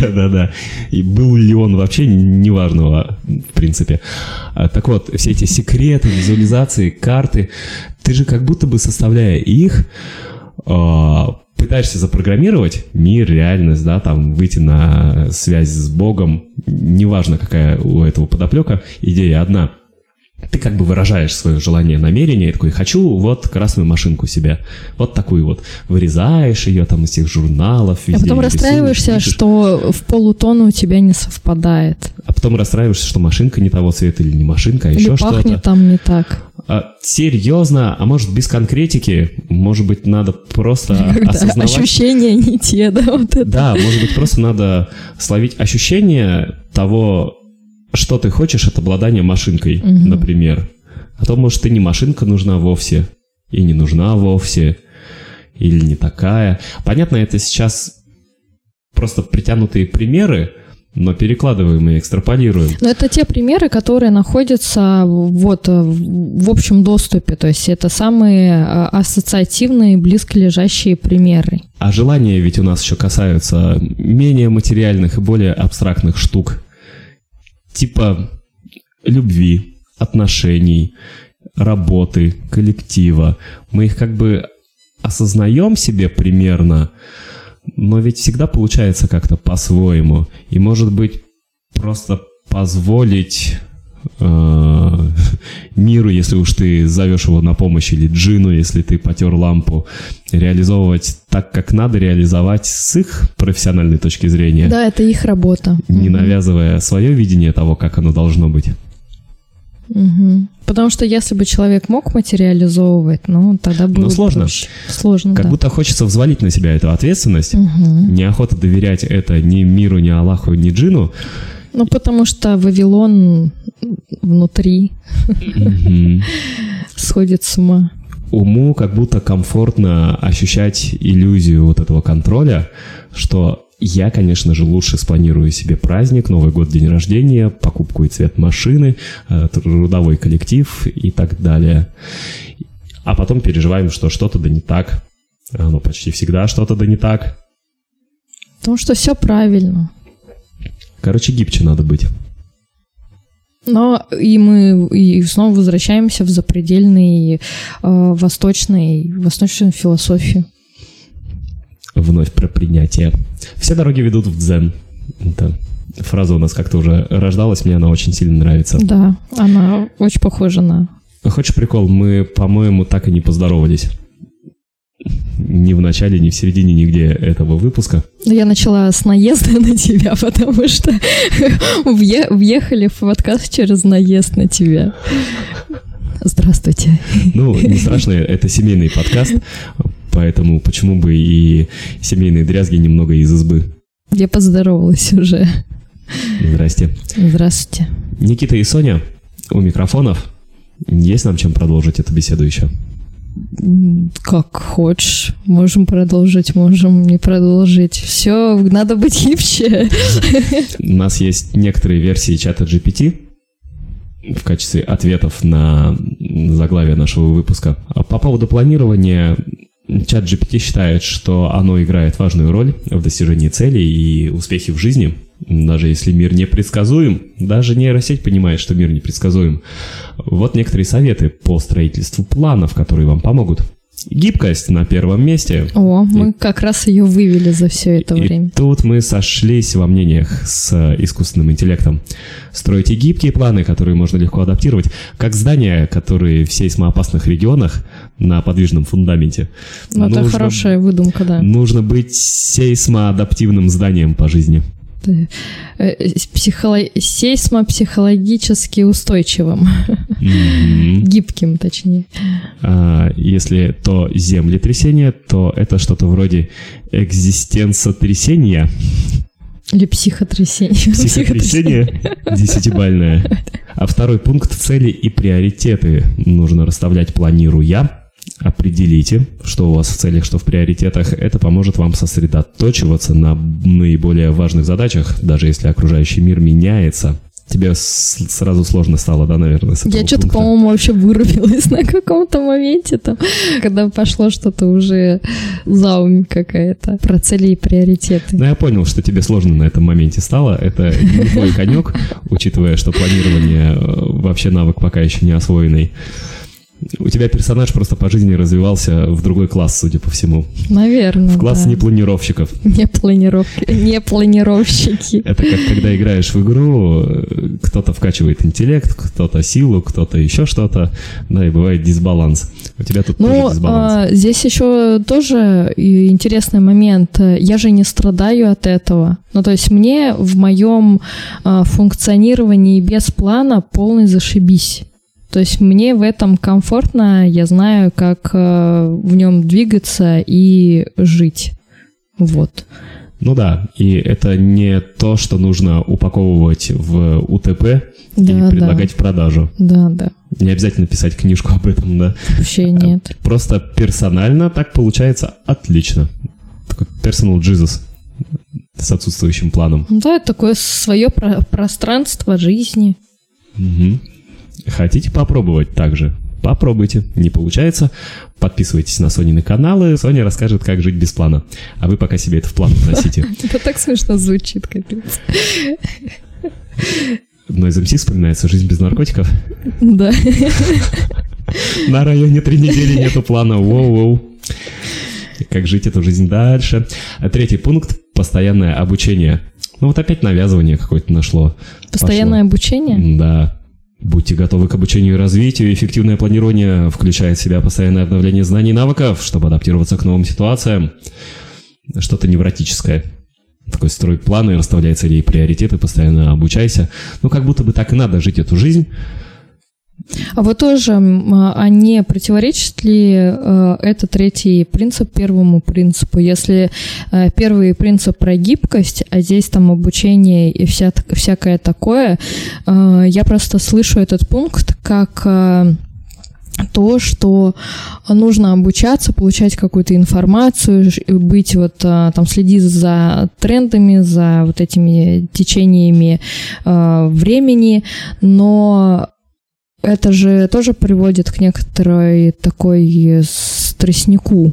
Да-да-да. 0.00 0.52
И 0.90 1.02
был 1.02 1.36
ли 1.36 1.54
он 1.54 1.76
вообще, 1.76 2.06
неважного, 2.06 3.18
в 3.24 3.52
принципе. 3.52 4.00
А, 4.54 4.68
так 4.68 4.88
вот, 4.88 5.10
все 5.14 5.30
эти 5.30 5.44
секреты, 5.44 6.08
визуализации, 6.08 6.90
карты, 6.90 7.50
ты 8.02 8.14
же 8.14 8.24
как 8.24 8.44
будто 8.44 8.66
бы 8.66 8.78
составляя 8.78 9.36
их, 9.36 9.86
а, 10.66 11.40
пытаешься 11.56 11.98
запрограммировать 11.98 12.84
мир, 12.92 13.30
реальность, 13.30 13.84
да, 13.84 14.00
там 14.00 14.34
выйти 14.34 14.58
на 14.58 15.30
связь 15.30 15.68
с 15.68 15.88
Богом, 15.88 16.44
неважно, 16.66 17.38
какая 17.38 17.78
у 17.78 18.04
этого 18.04 18.26
подоплека, 18.26 18.82
идея 19.00 19.40
одна– 19.40 19.70
ты 20.50 20.58
как 20.58 20.76
бы 20.76 20.84
выражаешь 20.84 21.34
свое 21.34 21.60
желание, 21.60 21.98
намерение, 21.98 22.50
и 22.50 22.52
такой, 22.52 22.70
хочу 22.70 23.16
вот 23.18 23.48
красную 23.48 23.86
машинку 23.86 24.26
себе, 24.26 24.60
вот 24.96 25.14
такую 25.14 25.44
вот. 25.44 25.62
Вырезаешь 25.88 26.66
ее 26.66 26.84
там 26.84 27.04
из 27.04 27.10
всех 27.10 27.28
журналов, 27.28 28.00
везде, 28.06 28.22
А 28.22 28.24
потом 28.24 28.40
расстраиваешься, 28.40 29.14
пишешь. 29.16 29.32
что 29.32 29.92
в 29.92 30.04
полутон 30.04 30.62
у 30.62 30.70
тебя 30.70 31.00
не 31.00 31.12
совпадает. 31.12 32.12
А 32.24 32.32
потом 32.32 32.56
расстраиваешься, 32.56 33.06
что 33.06 33.20
машинка 33.20 33.60
не 33.60 33.70
того 33.70 33.92
цвета 33.92 34.22
или 34.22 34.36
не 34.36 34.44
машинка, 34.44 34.88
а 34.88 34.92
или 34.92 35.00
еще 35.00 35.16
что-то. 35.16 35.36
пахнет 35.36 35.62
там 35.62 35.88
не 35.90 35.98
так. 35.98 36.42
А, 36.66 36.94
серьезно, 37.02 37.94
а 37.98 38.06
может 38.06 38.32
без 38.32 38.48
конкретики, 38.48 39.32
может 39.48 39.86
быть 39.86 40.06
надо 40.06 40.32
просто 40.32 40.94
Когда 41.14 41.30
осознавать... 41.30 41.76
Ощущения 41.76 42.34
не 42.34 42.58
те, 42.58 42.90
да, 42.90 43.02
вот 43.02 43.36
это. 43.36 43.44
Да, 43.44 43.74
может 43.74 44.00
быть 44.00 44.14
просто 44.14 44.40
надо 44.40 44.88
словить 45.18 45.56
ощущение 45.58 46.56
того, 46.72 47.38
что 47.96 48.18
ты 48.18 48.30
хочешь 48.30 48.66
от 48.66 48.78
обладания 48.78 49.22
машинкой, 49.22 49.78
угу. 49.78 50.08
например. 50.08 50.68
А 51.16 51.24
то, 51.24 51.36
может, 51.36 51.62
ты 51.62 51.70
не 51.70 51.80
машинка 51.80 52.26
нужна 52.26 52.58
вовсе, 52.58 53.06
и 53.50 53.62
не 53.62 53.72
нужна 53.72 54.16
вовсе, 54.16 54.78
или 55.54 55.84
не 55.84 55.94
такая. 55.94 56.60
Понятно, 56.84 57.16
это 57.16 57.38
сейчас 57.38 58.02
просто 58.94 59.22
притянутые 59.22 59.86
примеры, 59.86 60.52
но 60.94 61.12
перекладываем 61.12 61.88
и 61.90 61.98
экстраполируем. 61.98 62.70
Но 62.80 62.88
это 62.88 63.08
те 63.08 63.24
примеры, 63.24 63.68
которые 63.68 64.10
находятся 64.10 65.02
вот 65.06 65.66
в 65.66 66.50
общем 66.50 66.84
доступе, 66.84 67.34
то 67.34 67.48
есть 67.48 67.68
это 67.68 67.88
самые 67.88 68.64
а, 68.64 68.88
ассоциативные, 68.88 69.96
близко 69.96 70.38
лежащие 70.38 70.94
примеры. 70.94 71.62
А 71.78 71.90
желания 71.90 72.38
ведь 72.38 72.58
у 72.58 72.62
нас 72.62 72.82
еще 72.82 72.94
касаются 72.94 73.76
менее 73.98 74.48
материальных 74.50 75.18
и 75.18 75.20
более 75.20 75.52
абстрактных 75.52 76.16
штук 76.16 76.63
типа 77.74 78.30
любви, 79.04 79.78
отношений, 79.98 80.94
работы, 81.56 82.34
коллектива. 82.50 83.36
Мы 83.70 83.86
их 83.86 83.96
как 83.96 84.14
бы 84.14 84.46
осознаем 85.02 85.76
себе 85.76 86.08
примерно, 86.08 86.90
но 87.76 88.00
ведь 88.00 88.18
всегда 88.18 88.46
получается 88.46 89.08
как-то 89.08 89.36
по-своему. 89.36 90.26
И 90.50 90.58
может 90.58 90.92
быть 90.92 91.22
просто 91.74 92.20
позволить 92.48 93.58
э, 94.20 94.98
миру, 95.76 96.08
если 96.08 96.36
уж 96.36 96.52
ты 96.54 96.86
зовешь 96.86 97.24
его 97.24 97.40
на 97.40 97.54
помощь, 97.54 97.92
или 97.92 98.08
джину, 98.08 98.50
если 98.50 98.82
ты 98.82 98.98
потер 98.98 99.34
лампу, 99.34 99.86
реализовывать 100.32 101.18
так, 101.28 101.52
как 101.52 101.72
надо 101.72 101.98
реализовать 101.98 102.66
с 102.66 102.96
их 102.96 103.30
профессиональной 103.36 103.98
точки 103.98 104.26
зрения. 104.26 104.68
Да, 104.68 104.86
это 104.86 105.02
их 105.02 105.24
работа. 105.24 105.78
Не 105.88 106.08
угу. 106.08 106.18
навязывая 106.18 106.80
свое 106.80 107.12
видение 107.12 107.52
того, 107.52 107.76
как 107.76 107.98
оно 107.98 108.12
должно 108.12 108.48
быть. 108.48 108.66
Угу. 109.88 110.46
Потому 110.66 110.90
что 110.90 111.04
если 111.04 111.34
бы 111.34 111.44
человек 111.44 111.88
мог 111.88 112.14
материализовывать, 112.14 113.28
ну 113.28 113.58
тогда 113.58 113.86
было 113.86 114.04
Но 114.04 114.10
сложно. 114.10 114.42
проще. 114.42 114.68
Сложно, 114.88 115.34
Как 115.34 115.44
да. 115.44 115.50
будто 115.50 115.68
хочется 115.68 116.06
взвалить 116.06 116.40
на 116.40 116.50
себя 116.50 116.74
эту 116.74 116.90
ответственность. 116.90 117.54
Угу. 117.54 118.10
Неохота 118.10 118.56
доверять 118.56 119.04
это 119.04 119.40
ни 119.40 119.62
миру, 119.62 119.98
ни 119.98 120.08
Аллаху, 120.08 120.54
ни 120.54 120.70
джину. 120.70 121.12
Ну, 121.74 121.86
потому 121.86 122.24
что 122.24 122.56
Вавилон 122.56 123.52
внутри 124.22 124.92
сходит 126.96 127.42
с 127.42 127.58
ума. 127.58 127.90
Уму 128.30 128.74
как 128.74 128.94
будто 128.94 129.20
комфортно 129.20 130.16
ощущать 130.16 130.94
иллюзию 130.98 131.66
вот 131.66 131.80
этого 131.80 132.00
контроля, 132.00 132.70
что 133.12 133.68
я, 133.80 134.10
конечно 134.10 134.54
же, 134.54 134.64
лучше 134.64 134.96
спланирую 134.96 135.50
себе 135.50 135.76
праздник, 135.76 136.30
Новый 136.30 136.52
год, 136.52 136.68
день 136.68 136.88
рождения, 136.88 137.50
покупку 137.50 138.04
и 138.04 138.08
цвет 138.08 138.38
машины, 138.38 138.96
э, 139.28 139.48
трудовой 139.52 140.16
коллектив 140.16 140.86
и 140.86 141.10
так 141.10 141.40
далее. 141.40 141.88
А 143.04 143.14
потом 143.14 143.40
переживаем, 143.40 143.90
что 143.90 144.10
что-то 144.10 144.38
да 144.38 144.48
не 144.48 144.60
так. 144.60 145.04
Оно 145.52 145.80
почти 145.80 146.12
всегда 146.12 146.46
что-то 146.48 146.76
да 146.76 146.86
не 146.86 146.96
так. 146.96 147.36
Потому 148.60 148.76
что 148.76 148.94
все 148.94 149.14
правильно. 149.14 149.90
Короче, 151.04 151.32
гибче 151.32 151.62
надо 151.64 151.82
быть. 151.82 152.06
Но 153.66 154.06
и 154.18 154.38
мы 154.38 154.88
и 154.88 155.22
снова 155.22 155.54
возвращаемся 155.54 156.24
в 156.24 156.30
запредельный 156.30 157.34
э, 157.34 157.38
восточный, 157.82 159.12
восточную 159.14 159.70
философию. 159.70 160.46
Вновь 161.94 162.32
про 162.32 162.48
принятие. 162.48 163.12
Все 163.56 163.74
дороги 163.74 164.00
ведут 164.00 164.26
в 164.26 164.38
дзен. 164.38 164.72
Это 165.20 165.52
фраза 165.98 166.34
у 166.34 166.38
нас 166.38 166.54
как-то 166.54 166.78
уже 166.78 167.06
рождалась, 167.10 167.66
мне 167.66 167.76
она 167.76 167.90
очень 167.90 168.14
сильно 168.14 168.38
нравится. 168.38 168.78
Да, 168.80 169.14
она 169.36 169.90
очень 169.98 170.22
похожа 170.22 170.62
на... 170.62 170.88
Хочешь 171.22 171.54
прикол? 171.54 171.86
Мы, 171.86 172.24
по-моему, 172.24 172.86
так 172.86 173.08
и 173.08 173.12
не 173.12 173.20
поздоровались 173.20 173.90
ни 175.38 175.74
в 175.74 175.80
начале, 175.80 176.18
ни 176.18 176.30
в 176.30 176.34
середине, 176.34 176.74
нигде 176.74 177.06
этого 177.06 177.56
выпуска. 177.56 178.04
Я 178.24 178.44
начала 178.44 178.90
с 178.90 179.04
наезда 179.04 179.52
на 179.60 179.76
тебя, 179.76 180.14
потому 180.14 180.68
что 180.68 180.92
въехали 181.84 182.86
в 182.86 182.98
подкаст 183.00 183.52
через 183.52 183.84
наезд 183.84 184.36
на 184.36 184.48
тебя. 184.48 184.94
Здравствуйте. 186.22 186.98
Ну, 187.34 187.54
не 187.60 187.76
страшно, 187.76 188.12
это 188.12 188.48
семейный 188.48 188.90
подкаст, 188.90 189.34
поэтому 190.12 190.60
почему 190.60 191.00
бы 191.00 191.14
и 191.14 191.68
семейные 192.00 192.44
дрязги 192.44 192.76
немного 192.76 193.14
из 193.14 193.32
избы. 193.32 193.64
Я 194.12 194.28
поздоровалась 194.28 195.12
уже. 195.12 195.46
Здрасте. 196.40 196.90
Здравствуйте. 197.16 197.88
Никита 198.20 198.56
и 198.56 198.62
Соня 198.62 199.02
у 199.50 199.60
микрофонов. 199.60 200.30
Есть 200.86 201.24
нам 201.24 201.36
чем 201.36 201.52
продолжить 201.52 201.98
эту 201.98 202.12
беседу 202.12 202.44
еще? 202.44 202.68
Как 204.22 204.56
хочешь. 204.56 205.34
Можем 205.44 205.86
продолжить, 205.86 206.54
можем 206.54 207.02
не 207.02 207.18
продолжить. 207.18 207.94
Все, 207.94 208.56
надо 208.56 208.96
быть 208.96 209.24
гибче. 209.24 209.88
У 210.78 210.92
нас 210.92 211.20
есть 211.20 211.56
некоторые 211.56 212.00
версии 212.00 212.36
чата 212.36 212.64
GPT 212.64 213.20
в 214.34 214.42
качестве 214.42 214.80
ответов 214.82 215.44
на 215.44 215.96
заглавие 216.48 216.96
нашего 216.96 217.26
выпуска. 217.32 217.76
А 217.88 218.02
по 218.02 218.18
поводу 218.18 218.46
планирования 218.46 219.36
чат 220.06 220.24
GPT 220.24 220.58
считает, 220.58 221.02
что 221.02 221.52
оно 221.52 221.82
играет 221.82 222.18
важную 222.18 222.52
роль 222.52 222.74
в 222.86 223.02
достижении 223.02 223.48
целей 223.48 223.84
и 223.84 224.28
успехе 224.30 224.72
в 224.72 224.78
жизни– 224.78 225.14
даже 225.40 225.88
если 225.88 226.12
мир 226.12 226.34
непредсказуем, 226.34 227.22
даже 227.38 227.76
нейросеть 227.76 228.22
понимает, 228.22 228.60
что 228.60 228.74
мир 228.74 228.90
непредсказуем. 228.90 229.62
Вот 230.16 230.54
некоторые 230.54 230.84
советы 230.84 231.28
по 231.28 231.58
строительству 231.58 232.24
планов, 232.24 232.74
которые 232.74 233.06
вам 233.06 233.20
помогут. 233.20 233.62
Гибкость 234.10 234.68
на 234.70 234.84
первом 234.84 235.24
месте. 235.24 235.66
О, 235.74 236.04
мы 236.04 236.30
и, 236.30 236.32
как 236.32 236.60
раз 236.60 236.86
ее 236.86 237.04
вывели 237.04 237.50
за 237.52 237.68
все 237.68 238.00
это 238.00 238.14
и 238.14 238.20
время. 238.20 238.50
Тут 238.54 238.84
мы 238.84 239.00
сошлись 239.00 239.74
во 239.76 239.86
мнениях 239.86 240.42
с 240.46 240.94
искусственным 240.98 241.50
интеллектом. 241.52 242.00
Стройте 242.52 242.96
гибкие 242.96 243.32
планы, 243.32 243.64
которые 243.64 243.94
можно 243.94 244.18
легко 244.18 244.42
адаптировать, 244.42 244.86
как 245.16 245.34
здания, 245.34 245.86
которые 245.86 246.44
в 246.44 246.52
сейсмоопасных 246.52 247.26
регионах 247.26 247.84
на 248.18 248.42
подвижном 248.42 248.84
фундаменте. 248.84 249.48
Ну, 249.94 250.08
это 250.08 250.24
хорошая 250.28 250.78
выдумка, 250.78 251.24
да. 251.24 251.40
Нужно 251.40 251.80
быть 251.80 252.14
сейсмоадаптивным 252.14 253.70
зданием 253.70 254.14
по 254.14 254.28
жизни. 254.28 254.62
Э, 255.78 255.94
психоло... 256.32 256.78
сейсмо-психологически 256.98 258.82
устойчивым. 258.82 259.68
Mm-hmm. 260.20 261.00
Гибким, 261.02 261.58
точнее. 261.58 262.04
А, 262.62 263.10
если 263.16 263.74
то 263.82 264.10
землетрясение, 264.14 265.12
то 265.12 265.52
это 265.56 265.78
что-то 265.78 266.06
вроде 266.06 266.50
экзистенцотрясения. 266.92 268.68
Или 269.72 269.86
психотрясение. 269.86 270.74
Психотрясение 270.74 272.00
десятибальное. 272.30 273.24
А 273.74 273.86
второй 273.86 274.18
пункт– 274.18 274.52
цели 274.58 274.88
и 274.88 275.08
приоритеты 275.08 276.04
нужно 276.16 276.64
расставлять 276.64 277.12
планируя 277.12 278.03
определите, 278.40 279.26
что 279.44 279.70
у 279.70 279.74
вас 279.74 279.88
в 279.88 279.96
целях, 279.96 280.24
что 280.24 280.38
в 280.38 280.44
приоритетах. 280.44 281.12
Это 281.12 281.38
поможет 281.38 281.78
вам 281.78 281.94
сосредоточиваться 281.94 283.14
на 283.14 283.34
наиболее 283.34 284.30
важных 284.30 284.64
задачах, 284.64 285.20
даже 285.22 285.46
если 285.46 285.68
окружающий 285.68 286.20
мир 286.20 286.40
меняется. 286.40 287.16
Тебе 287.46 287.74
сразу 287.74 288.64
сложно 288.64 288.96
стало, 288.96 289.26
да, 289.26 289.36
наверное, 289.36 289.74
с 289.74 289.84
этого 289.84 290.00
Я 290.00 290.06
что-то, 290.06 290.28
по-моему, 290.28 290.70
вообще 290.70 290.92
вырубилась 290.92 291.66
на 291.70 291.84
каком-то 291.84 292.40
моменте 292.40 292.96
там, 292.96 293.18
когда 293.60 293.90
пошло 293.90 294.30
что-то 294.30 294.66
уже 294.66 295.20
заум 295.66 296.24
какая-то 296.24 296.96
про 297.02 297.18
цели 297.18 297.48
и 297.48 297.56
приоритеты. 297.56 298.38
Ну, 298.38 298.46
я 298.46 298.54
понял, 298.54 298.86
что 298.86 299.02
тебе 299.02 299.20
сложно 299.20 299.54
на 299.54 299.64
этом 299.64 299.84
моменте 299.84 300.22
стало. 300.22 300.56
Это 300.56 300.90
не 300.98 301.26
твой 301.26 301.52
конек, 301.52 301.94
учитывая, 302.30 302.78
что 302.78 302.92
планирование 302.92 303.74
э, 303.74 303.78
вообще 303.78 304.48
навык 304.50 304.80
пока 304.80 305.02
еще 305.02 305.26
не 305.26 305.32
освоенный. 305.32 305.92
У 306.98 307.08
тебя 307.08 307.28
персонаж 307.28 307.72
просто 307.72 307.96
по 307.96 308.10
жизни 308.10 308.34
развивался 308.34 309.06
в 309.06 309.22
другой 309.22 309.48
класс, 309.48 309.78
судя 309.80 309.98
по 310.00 310.10
всему. 310.10 310.44
Наверное, 310.68 311.28
В 311.34 311.38
класс 311.38 311.64
да. 311.64 311.70
непланировщиков. 311.70 312.50
Не 312.64 312.86
планировки, 312.86 313.70
не 313.72 314.00
планировщики. 314.00 315.22
Это 315.24 315.42
как 315.44 315.58
когда 315.68 315.94
играешь 315.96 316.34
в 316.34 316.42
игру, 316.42 317.06
кто-то 317.62 317.92
вкачивает 317.94 318.44
интеллект, 318.44 318.92
кто-то 318.94 319.42
силу, 319.42 319.80
кто-то 319.82 320.18
еще 320.18 320.44
что-то, 320.46 320.90
да, 321.30 321.46
и 321.46 321.50
бывает 321.50 321.82
дисбаланс. 321.82 322.50
У 322.78 322.82
тебя 322.82 323.02
тут 323.02 323.18
Ну, 323.18 323.28
тоже 323.28 323.54
дисбаланс. 323.54 324.10
а, 324.10 324.14
здесь 324.14 324.44
еще 324.44 324.98
тоже 325.06 325.72
интересный 325.76 326.60
момент. 326.60 327.18
Я 327.38 327.56
же 327.56 327.70
не 327.70 327.84
страдаю 327.84 328.50
от 328.50 328.66
этого. 328.66 329.16
Ну, 329.32 329.42
то 329.42 329.52
есть 329.52 329.70
мне 329.70 330.12
в 330.18 330.36
моем 330.36 331.00
а, 331.44 331.64
функционировании 331.64 332.80
без 332.80 333.10
плана 333.10 333.62
полный 333.62 334.06
зашибись. 334.06 334.82
То 335.34 335.40
есть 335.40 335.60
мне 335.60 335.96
в 335.96 336.02
этом 336.02 336.36
комфортно, 336.36 337.28
я 337.28 337.44
знаю, 337.46 337.90
как 337.92 338.30
э, 338.32 338.86
в 339.02 339.16
нем 339.16 339.42
двигаться 339.48 340.22
и 340.24 340.86
жить. 340.96 341.54
Вот. 342.18 342.64
Ну 343.18 343.34
да, 343.34 343.66
и 343.74 343.94
это 343.94 344.36
не 344.36 344.80
то, 344.80 345.16
что 345.16 345.36
нужно 345.36 345.82
упаковывать 345.82 346.70
в 346.70 347.18
УТП 347.26 347.64
и 348.14 348.22
Да, 348.22 348.48
предлагать 348.48 348.92
в 348.92 348.94
продажу. 348.94 349.50
Да, 349.58 349.88
да. 349.88 350.12
Не 350.38 350.52
обязательно 350.52 350.86
писать 350.86 351.16
книжку 351.16 351.52
об 351.52 351.66
этом, 351.66 351.98
да. 351.98 352.14
Вообще 352.38 352.70
нет. 352.70 353.16
Просто 353.24 353.58
персонально 353.58 354.50
так 354.50 354.72
получается 354.72 355.34
отлично. 355.46 356.08
Такой 356.68 356.86
personal 357.02 357.40
Jesus 357.40 357.80
с 358.78 358.92
отсутствующим 358.92 359.50
планом. 359.50 359.84
Ну 359.88 359.98
Да, 359.98 360.14
это 360.14 360.26
такое 360.26 360.54
свое 360.54 361.08
про- 361.08 361.42
пространство 361.50 362.38
жизни. 362.38 362.94
Мгм. 363.56 364.00
Хотите 364.66 365.10
попробовать 365.10 365.74
также? 365.74 366.14
Попробуйте. 366.42 367.02
Не 367.14 367.30
получается? 367.30 367.90
Подписывайтесь 368.38 368.98
на 369.00 369.08
Сонины 369.08 369.40
каналы. 369.40 369.96
Соня 369.96 370.24
расскажет, 370.24 370.62
как 370.62 370.82
жить 370.82 370.94
без 370.94 371.10
плана. 371.12 371.42
А 371.78 371.88
вы 371.88 371.96
пока 371.96 372.18
себе 372.18 372.38
это 372.38 372.48
в 372.48 372.54
план 372.54 372.70
вносите. 372.70 373.26
Это 373.42 373.58
так 373.58 373.78
смешно 373.78 374.18
звучит, 374.18 374.66
капец. 374.66 375.20
Но 377.48 377.66
из 377.68 377.78
МС 377.78 377.92
вспоминается 377.94 378.48
«Жизнь 378.48 378.66
без 378.66 378.80
наркотиков». 378.80 379.30
Да. 379.80 380.12
На 381.88 382.04
районе 382.04 382.40
три 382.40 382.58
недели 382.58 382.98
нету 382.98 383.22
плана. 383.22 383.54
Воу-воу. 383.54 384.20
Как 385.50 385.66
жить 385.66 385.86
эту 385.86 386.02
жизнь 386.02 386.28
дальше. 386.28 386.86
А 387.18 387.28
третий 387.30 387.56
пункт– 387.56 387.98
постоянное 388.14 388.74
обучение. 388.74 389.40
Ну 389.80 389.88
вот 389.88 389.98
опять 389.98 390.22
навязывание 390.22 390.76
какое-то 390.76 391.12
нашло. 391.12 391.56
Постоянное 391.90 392.42
обучение? 392.42 392.96
Пошло. 392.96 393.18
Да. 393.18 393.60
Будьте 394.04 394.34
готовы 394.34 394.68
к 394.68 394.74
обучению 394.74 395.14
и 395.14 395.18
развитию. 395.18 395.72
Эффективное 395.72 396.18
планирование 396.18 396.90
включает 396.90 397.38
в 397.38 397.42
себя 397.42 397.62
постоянное 397.62 398.02
обновление 398.02 398.44
знаний 398.44 398.70
и 398.70 398.74
навыков, 398.74 399.22
чтобы 399.22 399.46
адаптироваться 399.46 399.96
к 399.96 400.04
новым 400.04 400.26
ситуациям. 400.26 400.92
Что-то 401.98 402.28
невротическое. 402.28 403.04
Такой 403.72 403.88
строй 403.88 404.18
планы, 404.18 404.58
расставляй 404.58 404.94
цели 404.94 405.14
и 405.14 405.22
приоритеты, 405.22 405.78
постоянно 405.78 406.32
обучайся. 406.32 406.90
Ну, 407.22 407.30
как 407.30 407.46
будто 407.46 407.64
бы 407.64 407.72
так 407.72 407.94
и 407.94 407.96
надо 407.96 408.20
жить 408.20 408.38
эту 408.38 408.56
жизнь. 408.56 408.88
А 410.34 410.42
вот 410.42 410.58
тоже, 410.58 410.92
м, 410.92 411.32
а 411.34 411.68
не 411.68 412.02
противоречит 412.02 412.84
ли 412.84 413.14
э, 413.14 413.76
этот 413.80 414.10
третий 414.10 414.64
принцип 414.64 415.10
первому 415.12 415.60
принципу? 415.60 416.18
Если 416.18 416.70
э, 417.10 417.30
первый 417.34 417.74
принцип 417.74 418.18
про 418.18 418.36
гибкость, 418.36 419.04
а 419.10 419.20
здесь 419.20 419.48
там 419.48 419.70
обучение 419.70 420.50
и 420.50 420.66
вся, 420.66 420.92
всякое 421.10 421.58
такое, 421.58 422.18
э, 422.66 423.04
я 423.08 423.24
просто 423.24 423.58
слышу 423.58 423.98
этот 423.98 424.28
пункт 424.28 424.76
как 424.82 425.22
э, 425.24 425.74
то, 426.72 426.98
что 426.98 427.54
нужно 428.08 428.52
обучаться, 428.52 429.12
получать 429.12 429.56
какую-то 429.56 429.94
информацию, 429.94 430.90
быть 431.08 431.54
вот 431.56 431.74
а, 431.84 432.12
там 432.12 432.26
следить 432.26 432.62
за 432.62 433.28
трендами, 433.38 433.98
за 433.98 434.44
вот 434.46 434.60
этими 434.60 435.26
течениями 435.32 436.20
а, 436.64 437.08
времени, 437.08 437.84
но 438.20 439.08
это 439.84 440.12
же 440.12 440.48
тоже 440.48 440.72
приводит 440.72 441.30
к 441.30 441.40
некоторой 441.40 442.32
такой 442.32 443.22
стресснику. 443.24 444.52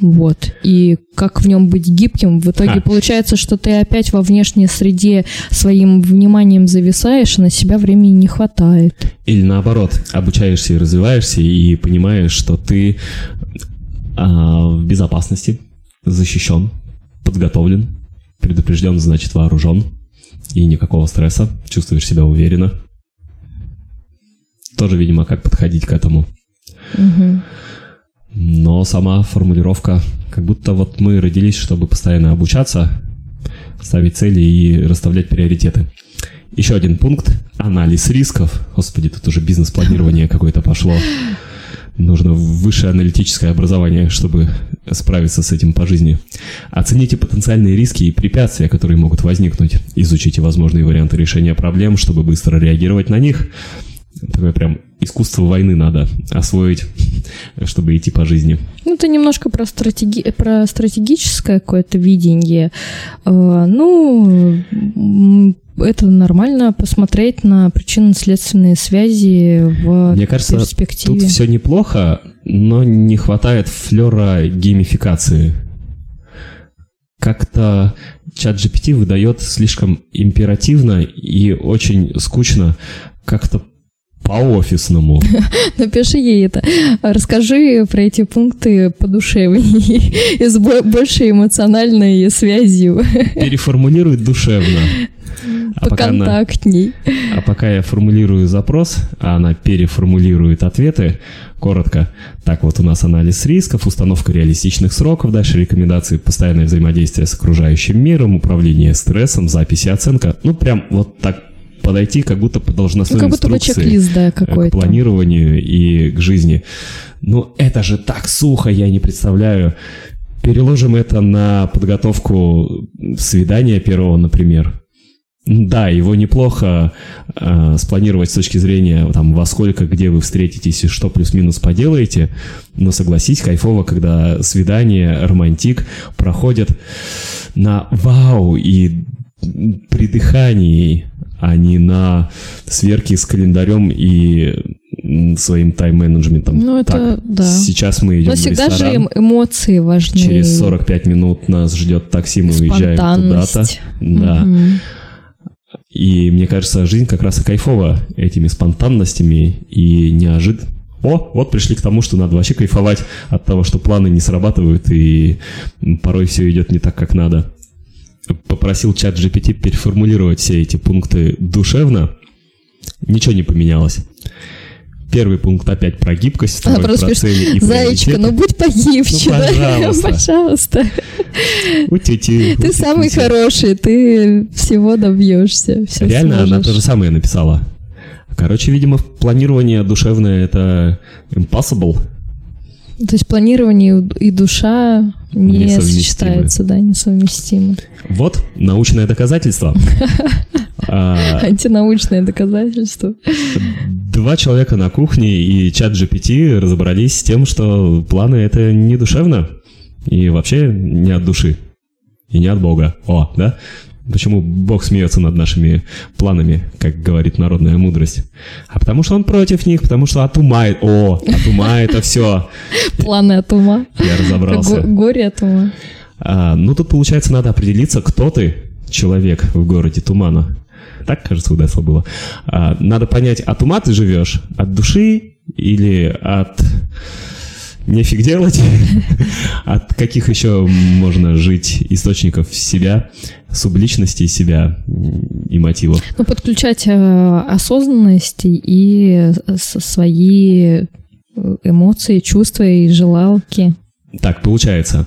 Вот. 0.00 0.54
И 0.62 0.96
как 1.14 1.42
в 1.42 1.46
нем 1.46 1.68
быть 1.68 1.86
гибким, 1.86 2.40
в 2.40 2.50
итоге 2.50 2.74
Ха. 2.74 2.80
получается, 2.80 3.36
что 3.36 3.58
ты 3.58 3.80
опять 3.80 4.12
во 4.12 4.22
внешней 4.22 4.66
среде 4.66 5.26
своим 5.50 6.00
вниманием 6.00 6.66
зависаешь, 6.66 7.38
и 7.38 7.42
на 7.42 7.50
себя 7.50 7.76
времени 7.76 8.12
не 8.12 8.26
хватает. 8.26 8.94
Или 9.26 9.42
наоборот, 9.42 10.00
обучаешься 10.12 10.74
и 10.74 10.78
развиваешься, 10.78 11.42
и 11.42 11.76
понимаешь, 11.76 12.32
что 12.32 12.56
ты 12.56 12.96
а, 14.16 14.68
в 14.68 14.84
безопасности, 14.86 15.60
защищен, 16.04 16.70
подготовлен, 17.22 17.88
предупрежден, 18.40 18.98
значит 18.98 19.34
вооружен, 19.34 19.84
и 20.54 20.64
никакого 20.64 21.06
стресса, 21.06 21.48
чувствуешь 21.68 22.06
себя 22.06 22.24
уверенно. 22.24 22.72
Тоже, 24.80 24.96
видимо, 24.96 25.26
как 25.26 25.42
подходить 25.42 25.84
к 25.84 25.92
этому. 25.92 26.24
Мгм. 26.96 27.42
Но 28.32 28.82
сама 28.84 29.22
формулировка, 29.22 30.00
как 30.30 30.42
будто 30.42 30.72
вот 30.72 31.02
мы 31.02 31.20
родились, 31.20 31.56
чтобы 31.56 31.86
постоянно 31.86 32.32
обучаться, 32.32 32.90
ставить 33.82 34.16
цели 34.16 34.40
и 34.40 34.82
расставлять 34.86 35.28
приоритеты. 35.28 35.86
Еще 36.56 36.74
один 36.74 36.96
пункт– 36.96 37.30
анализ 37.58 38.08
рисков. 38.08 38.66
Господи, 38.74 39.10
тут 39.10 39.28
уже 39.28 39.42
бизнес-планирование 39.42 40.28
какое-то 40.34 40.62
пошло. 40.62 40.96
Нужно 41.98 42.32
высшее 42.32 42.92
аналитическое 42.92 43.50
образование, 43.50 44.08
чтобы 44.08 44.48
справиться 44.90 45.42
с 45.42 45.52
этим 45.52 45.74
по 45.74 45.86
жизни. 45.86 46.18
Оцените 46.70 47.18
потенциальные 47.18 47.76
риски 47.76 48.04
и 48.04 48.12
препятствия, 48.12 48.70
которые 48.70 48.96
могут 48.96 49.24
возникнуть. 49.24 49.76
Изучите 49.94 50.40
возможные 50.40 50.86
варианты 50.86 51.18
решения 51.18 51.54
проблем, 51.54 51.98
чтобы 51.98 52.22
быстро 52.22 52.58
реагировать 52.58 53.10
на 53.10 53.18
них. 53.18 53.50
Такое 54.32 54.52
прям 54.52 54.80
искусство 55.00 55.44
войны 55.44 55.74
надо 55.74 56.08
освоить, 56.30 56.84
чтобы 57.64 57.96
идти 57.96 58.10
по 58.10 58.24
жизни. 58.24 58.58
Ну, 58.84 58.94
это 58.94 59.08
немножко 59.08 59.50
про, 59.50 59.64
стратеги... 59.64 60.22
про 60.30 60.66
стратегическое 60.66 61.60
какое-то 61.60 61.98
видение. 61.98 62.70
Э, 63.24 63.64
Ну, 63.66 64.62
это 65.78 66.06
нормально 66.06 66.72
посмотреть 66.72 67.44
на 67.44 67.70
причинно-следственные 67.70 68.76
связи 68.76 69.60
в 69.82 70.14
Мне 70.14 70.26
кажется, 70.26 70.56
перспективе. 70.56 71.20
Тут 71.20 71.28
все 71.28 71.46
неплохо, 71.46 72.20
но 72.44 72.84
не 72.84 73.16
хватает 73.16 73.68
флера 73.68 74.46
геймификации. 74.46 75.54
Как-то 77.20 77.94
чат 78.34 78.56
GPT 78.56 78.94
выдает 78.94 79.40
слишком 79.40 80.02
императивно 80.12 81.02
и 81.02 81.52
очень 81.52 82.18
скучно, 82.18 82.76
как-то 83.24 83.62
по-офисному. 84.30 85.20
Напиши 85.78 86.18
ей 86.18 86.46
это. 86.46 86.62
Расскажи 87.02 87.84
про 87.90 88.02
эти 88.02 88.22
пункты 88.22 88.90
подушевнее 88.90 90.12
и 90.38 90.44
с 90.48 90.56
бо- 90.56 90.82
большей 90.82 91.32
эмоциональной 91.32 92.30
связью, 92.30 93.02
Переформулирует 93.34 94.22
душевно. 94.22 94.78
А 95.74 95.88
пока, 95.88 96.06
она- 96.08 96.26
поконтактней. 96.26 96.92
а 97.36 97.40
пока 97.40 97.72
я 97.72 97.82
формулирую 97.82 98.46
запрос, 98.46 98.98
а 99.18 99.34
она 99.34 99.54
переформулирует 99.54 100.62
ответы, 100.62 101.18
коротко. 101.58 102.08
Так 102.44 102.62
вот 102.62 102.78
у 102.78 102.84
нас 102.84 103.02
анализ 103.02 103.44
рисков, 103.46 103.86
установка 103.86 104.30
реалистичных 104.30 104.92
сроков, 104.92 105.32
дальше 105.32 105.58
рекомендации, 105.58 106.18
постоянное 106.18 106.66
взаимодействие 106.66 107.26
с 107.26 107.34
окружающим 107.34 107.98
миром, 107.98 108.36
управление 108.36 108.94
стрессом, 108.94 109.48
запись 109.48 109.86
и 109.86 109.90
оценка. 109.90 110.36
Ну, 110.44 110.54
прям 110.54 110.84
вот 110.90 111.18
так 111.18 111.42
подойти, 111.80 112.22
как 112.22 112.38
будто 112.38 112.60
по 112.60 112.70
Ну, 112.70 112.76
должностной 112.76 113.20
как 113.20 113.30
будто 113.30 113.48
бы 113.48 113.56
инструкции 113.56 113.82
чек-лист, 113.82 114.12
да, 114.14 114.28
э, 114.28 114.32
к 114.32 114.34
какой-то. 114.36 114.76
планированию 114.76 115.62
и 115.62 116.10
к 116.10 116.20
жизни. 116.20 116.62
Ну, 117.20 117.54
это 117.58 117.82
же 117.82 117.98
так 117.98 118.28
сухо, 118.28 118.70
я 118.70 118.88
не 118.88 119.00
представляю. 119.00 119.74
Переложим 120.42 120.96
это 120.96 121.20
на 121.20 121.66
подготовку 121.66 122.88
свидания 123.18 123.78
первого, 123.78 124.16
например. 124.16 124.80
Да, 125.46 125.88
его 125.88 126.14
неплохо 126.14 126.92
э, 127.34 127.76
спланировать 127.78 128.30
с 128.30 128.34
точки 128.34 128.58
зрения 128.58 129.10
там 129.12 129.34
во 129.34 129.46
сколько, 129.46 129.86
где 129.86 130.10
вы 130.10 130.20
встретитесь 130.20 130.84
и 130.84 130.86
что 130.86 131.08
плюс-минус 131.08 131.58
поделаете, 131.58 132.28
но 132.76 132.92
согласись, 132.92 133.40
кайфово, 133.40 133.82
когда 133.82 134.42
свидание, 134.42 135.24
романтик 135.26 135.86
проходят 136.16 136.68
на 137.54 137.88
вау 137.90 138.56
и 138.56 139.04
при 139.88 140.06
дыхании, 140.06 141.09
а 141.40 141.56
не 141.56 141.78
на 141.78 142.30
сверки 142.66 143.14
с 143.14 143.26
календарем 143.26 143.90
и 143.90 144.54
своим 145.36 145.72
тайм-менеджментом. 145.72 146.58
Ну, 146.58 146.78
это 146.78 146.92
так, 146.92 147.20
да. 147.24 147.44
Сейчас 147.44 148.02
мы 148.02 148.20
идем 148.20 148.30
Но 148.30 148.36
всегда 148.36 148.68
в 148.68 148.72
ресторан. 148.72 149.02
же 149.02 149.08
эмоции 149.14 149.78
важны. 149.78 150.18
Через 150.18 150.58
45 150.58 151.06
минут 151.06 151.48
нас 151.48 151.74
ждет 151.74 152.10
такси, 152.10 152.42
мы 152.42 152.50
уезжаем. 152.50 152.96
Спонтанность. 152.96 153.80
Да. 154.00 154.46
И 155.90 156.30
мне 156.30 156.46
кажется, 156.46 156.86
жизнь 156.86 157.06
как 157.06 157.22
раз 157.22 157.40
и 157.40 157.44
кайфова 157.44 157.98
этими 158.16 158.48
спонтанностями 158.48 159.66
и 159.68 160.10
неожид. 160.12 160.60
О, 161.02 161.30
вот 161.32 161.50
пришли 161.50 161.74
к 161.74 161.80
тому, 161.80 162.02
что 162.02 162.16
надо 162.16 162.36
вообще 162.36 162.54
кайфовать 162.54 163.02
от 163.30 163.44
того, 163.44 163.64
что 163.64 163.78
планы 163.78 164.08
не 164.08 164.20
срабатывают 164.20 164.90
и 164.90 165.38
порой 166.02 166.26
все 166.26 166.48
идет 166.50 166.70
не 166.70 166.78
так, 166.78 166.94
как 166.94 167.14
надо. 167.14 167.52
Попросил 168.46 168.94
чат 168.94 169.16
GPT 169.18 169.52
переформулировать 169.54 170.38
все 170.40 170.60
эти 170.62 170.76
пункты 170.76 171.34
душевно. 171.38 172.10
Ничего 173.06 173.32
не 173.34 173.42
поменялось. 173.42 173.98
Первый 175.10 175.38
пункт 175.38 175.68
опять 175.68 175.98
про 175.98 176.14
гибкость, 176.14 176.64
Она 176.64 176.76
второй 176.76 176.88
просто 176.90 177.06
про 177.06 177.14
цели 177.16 177.56
и 177.56 177.60
приоритеты. 177.60 178.18
ну 178.18 178.30
будь 178.30 178.56
погибче, 178.56 179.30
Ну, 179.30 179.38
да? 179.38 179.48
пожалуйста. 179.48 180.02
пожалуйста. 180.08 180.86
У-тю-тю, 181.88 182.56
Ты 182.60 182.72
самый 182.72 183.10
хороший, 183.10 183.74
ты 183.74 184.46
всего 184.54 184.96
добьешься. 184.96 185.84
всё 185.88 186.06
Реально, 186.06 186.38
она 186.38 186.46
сможешь. 186.46 186.66
то 186.66 186.72
же 186.74 186.80
самое 186.80 187.10
написала. 187.10 187.62
Короче, 188.36 188.70
видимо, 188.70 188.98
планирование 188.98 189.82
душевное 189.82 190.44
это 190.44 191.00
impossible. 191.32 191.98
То 193.06 193.14
есть 193.14 193.26
планирование 193.26 194.06
и 194.20 194.30
душа 194.30 195.12
не 195.32 195.68
сочетаются, 195.68 196.64
да, 196.64 196.78
несовместимы. 196.78 197.76
Вот 198.10 198.44
научное 198.56 199.06
доказательство. 199.06 199.74
А, 200.92 201.38
Антинаучное 201.42 202.22
доказательство. 202.22 203.14
Два 203.86 204.36
человека 204.36 204.76
на 204.76 204.90
кухне 204.90 205.30
и 205.30 205.70
чат 205.72 205.92
GPT 205.92 206.58
разобрались 206.58 207.18
с 207.18 207.22
тем, 207.22 207.46
что 207.46 208.02
планы 208.08 208.36
это 208.36 208.72
не 208.72 208.96
душевно 208.96 209.50
и 210.06 210.30
вообще 210.30 210.66
не 210.66 211.12
от 211.12 211.24
души 211.24 211.58
и 212.28 212.38
не 212.38 212.48
от 212.48 212.60
Бога. 212.60 212.96
О, 213.06 213.30
да? 213.36 213.56
Почему 214.10 214.40
Бог 214.40 214.84
смеется 214.84 215.20
над 215.20 215.34
нашими 215.34 215.82
планами, 216.16 216.64
как 216.78 217.02
говорит 217.02 217.38
народная 217.38 217.76
мудрость? 217.78 218.24
А 218.68 218.78
потому 218.78 219.02
что 219.02 219.14
он 219.14 219.24
против 219.24 219.66
них, 219.66 219.82
потому 219.82 220.06
что 220.06 220.24
от 220.24 220.36
ума... 220.36 220.66
О, 220.80 221.14
от 221.14 221.46
ума 221.46 221.80
это 221.80 222.00
все. 222.00 222.48
Планы 222.98 223.34
от 223.34 223.52
ума. 223.52 223.86
Я 223.98 224.16
разобрался. 224.16 224.80
Го- 224.80 224.94
Горе 224.94 225.26
от 225.28 225.42
ума. 225.42 225.72
А, 226.18 226.54
ну, 226.54 226.74
тут, 226.74 226.88
получается, 226.88 227.32
надо 227.32 227.50
определиться, 227.50 228.02
кто 228.02 228.30
ты, 228.30 228.56
человек 228.88 229.44
в 229.54 229.64
городе 229.66 230.00
Тумана. 230.00 230.56
Так, 231.06 231.22
кажется, 231.26 231.54
удачно 231.54 231.82
было. 231.82 232.04
А, 232.46 232.76
надо 232.80 233.06
понять, 233.06 233.40
от 233.40 233.62
ума 233.62 233.80
ты 233.80 233.92
живешь, 233.92 234.42
от 234.56 234.74
души 234.74 235.34
или 235.56 236.16
от 236.20 236.60
нефиг 237.90 238.22
делать, 238.22 238.60
от 239.64 239.94
каких 239.94 240.28
еще 240.28 240.66
можно 240.66 241.36
жить 241.36 241.86
источников 241.90 242.54
себя, 242.54 243.10
субличности 243.50 244.26
себя 244.26 244.78
и 245.48 245.58
мотивов. 245.58 246.02
Ну, 246.16 246.24
подключать 246.24 246.86
э, 246.86 247.40
осознанность 247.48 248.42
и 248.44 249.32
э, 249.46 249.56
свои 249.56 250.62
э, 250.62 250.86
эмоции, 251.64 252.20
чувства 252.20 252.64
и 252.64 252.88
желалки. 252.88 253.74
Так, 254.20 254.42
получается, 254.42 255.06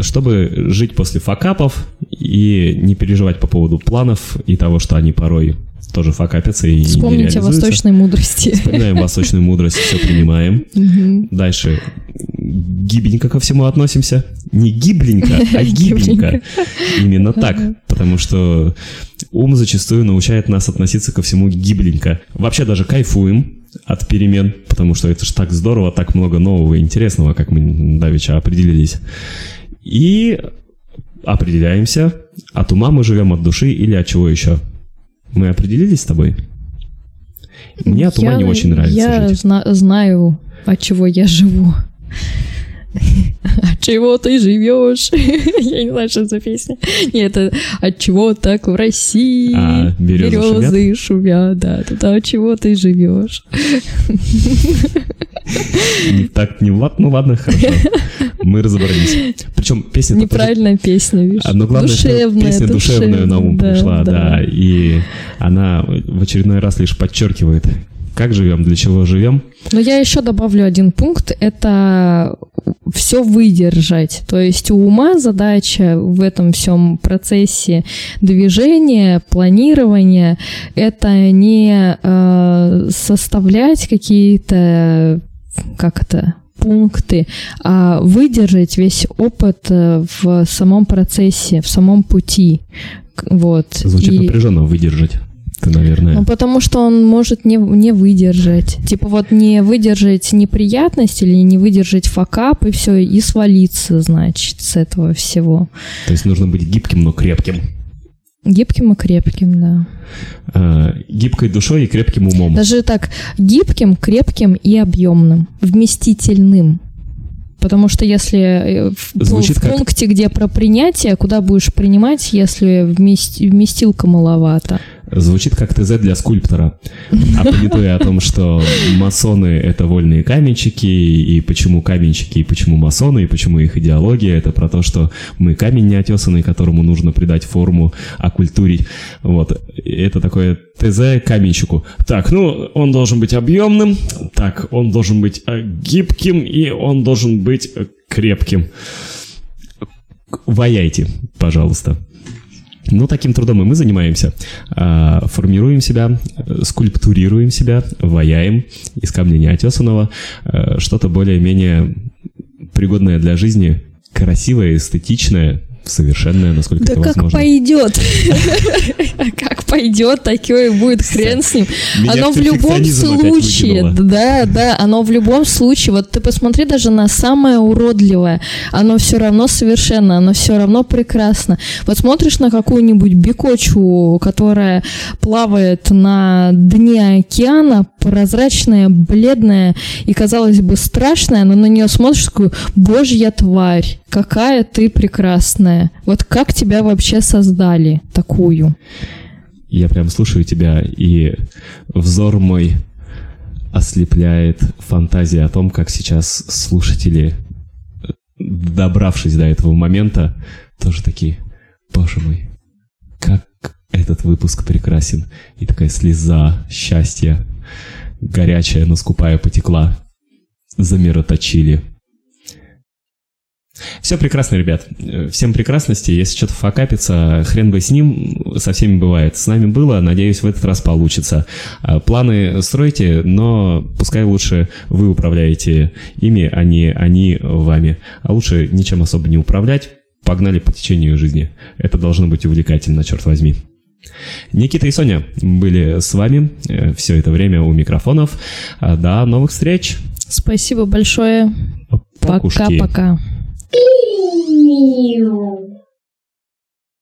чтобы 0.00 0.66
жить 0.68 0.94
после 0.94 1.20
факапов 1.20 1.86
и 2.10 2.78
не 2.82 2.94
переживать 2.94 3.40
по 3.40 3.46
поводу 3.46 3.78
планов 3.78 4.36
и 4.46 4.56
того, 4.56 4.78
что 4.78 4.96
они 4.96 5.12
порой 5.12 5.56
тоже 5.90 6.12
факапятся 6.12 6.66
и 6.66 6.76
не 6.76 6.84
Вспомните 6.84 7.12
о 7.12 7.42
реализуются. 7.42 7.60
восточной 7.60 7.92
мудрости. 7.92 8.54
Вспоминаем 8.54 8.96
восточную 8.96 9.42
мудрость, 9.42 9.76
все 9.76 9.98
принимаем. 9.98 10.64
Дальше 11.30 11.80
гибенько 12.38 13.28
ко 13.28 13.40
всему 13.40 13.64
относимся. 13.64 14.24
Не 14.52 14.70
гибленько, 14.70 15.34
а 15.54 15.64
гибенько. 15.64 16.40
Именно 17.00 17.32
так. 17.32 17.56
Потому 17.86 18.18
что 18.18 18.74
ум 19.30 19.56
зачастую 19.56 20.04
научает 20.04 20.48
нас 20.48 20.68
относиться 20.68 21.12
ко 21.12 21.22
всему 21.22 21.48
гибленько. 21.48 22.20
Вообще 22.34 22.64
даже 22.64 22.84
кайфуем 22.84 23.58
от 23.84 24.08
перемен, 24.08 24.54
потому 24.68 24.94
что 24.94 25.08
это 25.08 25.24
ж 25.24 25.32
так 25.32 25.52
здорово, 25.52 25.92
так 25.92 26.14
много 26.14 26.38
нового 26.38 26.74
и 26.74 26.80
интересного, 26.80 27.34
как 27.34 27.50
мы 27.50 27.98
давеча 28.00 28.36
определились. 28.36 28.96
И 29.82 30.40
определяемся, 31.24 32.12
от 32.52 32.72
ума 32.72 32.90
мы 32.90 33.04
живем 33.04 33.32
от 33.32 33.42
души 33.42 33.70
или 33.70 33.94
от 33.94 34.06
чего 34.06 34.28
еще. 34.28 34.58
Мы 35.34 35.48
определились 35.48 36.00
с 36.00 36.04
тобой? 36.04 36.36
Мне 37.84 38.08
от 38.08 38.18
ума 38.18 38.32
Я- 38.32 38.38
не 38.38 38.44
очень 38.44 38.70
нравится 38.70 38.96
Я 38.96 39.28
жить. 39.28 39.40
зна- 39.40 39.62
знаю, 39.66 40.38
от 40.66 40.78
чего 40.80 41.06
я 41.06 41.26
живу. 41.26 41.74
От 43.42 43.80
чего 43.80 44.18
ты 44.18 44.38
живешь? 44.38 45.10
Я 45.12 45.84
не 45.84 45.90
знаю, 45.90 46.08
что 46.08 46.26
за 46.26 46.40
песня. 46.40 46.76
Нет, 47.12 47.36
это 47.36 47.56
от 47.80 47.98
чего 47.98 48.34
так 48.34 48.68
в 48.68 48.74
России 48.74 49.52
А, 49.54 49.94
березы 49.98 50.36
березы 50.36 50.94
шумят, 50.94 51.58
да. 51.58 51.82
Это 51.88 52.16
от 52.16 52.24
чего 52.24 52.56
ты 52.56 52.74
живешь? 52.74 53.44
Не 56.12 56.24
так, 56.28 56.60
не 56.60 56.70
лад, 56.70 56.98
ну 56.98 57.10
ладно, 57.10 57.36
хорошо. 57.36 57.68
Мы 58.42 58.62
разобрались. 58.62 59.44
Причем 59.56 59.82
песня 59.82 60.16
Неправильная 60.16 60.76
песня, 60.76 61.24
видишь? 61.24 61.42
Но 61.52 61.66
главное, 61.66 61.90
душевная, 61.90 62.44
песня 62.44 62.66
душевная 62.66 63.26
на 63.26 63.38
ум 63.38 63.56
да, 63.56 63.72
пришла, 63.72 64.04
да. 64.04 64.40
И 64.42 65.00
она 65.38 65.84
в 65.86 66.22
очередной 66.22 66.58
раз 66.58 66.78
лишь 66.78 66.96
подчеркивает, 66.96 67.64
как 68.14 68.34
живем, 68.34 68.62
для 68.62 68.76
чего 68.76 69.04
живем. 69.04 69.42
Но 69.72 69.80
я 69.80 69.98
еще 69.98 70.20
добавлю 70.20 70.64
один 70.64 70.92
пункт. 70.92 71.36
Это 71.40 72.36
все 72.92 73.22
выдержать. 73.22 74.22
То 74.28 74.38
есть 74.40 74.70
у 74.70 74.76
ума 74.76 75.18
задача 75.18 75.98
в 75.98 76.20
этом 76.20 76.52
всем 76.52 76.98
процессе 76.98 77.84
движения, 78.20 79.20
планирования, 79.30 80.38
это 80.74 81.30
не 81.30 81.98
э, 82.02 82.88
составлять 82.90 83.88
какие-то, 83.88 85.20
как 85.76 86.02
это, 86.02 86.34
пункты, 86.58 87.26
а 87.64 88.00
выдержать 88.02 88.76
весь 88.76 89.06
опыт 89.16 89.66
э, 89.70 90.04
в 90.22 90.44
самом 90.44 90.84
процессе, 90.84 91.60
в 91.62 91.68
самом 91.68 92.02
пути. 92.02 92.60
Вот. 93.30 93.66
Звучит 93.74 94.12
И- 94.12 94.18
напряженно 94.20 94.64
выдержать. 94.64 95.12
Ты, 95.60 95.70
наверное. 95.70 96.14
ну, 96.14 96.24
потому 96.24 96.60
что 96.60 96.80
он 96.80 97.04
может 97.06 97.44
не, 97.44 97.56
не 97.56 97.92
выдержать. 97.92 98.78
Типа 98.86 99.08
вот 99.08 99.30
не 99.30 99.62
выдержать 99.62 100.32
неприятность 100.32 101.22
или 101.22 101.34
не 101.34 101.58
выдержать 101.58 102.06
факап, 102.06 102.64
и 102.64 102.70
все, 102.70 102.96
и 102.96 103.20
свалиться, 103.20 104.00
значит, 104.00 104.60
с 104.60 104.76
этого 104.76 105.12
всего. 105.14 105.68
То 106.06 106.12
есть 106.12 106.24
нужно 106.24 106.46
быть 106.46 106.62
гибким, 106.62 107.02
но 107.02 107.12
крепким. 107.12 107.56
Гибким 108.44 108.92
и 108.92 108.96
крепким, 108.96 109.60
да. 109.60 109.86
А, 110.54 110.94
гибкой 111.08 111.50
душой 111.50 111.84
и 111.84 111.86
крепким 111.86 112.28
умом. 112.28 112.54
Даже 112.54 112.82
так, 112.82 113.10
гибким, 113.36 113.96
крепким 113.96 114.54
и 114.54 114.78
объемным, 114.78 115.46
вместительным. 115.60 116.80
Потому 117.60 117.88
что 117.88 118.06
если 118.06 118.38
э, 118.40 118.90
в, 118.90 119.22
Звучит 119.22 119.58
в 119.58 119.60
как- 119.60 119.76
пункте, 119.76 120.06
где 120.06 120.30
про 120.30 120.48
принятие, 120.48 121.14
куда 121.16 121.42
будешь 121.42 121.70
принимать, 121.74 122.32
если 122.32 122.90
вмест- 122.90 123.38
вместилка 123.46 124.06
маловато? 124.06 124.80
Звучит 125.12 125.56
как 125.56 125.74
ТЗ 125.74 125.98
для 125.98 126.14
скульптора. 126.14 126.78
А 127.38 127.44
понятое 127.44 127.96
о 127.96 127.98
том, 127.98 128.20
что 128.20 128.62
масоны— 128.96 129.46
это 129.64 129.86
вольные 129.86 130.22
каменщики, 130.22 130.86
и 130.86 131.40
почему 131.40 131.82
каменщики, 131.82 132.38
и 132.38 132.44
почему 132.44 132.76
масоны, 132.76 133.24
и 133.24 133.26
почему 133.26 133.58
их 133.58 133.76
идеология— 133.76 134.36
это 134.38 134.52
про 134.52 134.68
то, 134.68 134.82
что 134.82 135.10
мы 135.38 135.54
камень 135.54 135.88
неотесанный, 135.88 136.42
которому 136.42 136.82
нужно 136.82 137.12
придать 137.12 137.44
форму, 137.44 137.92
окультурить. 138.18 138.86
Вот. 139.22 139.60
Это 139.84 140.20
такое 140.20 140.58
ТЗ 140.78 141.22
каменщику. 141.24 141.84
Так, 142.06 142.30
ну, 142.30 142.70
он 142.74 142.92
должен 142.92 143.20
быть 143.20 143.34
объемным, 143.34 143.96
так, 144.34 144.68
он 144.70 144.90
должен 144.90 145.20
быть 145.20 145.42
э, 145.46 145.62
гибким, 145.62 146.40
и 146.40 146.70
он 146.70 147.04
должен 147.04 147.40
быть 147.40 147.70
э, 147.74 147.86
крепким. 148.08 148.68
Ваяйте, 150.46 151.06
пожалуйста. 151.38 151.96
Ну, 152.90 153.06
таким 153.06 153.32
трудом 153.32 153.62
и 153.62 153.64
мы 153.64 153.74
занимаемся. 153.74 154.32
А, 154.70 155.26
Формируем 155.26 155.80
себя, 155.80 156.18
скульптурируем 156.62 157.50
себя, 157.50 157.84
ваяем 158.00 158.64
из 159.00 159.12
камня 159.12 159.38
неотесанного 159.38 160.10
э, 160.44 160.78
что-то 160.78 161.08
более-менее 161.08 161.94
пригодное 162.72 163.18
для 163.18 163.36
жизни, 163.36 163.82
красивое, 164.12 164.76
эстетичное, 164.76 165.60
совершенное, 165.90 166.52
насколько 166.52 166.84
да 166.84 166.92
это 166.92 167.02
как 167.02 167.16
возможно. 167.16 167.38
пойдет. 167.38 168.00
Как 169.36 169.64
пойдет, 169.64 170.22
такое 170.22 170.68
и 170.68 170.70
будет, 170.70 171.02
хрен 171.02 171.42
с 171.42 171.54
ним. 171.54 171.66
Оно 172.08 172.32
в 172.32 172.38
любом 172.38 172.84
случае, 172.84 173.92
да, 173.92 174.44
да, 174.46 174.76
оно 174.78 175.02
в 175.02 175.10
любом 175.10 175.44
случае, 175.44 175.94
вот 175.94 176.10
ты 176.10 176.20
посмотри 176.20 176.64
даже 176.64 176.90
на 176.90 177.08
самое 177.08 177.58
уродливое, 177.58 178.40
оно 178.72 178.98
все 178.98 179.18
равно 179.18 179.46
совершенно, 179.46 180.18
оно 180.18 180.32
все 180.32 180.56
равно 180.56 180.82
прекрасно. 180.82 181.58
Вот 181.86 181.98
смотришь 181.98 182.38
на 182.38 182.50
какую-нибудь 182.50 183.14
бекочу, 183.14 184.18
которая 184.20 184.82
плавает 185.20 185.90
на 185.90 186.50
дне 186.52 187.18
океана, 187.18 187.86
прозрачная, 187.98 188.88
бледная 188.88 189.74
и, 190.04 190.12
казалось 190.12 190.60
бы, 190.60 190.76
страшная, 190.76 191.44
но 191.44 191.54
на 191.54 191.66
нее 191.66 191.88
смотришь 191.88 192.24
такую, 192.24 192.52
божья 192.76 193.30
тварь, 193.30 193.98
какая 194.08 194.64
ты 194.64 194.88
прекрасная. 194.90 195.79
Вот 196.04 196.24
как 196.24 196.52
тебя 196.52 196.82
вообще 196.82 197.20
создали 197.20 198.02
такую? 198.12 198.76
Я 199.68 199.88
прям 199.88 200.08
слушаю 200.08 200.44
тебя, 200.44 200.80
и 200.80 201.34
взор 201.94 202.38
мой 202.38 202.74
ослепляет 203.72 204.60
фантазия 204.78 205.44
о 205.44 205.48
том, 205.48 205.70
как 205.70 205.90
сейчас 205.90 206.28
слушатели, 206.48 207.34
добравшись 208.38 209.36
до 209.36 209.44
этого 209.44 209.72
момента, 209.72 210.36
тоже 210.80 211.02
такие, 211.02 211.38
боже 211.94 212.20
мой, 212.20 212.48
как 213.20 213.46
этот 213.92 214.24
выпуск 214.24 214.66
прекрасен. 214.66 215.26
И 215.58 215.66
такая 215.66 215.88
слеза 215.88 216.66
счастья, 216.68 217.46
горячая, 218.20 218.86
но 218.86 218.96
скупая 218.96 219.38
потекла. 219.38 219.96
Замироточили. 220.76 221.82
Все 224.02 224.18
прекрасно, 224.18 224.56
ребят. 224.56 224.86
Всем 225.30 225.52
прекрасности. 225.52 226.10
Если 226.10 226.36
что-то 226.36 226.52
факапится, 226.54 227.42
хрен 227.46 227.70
бы 227.70 227.80
с 227.80 227.90
ним. 227.90 228.54
Со 228.56 228.72
всеми 228.72 228.98
бывает. 228.98 229.36
С 229.36 229.46
нами 229.46 229.66
было. 229.66 230.00
Надеюсь, 230.00 230.42
в 230.42 230.46
этот 230.46 230.64
раз 230.64 230.80
получится. 230.80 231.46
А, 231.82 232.00
Планы 232.00 232.62
стройте, 232.62 233.22
но 233.24 233.84
пускай 233.98 234.24
лучше 234.24 234.68
вы 234.88 235.08
управляете 235.08 235.92
ими, 236.18 236.48
а 236.50 236.64
не 236.64 236.92
они 236.92 237.38
вами. 237.40 237.98
А 238.22 238.32
лучше 238.32 238.68
ничем 238.70 239.02
особо 239.02 239.28
не 239.28 239.38
управлять. 239.38 239.90
Погнали 240.24 240.58
по 240.58 240.72
течению 240.72 241.16
жизни. 241.16 241.50
Это 241.78 241.98
должно 241.98 242.26
быть 242.26 242.44
увлекательно, 242.44 243.04
черт 243.04 243.24
возьми. 243.24 243.56
Никита 244.52 244.86
и 244.86 244.90
Соня 244.90 245.24
были 245.42 246.00
с 246.00 246.14
вами 246.14 246.50
э, 246.68 246.92
все 246.94 247.16
это 247.18 247.30
время 247.30 247.62
у 247.62 247.72
микрофонов. 247.72 248.38
А, 248.80 248.96
До 248.96 249.24
новых 249.26 249.50
встреч. 249.50 249.96
Спасибо 250.16 250.86
большое. 250.86 251.52
Пока-пока. 252.20 253.18
Pew. 253.72 255.30